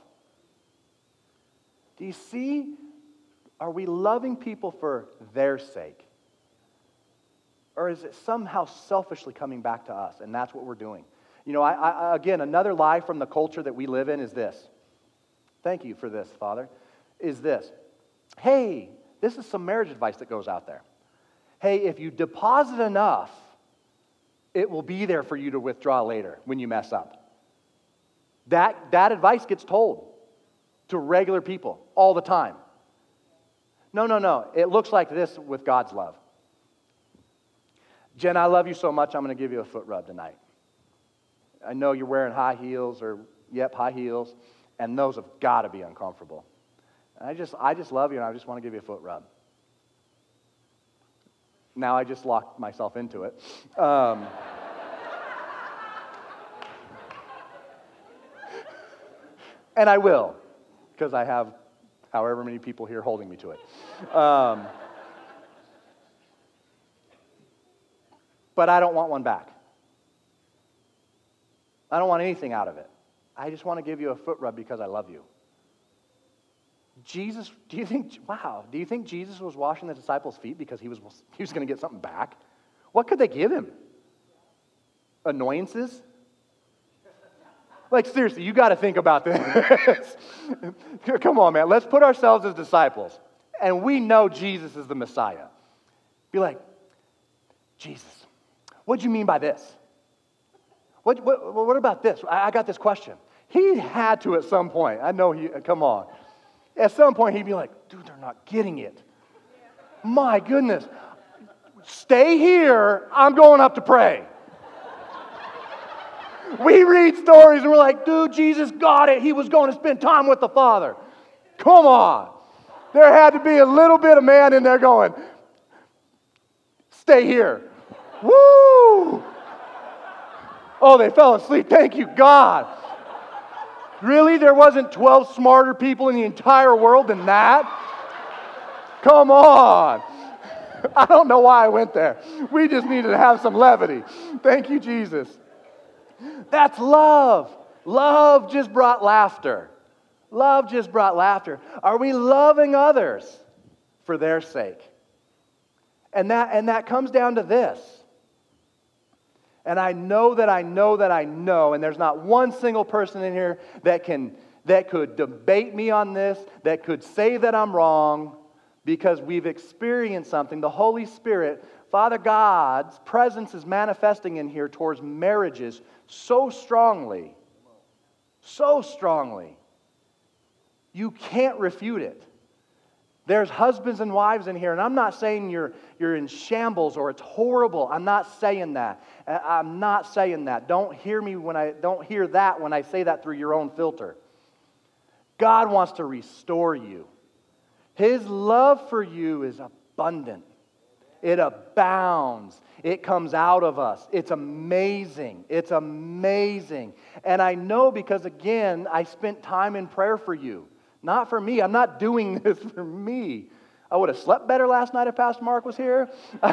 Do 1.99 2.07
you 2.07 2.13
see? 2.13 2.73
Are 3.61 3.71
we 3.71 3.85
loving 3.85 4.37
people 4.37 4.71
for 4.71 5.11
their 5.35 5.59
sake? 5.59 6.07
Or 7.75 7.91
is 7.91 8.03
it 8.03 8.15
somehow 8.15 8.65
selfishly 8.65 9.35
coming 9.35 9.61
back 9.61 9.85
to 9.87 9.93
us? 9.93 10.21
And 10.21 10.35
that's 10.35 10.55
what 10.55 10.65
we're 10.65 10.75
doing. 10.75 11.05
You 11.47 11.53
know, 11.53 11.63
I, 11.63 11.73
I, 11.73 12.17
again, 12.17 12.41
another 12.41 12.75
lie 12.75 13.01
from 13.01 13.21
the 13.21 13.27
culture 13.27 13.63
that 13.63 13.75
we 13.75 13.87
live 13.87 14.09
in 14.09 14.21
is 14.21 14.33
this. 14.33 14.57
Thank 15.63 15.85
you 15.85 15.95
for 15.95 16.11
this, 16.11 16.29
Father. 16.39 16.69
Is 17.21 17.41
this. 17.41 17.71
Hey, 18.39 18.91
this 19.21 19.37
is 19.37 19.47
some 19.47 19.65
marriage 19.65 19.91
advice 19.91 20.17
that 20.17 20.29
goes 20.29 20.49
out 20.49 20.67
there. 20.67 20.83
Hey, 21.61 21.79
if 21.79 21.99
you 21.99 22.11
deposit 22.11 22.83
enough, 22.83 23.31
it 24.53 24.69
will 24.69 24.83
be 24.83 25.07
there 25.07 25.23
for 25.23 25.37
you 25.37 25.53
to 25.53 25.61
withdraw 25.61 26.03
later 26.03 26.41
when 26.45 26.59
you 26.59 26.69
mess 26.69 26.93
up. 26.93 27.31
That, 28.49 28.91
that 28.91 29.13
advice 29.13 29.47
gets 29.47 29.65
told 29.65 30.13
to 30.89 30.99
regular 30.99 31.41
people 31.41 31.81
all 31.95 32.13
the 32.13 32.21
time. 32.21 32.57
No, 33.93 34.07
no, 34.07 34.19
no. 34.19 34.49
It 34.55 34.69
looks 34.69 34.93
like 34.93 35.11
this 35.11 35.39
with 35.39 35.65
God's 35.65 35.93
love. 35.93 36.17
Jen, 38.17 38.37
I 38.37 38.47
love 38.47 38.67
you 38.67 38.75
so 38.75 38.91
much, 38.91 39.15
I'm 39.15 39.25
going 39.25 39.37
to 39.37 39.41
give 39.41 39.53
you 39.53 39.61
a 39.61 39.65
foot 39.65 39.87
rub 39.87 40.07
tonight. 40.07 40.37
I 41.67 41.73
know 41.73 41.93
you're 41.93 42.07
wearing 42.07 42.33
high 42.33 42.55
heels 42.55 43.03
or, 43.03 43.19
yep, 43.53 43.75
high 43.75 43.91
heels, 43.91 44.35
and 44.79 44.99
those 44.99 45.17
have 45.17 45.25
got 45.41 45.63
to 45.63 45.69
be 45.69 45.81
uncomfortable. 45.83 46.45
I 47.21 47.35
just, 47.35 47.55
I 47.59 47.75
just 47.75 47.93
love 47.93 48.13
you 48.13 48.19
and 48.19 48.27
I 48.27 48.33
just 48.33 48.47
want 48.47 48.59
to 48.59 48.63
give 48.63 48.73
you 48.75 48.79
a 48.79 48.83
foot 48.83 49.01
rub. 49.01 49.25
Now 51.75 51.97
I 51.97 52.05
just 52.05 52.25
locked 52.25 52.61
myself 52.61 52.97
into 52.97 53.25
it. 53.25 53.35
Um, 53.79 54.27
and 59.77 59.91
I 59.91 59.99
will, 59.99 60.37
because 60.93 61.13
I 61.15 61.25
have 61.25 61.55
however 62.13 62.45
many 62.45 62.59
people 62.59 62.87
here 62.87 63.03
holding 63.03 63.29
me 63.29 63.37
to 63.39 63.51
it. 63.51 63.61
Um, 64.15 64.67
but 68.55 68.69
I 68.69 68.81
don't 68.81 68.95
want 68.95 69.11
one 69.11 69.23
back. 69.23 69.56
I 71.91 71.99
don't 71.99 72.09
want 72.09 72.23
anything 72.23 72.53
out 72.53 72.69
of 72.69 72.77
it. 72.77 72.89
I 73.37 73.51
just 73.51 73.65
want 73.65 73.79
to 73.79 73.83
give 73.83 74.01
you 74.01 74.11
a 74.11 74.17
foot 74.17 74.39
rub 74.41 74.57
because 74.57 74.81
I 74.81 74.87
love 74.87 75.11
you. 75.11 75.23
Jesus, 77.05 77.51
do 77.69 77.77
you 77.77 77.87
think, 77.87 78.19
wow, 78.27 78.65
do 78.71 78.79
you 78.79 78.87
think 78.87 79.07
Jesus 79.07 79.41
was 79.41 79.57
washing 79.57 79.89
the 79.89 79.95
disciples' 79.95 80.37
feet 80.37 80.59
because 80.59 80.81
he 80.81 80.89
was, 80.89 80.99
he 81.37 81.43
was 81.43 81.53
going 81.53 81.67
to 81.67 81.73
get 81.73 81.81
something 81.81 82.01
back? 82.01 82.37
What 82.93 83.07
could 83.07 83.19
they 83.19 83.29
give 83.29 83.53
him? 83.53 83.69
Annoyances? 85.25 86.03
Like, 87.91 88.07
seriously, 88.07 88.43
you 88.43 88.53
got 88.53 88.71
to 88.71 88.77
think 88.77 88.97
about 88.97 89.25
this. 89.25 90.17
Come 91.21 91.39
on, 91.39 91.53
man. 91.53 91.69
Let's 91.69 91.87
put 91.87 92.03
ourselves 92.03 92.45
as 92.45 92.55
disciples. 92.55 93.19
And 93.61 93.83
we 93.83 94.01
know 94.01 94.29
Jesus 94.29 94.77
is 94.77 94.87
the 94.87 94.95
Messiah. 94.95 95.47
Be 96.33 96.41
like, 96.41 96.61
Jesus, 97.79 98.27
what 98.85 98.99
do 98.99 99.05
you 99.05 99.11
mean 99.11 99.27
by 99.27 99.39
this? 99.39 99.77
What, 101.07 101.25
what, 101.25 101.55
what 101.55 101.77
about 101.77 102.03
this? 102.03 102.19
I, 102.29 102.49
I 102.49 102.51
got 102.51 102.67
this 102.67 102.79
question. 102.79 103.15
He 103.47 103.79
had 103.79 104.23
to 104.23 104.35
at 104.35 104.43
some 104.43 104.71
point. 104.71 104.99
I 105.01 105.13
know 105.13 105.31
he, 105.31 105.47
come 105.63 105.85
on. 105.85 106.09
At 106.77 106.91
some 106.91 107.15
point, 107.15 107.37
he'd 107.37 107.47
be 107.47 107.55
like, 107.55 107.71
dude, 107.89 108.05
they're 108.05 108.17
not 108.17 108.45
getting 108.45 108.79
it. 108.79 109.05
My 110.03 110.41
goodness. 110.41 110.85
Stay 111.85 112.39
here. 112.39 113.09
I'm 113.13 113.37
going 113.37 113.61
up 113.61 113.77
to 113.77 113.83
pray. 113.83 114.25
We 116.59 116.83
read 116.83 117.17
stories 117.19 117.63
and 117.63 117.71
we're 117.71 117.77
like, 117.77 118.05
dude, 118.05 118.33
Jesus 118.33 118.73
got 118.73 119.09
it. 119.09 119.23
He 119.23 119.33
was 119.33 119.49
going 119.49 119.71
to 119.71 119.77
spend 119.79 120.01
time 120.01 120.27
with 120.27 120.41
the 120.41 120.49
Father. 120.49 120.97
Come 121.57 121.87
on. 121.87 122.37
There 122.93 123.13
had 123.13 123.31
to 123.35 123.39
be 123.39 123.59
a 123.59 123.67
little 123.67 123.99
bit 123.99 124.19
of 124.19 124.25
man 124.25 124.53
in 124.53 124.65
there 124.65 124.81
going, 124.81 125.15
stay 126.91 127.25
here. 127.27 127.63
Woo! 128.25 129.23
Oh, 130.81 130.99
they 130.99 131.11
fell 131.11 131.35
asleep. 131.35 131.69
Thank 131.69 131.97
you, 131.97 132.07
God. 132.07 132.67
Really? 134.03 134.37
There 134.37 134.55
wasn't 134.55 134.93
12 134.93 135.35
smarter 135.35 135.75
people 135.75 136.09
in 136.09 136.17
the 136.17 136.25
entire 136.25 136.75
world 136.77 137.09
than 137.09 137.27
that? 137.27 137.65
Come 139.03 139.31
on. 139.31 140.03
I 140.97 141.07
don't 141.07 141.29
know 141.29 141.41
why 141.41 141.65
I 141.65 141.69
went 141.69 141.95
there. 141.95 142.21
We 142.51 142.69
just 142.69 142.87
needed 142.87 143.09
to 143.09 143.17
have 143.17 143.41
some 143.41 143.55
levity. 143.55 144.03
Thank 144.43 144.69
you, 144.69 144.81
Jesus. 144.81 145.29
That's 146.51 146.79
love. 146.79 147.55
Love 147.85 148.53
just 148.53 148.73
brought 148.73 149.03
laughter. 149.03 149.71
Love 150.31 150.71
just 150.71 150.93
brought 150.93 151.17
laughter. 151.17 151.61
Are 151.83 151.99
we 151.99 152.13
loving 152.13 152.75
others 152.75 153.25
for 154.05 154.19
their 154.19 154.41
sake? 154.41 154.81
And 156.13 156.31
that, 156.31 156.51
and 156.53 156.69
that 156.69 156.87
comes 156.87 157.11
down 157.11 157.37
to 157.37 157.43
this. 157.43 157.79
And 159.67 159.81
I 159.81 159.93
know 159.93 160.35
that 160.37 160.49
I 160.49 160.63
know 160.63 160.97
that 160.97 161.11
I 161.11 161.25
know, 161.25 161.75
and 161.75 161.83
there's 161.83 161.99
not 161.99 162.21
one 162.21 162.53
single 162.53 162.85
person 162.85 163.23
in 163.25 163.33
here 163.33 163.59
that, 163.83 164.05
can, 164.05 164.37
that 164.65 164.89
could 164.89 165.17
debate 165.17 165.75
me 165.75 165.91
on 165.91 166.13
this, 166.13 166.39
that 166.63 166.85
could 166.85 167.03
say 167.03 167.37
that 167.37 167.55
I'm 167.55 167.75
wrong, 167.75 168.37
because 168.85 169.21
we've 169.21 169.47
experienced 169.47 170.31
something. 170.31 170.61
The 170.61 170.71
Holy 170.71 171.05
Spirit, 171.05 171.65
Father 171.91 172.17
God's 172.17 172.99
presence 173.05 173.55
is 173.55 173.67
manifesting 173.67 174.37
in 174.37 174.49
here 174.49 174.69
towards 174.69 175.03
marriages 175.03 175.83
so 176.07 176.49
strongly, 176.49 177.35
so 178.41 178.83
strongly. 178.83 179.59
You 180.93 181.11
can't 181.11 181.59
refute 181.59 182.03
it. 182.03 182.23
There's 183.27 183.51
husbands 183.51 184.01
and 184.01 184.13
wives 184.13 184.47
in 184.47 184.55
here, 184.55 184.71
and 184.71 184.81
I'm 184.81 184.95
not 184.95 185.13
saying 185.15 185.51
you're, 185.51 185.73
you're 185.99 186.15
in 186.15 186.29
shambles 186.29 186.97
or 186.97 187.11
it's 187.11 187.21
horrible. 187.21 187.89
I'm 187.91 188.05
not 188.05 188.39
saying 188.41 188.75
that. 188.75 189.03
Uh, 189.27 189.41
I'm 189.45 189.81
not 189.81 190.07
saying 190.15 190.45
that. 190.45 190.69
Don't 190.69 190.95
hear 190.95 191.21
me 191.21 191.35
when 191.35 191.57
I 191.57 191.73
don't 191.73 192.07
hear 192.07 192.29
that 192.29 192.61
when 192.61 192.73
I 192.73 192.83
say 192.83 193.03
that 193.03 193.25
through 193.25 193.35
your 193.35 193.53
own 193.53 193.71
filter. 193.71 194.17
God 195.39 195.71
wants 195.71 195.93
to 195.93 196.05
restore 196.05 196.77
you. 196.77 197.09
His 197.95 198.25
love 198.27 198.89
for 198.89 199.03
you 199.03 199.43
is 199.43 199.59
abundant. 199.59 200.45
It 201.21 201.41
abounds. 201.41 202.61
It 202.85 203.03
comes 203.03 203.35
out 203.35 203.65
of 203.65 203.79
us. 203.81 204.07
It's 204.13 204.31
amazing. 204.31 205.47
It's 205.49 205.73
amazing. 205.73 206.93
And 207.25 207.43
I 207.43 207.55
know 207.55 207.91
because, 207.91 208.25
again, 208.25 208.87
I 208.93 209.03
spent 209.03 209.43
time 209.43 209.75
in 209.75 209.89
prayer 209.89 210.17
for 210.17 210.35
you. 210.35 210.69
Not 211.07 211.31
for 211.31 211.41
me. 211.41 211.63
I'm 211.63 211.71
not 211.71 212.01
doing 212.01 212.39
this 212.41 212.59
for 212.59 212.85
me. 212.85 213.47
I 213.89 213.97
would 213.97 214.09
have 214.09 214.19
slept 214.19 214.49
better 214.49 214.67
last 214.67 214.93
night 214.93 215.07
if 215.07 215.15
Pastor 215.15 215.45
Mark 215.45 215.65
was 215.65 215.77
here. 215.77 216.11
See? 216.43 216.49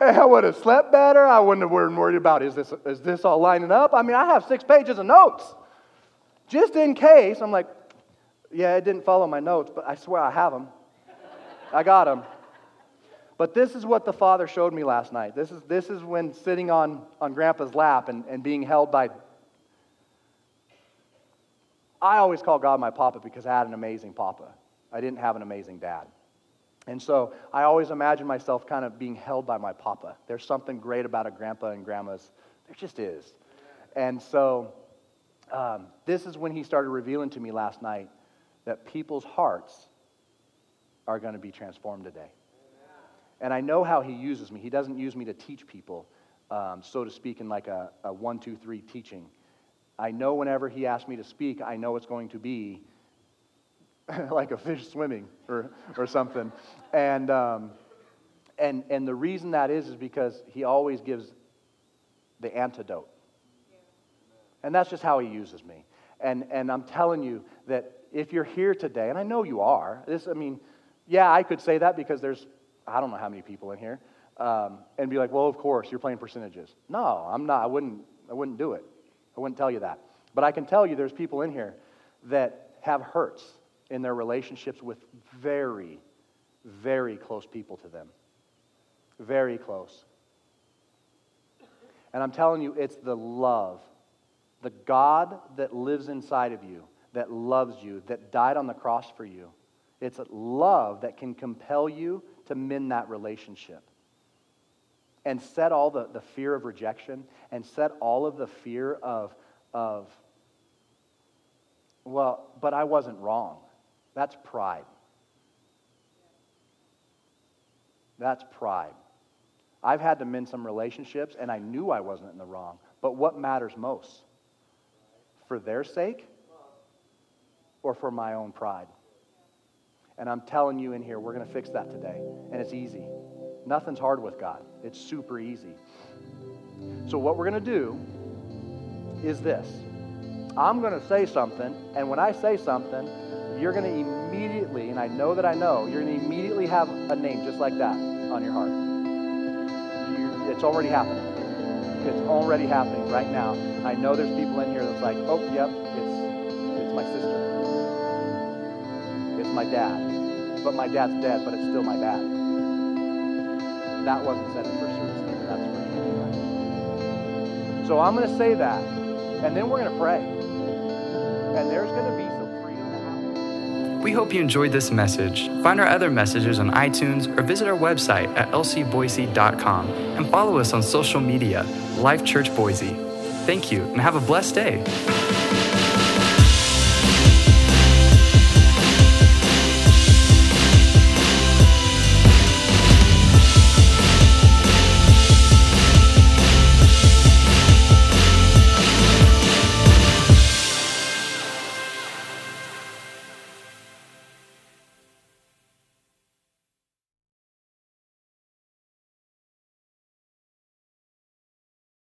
I 0.00 0.24
would 0.24 0.42
have 0.42 0.56
slept 0.56 0.90
better. 0.90 1.24
I 1.24 1.38
wouldn't 1.38 1.62
have 1.62 1.70
been 1.70 1.96
worried 1.96 2.16
about 2.16 2.42
is 2.42 2.56
this, 2.56 2.74
is 2.84 3.00
this 3.00 3.24
all 3.24 3.38
lining 3.38 3.70
up? 3.70 3.94
I 3.94 4.02
mean, 4.02 4.16
I 4.16 4.24
have 4.24 4.44
six 4.46 4.64
pages 4.64 4.98
of 4.98 5.06
notes. 5.06 5.54
Just 6.48 6.74
in 6.74 6.94
case, 6.94 7.40
I'm 7.40 7.52
like, 7.52 7.68
yeah, 8.52 8.74
it 8.74 8.84
didn't 8.84 9.04
follow 9.04 9.28
my 9.28 9.38
notes, 9.38 9.70
but 9.72 9.86
I 9.86 9.94
swear 9.94 10.20
I 10.20 10.32
have 10.32 10.52
them. 10.52 10.66
I 11.72 11.84
got 11.84 12.06
them. 12.06 12.24
But 13.38 13.54
this 13.54 13.76
is 13.76 13.86
what 13.86 14.04
the 14.04 14.12
Father 14.12 14.48
showed 14.48 14.72
me 14.72 14.82
last 14.82 15.12
night. 15.12 15.36
This 15.36 15.52
is, 15.52 15.62
this 15.68 15.88
is 15.88 16.02
when 16.02 16.34
sitting 16.34 16.72
on, 16.72 17.02
on 17.20 17.32
Grandpa's 17.32 17.76
lap 17.76 18.08
and, 18.08 18.24
and 18.28 18.42
being 18.42 18.64
held 18.64 18.90
by 18.90 19.10
I 22.00 22.18
always 22.18 22.42
call 22.42 22.58
God 22.58 22.80
my 22.80 22.90
papa 22.90 23.20
because 23.22 23.46
I 23.46 23.56
had 23.56 23.66
an 23.66 23.74
amazing 23.74 24.12
papa. 24.12 24.48
I 24.92 25.00
didn't 25.00 25.18
have 25.18 25.36
an 25.36 25.42
amazing 25.42 25.78
dad. 25.78 26.06
And 26.86 27.02
so 27.02 27.34
I 27.52 27.64
always 27.64 27.90
imagine 27.90 28.26
myself 28.26 28.66
kind 28.66 28.84
of 28.84 28.98
being 28.98 29.16
held 29.16 29.46
by 29.46 29.58
my 29.58 29.72
papa. 29.72 30.16
There's 30.28 30.44
something 30.44 30.78
great 30.78 31.04
about 31.04 31.26
a 31.26 31.30
grandpa 31.30 31.70
and 31.70 31.84
grandma's. 31.84 32.30
There 32.66 32.76
just 32.76 32.98
is. 32.98 33.34
And 33.96 34.22
so 34.22 34.72
um, 35.50 35.86
this 36.04 36.26
is 36.26 36.38
when 36.38 36.52
he 36.52 36.62
started 36.62 36.90
revealing 36.90 37.30
to 37.30 37.40
me 37.40 37.50
last 37.50 37.82
night 37.82 38.08
that 38.64 38.86
people's 38.86 39.24
hearts 39.24 39.88
are 41.06 41.18
going 41.18 41.34
to 41.34 41.38
be 41.38 41.50
transformed 41.50 42.04
today. 42.04 42.30
And 43.40 43.52
I 43.52 43.60
know 43.60 43.84
how 43.84 44.00
he 44.00 44.12
uses 44.12 44.50
me. 44.50 44.60
He 44.60 44.70
doesn't 44.70 44.98
use 44.98 45.14
me 45.14 45.24
to 45.26 45.34
teach 45.34 45.66
people, 45.66 46.06
um, 46.50 46.82
so 46.82 47.04
to 47.04 47.10
speak, 47.10 47.40
in 47.40 47.48
like 47.48 47.68
a, 47.68 47.90
a 48.04 48.12
one, 48.12 48.38
two, 48.38 48.56
three 48.56 48.80
teaching. 48.80 49.26
I 49.98 50.10
know 50.10 50.34
whenever 50.34 50.68
he 50.68 50.86
asks 50.86 51.08
me 51.08 51.16
to 51.16 51.24
speak, 51.24 51.62
I 51.62 51.76
know 51.76 51.96
it's 51.96 52.06
going 52.06 52.28
to 52.30 52.38
be 52.38 52.82
like 54.30 54.50
a 54.50 54.58
fish 54.58 54.88
swimming 54.88 55.26
or, 55.48 55.70
or 55.96 56.06
something. 56.06 56.52
And, 56.92 57.30
um, 57.30 57.70
and, 58.58 58.84
and 58.90 59.06
the 59.06 59.14
reason 59.14 59.50
that 59.52 59.70
is, 59.70 59.88
is 59.88 59.96
because 59.96 60.42
he 60.48 60.64
always 60.64 61.00
gives 61.00 61.32
the 62.40 62.54
antidote. 62.56 63.08
And 64.62 64.74
that's 64.74 64.90
just 64.90 65.02
how 65.02 65.18
he 65.18 65.28
uses 65.28 65.64
me. 65.64 65.84
And, 66.20 66.46
and 66.50 66.70
I'm 66.70 66.82
telling 66.82 67.22
you 67.22 67.44
that 67.66 67.92
if 68.12 68.32
you're 68.32 68.44
here 68.44 68.74
today, 68.74 69.10
and 69.10 69.18
I 69.18 69.22
know 69.22 69.42
you 69.42 69.60
are, 69.60 70.02
this, 70.06 70.26
I 70.28 70.32
mean, 70.32 70.60
yeah, 71.06 71.30
I 71.30 71.42
could 71.42 71.60
say 71.60 71.78
that 71.78 71.96
because 71.96 72.20
there's, 72.20 72.46
I 72.86 73.00
don't 73.00 73.10
know 73.10 73.16
how 73.16 73.28
many 73.28 73.42
people 73.42 73.72
in 73.72 73.78
here, 73.78 74.00
um, 74.38 74.78
and 74.98 75.10
be 75.10 75.18
like, 75.18 75.32
well, 75.32 75.46
of 75.46 75.56
course, 75.56 75.88
you're 75.90 75.98
playing 75.98 76.18
percentages. 76.18 76.74
No, 76.88 77.04
I'm 77.30 77.46
not. 77.46 77.62
I 77.62 77.66
wouldn't, 77.66 78.00
I 78.30 78.34
wouldn't 78.34 78.58
do 78.58 78.72
it. 78.72 78.84
I 79.36 79.40
wouldn't 79.40 79.58
tell 79.58 79.70
you 79.70 79.80
that. 79.80 80.00
But 80.34 80.44
I 80.44 80.52
can 80.52 80.66
tell 80.66 80.86
you 80.86 80.96
there's 80.96 81.12
people 81.12 81.42
in 81.42 81.50
here 81.50 81.74
that 82.24 82.76
have 82.80 83.02
hurts 83.02 83.44
in 83.90 84.02
their 84.02 84.14
relationships 84.14 84.82
with 84.82 84.98
very, 85.40 85.98
very 86.64 87.16
close 87.16 87.46
people 87.46 87.76
to 87.78 87.88
them. 87.88 88.08
Very 89.18 89.58
close. 89.58 90.04
And 92.12 92.22
I'm 92.22 92.32
telling 92.32 92.62
you, 92.62 92.74
it's 92.78 92.96
the 92.96 93.16
love, 93.16 93.80
the 94.62 94.70
God 94.70 95.38
that 95.56 95.74
lives 95.74 96.08
inside 96.08 96.52
of 96.52 96.64
you, 96.64 96.84
that 97.12 97.30
loves 97.30 97.82
you, 97.82 98.02
that 98.06 98.32
died 98.32 98.56
on 98.56 98.66
the 98.66 98.74
cross 98.74 99.10
for 99.16 99.24
you. 99.24 99.50
It's 100.00 100.20
love 100.30 101.00
that 101.02 101.16
can 101.16 101.34
compel 101.34 101.88
you 101.88 102.22
to 102.46 102.54
mend 102.54 102.92
that 102.92 103.08
relationship 103.08 103.82
and 105.26 105.42
set 105.42 105.72
all 105.72 105.90
the, 105.90 106.06
the 106.12 106.20
fear 106.20 106.54
of 106.54 106.64
rejection 106.64 107.24
and 107.50 107.66
set 107.66 107.90
all 108.00 108.26
of 108.26 108.36
the 108.36 108.46
fear 108.46 108.94
of, 108.94 109.34
of, 109.74 110.08
well, 112.04 112.46
but 112.60 112.72
I 112.72 112.84
wasn't 112.84 113.18
wrong. 113.18 113.58
That's 114.14 114.36
pride. 114.44 114.84
That's 118.20 118.44
pride. 118.56 118.94
I've 119.82 120.00
had 120.00 120.20
to 120.20 120.24
mend 120.24 120.48
some 120.48 120.64
relationships, 120.64 121.34
and 121.38 121.50
I 121.50 121.58
knew 121.58 121.90
I 121.90 122.00
wasn't 122.00 122.30
in 122.30 122.38
the 122.38 122.46
wrong. 122.46 122.78
But 123.02 123.16
what 123.16 123.36
matters 123.36 123.72
most? 123.76 124.22
For 125.48 125.58
their 125.58 125.82
sake 125.82 126.28
or 127.82 127.94
for 127.94 128.12
my 128.12 128.34
own 128.34 128.52
pride? 128.52 128.86
And 130.18 130.30
I'm 130.30 130.42
telling 130.42 130.78
you 130.78 130.92
in 130.92 131.02
here, 131.02 131.18
we're 131.18 131.34
going 131.34 131.46
to 131.46 131.52
fix 131.52 131.68
that 131.70 131.90
today. 131.90 132.22
And 132.52 132.60
it's 132.60 132.72
easy. 132.72 133.04
Nothing's 133.66 133.98
hard 133.98 134.22
with 134.22 134.38
God, 134.38 134.62
it's 134.84 134.98
super 134.98 135.40
easy. 135.40 135.74
So, 137.08 137.18
what 137.18 137.36
we're 137.36 137.50
going 137.50 137.64
to 137.64 137.70
do 137.70 137.98
is 139.24 139.40
this 139.40 139.66
I'm 140.56 140.80
going 140.80 140.98
to 140.98 141.06
say 141.08 141.26
something, 141.26 141.74
and 141.96 142.08
when 142.08 142.18
I 142.18 142.32
say 142.32 142.56
something, 142.56 143.08
you're 143.60 143.72
going 143.72 143.84
to 143.84 143.90
immediately, 143.90 144.90
and 144.90 145.00
I 145.00 145.08
know 145.08 145.34
that 145.34 145.44
I 145.44 145.54
know, 145.54 145.86
you're 145.86 146.02
going 146.02 146.18
to 146.18 146.24
immediately 146.24 146.66
have 146.66 146.88
a 146.88 147.16
name 147.16 147.44
just 147.44 147.58
like 147.58 147.76
that 147.78 147.96
on 147.96 148.44
your 148.44 148.52
heart. 148.52 148.70
You, 150.16 150.52
it's 150.52 150.62
already 150.62 150.88
happening. 150.88 151.24
It's 152.06 152.28
already 152.28 152.66
happening 152.66 153.10
right 153.10 153.28
now. 153.28 153.54
I 153.84 153.94
know 153.94 154.14
there's 154.14 154.34
people 154.38 154.60
in 154.60 154.70
here 154.70 154.84
that's 154.84 155.02
like, 155.02 155.16
oh, 155.16 155.40
yep, 155.52 155.70
it's, 155.70 156.80
it's 156.80 156.94
my 156.94 157.02
sister. 157.02 157.34
It's 159.40 159.48
my 159.48 159.64
dad. 159.64 160.62
But 160.62 160.74
my 160.74 160.86
dad's 160.86 161.20
dead, 161.20 161.44
but 161.44 161.52
it's 161.54 161.64
still 161.64 161.82
my 161.82 161.96
dad. 161.96 162.45
That 164.06 164.24
wasn't 164.24 164.46
in 164.56 164.62
first 164.78 164.94
service. 164.94 165.46
That's 165.48 165.60
for 165.60 165.80
you. 167.80 167.86
So 167.88 167.98
I'm 167.98 168.14
going 168.14 168.28
to 168.28 168.38
say 168.38 168.54
that, 168.54 168.80
and 169.42 169.56
then 169.56 169.68
we're 169.68 169.80
going 169.80 169.90
to 169.90 169.98
pray. 169.98 170.20
And 170.20 171.68
there's 171.68 171.90
going 171.90 172.08
to 172.12 172.16
be 172.16 172.22
some 172.28 172.62
freedom. 172.62 174.00
we 174.02 174.12
hope 174.12 174.32
you 174.32 174.40
enjoyed 174.40 174.70
this 174.70 174.92
message. 174.92 175.48
Find 175.60 175.80
our 175.80 175.88
other 175.88 176.08
messages 176.08 176.60
on 176.60 176.70
iTunes 176.70 177.26
or 177.36 177.42
visit 177.42 177.66
our 177.66 177.76
website 177.76 178.32
at 178.36 178.48
lcboise.com 178.52 179.90
and 179.90 180.30
follow 180.30 180.58
us 180.58 180.72
on 180.72 180.84
social 180.84 181.20
media, 181.20 181.64
Life 181.96 182.24
Church 182.24 182.54
Boise. 182.54 182.94
Thank 183.44 183.72
you 183.72 183.82
and 183.86 184.00
have 184.00 184.14
a 184.14 184.20
blessed 184.20 184.54
day. 184.54 184.84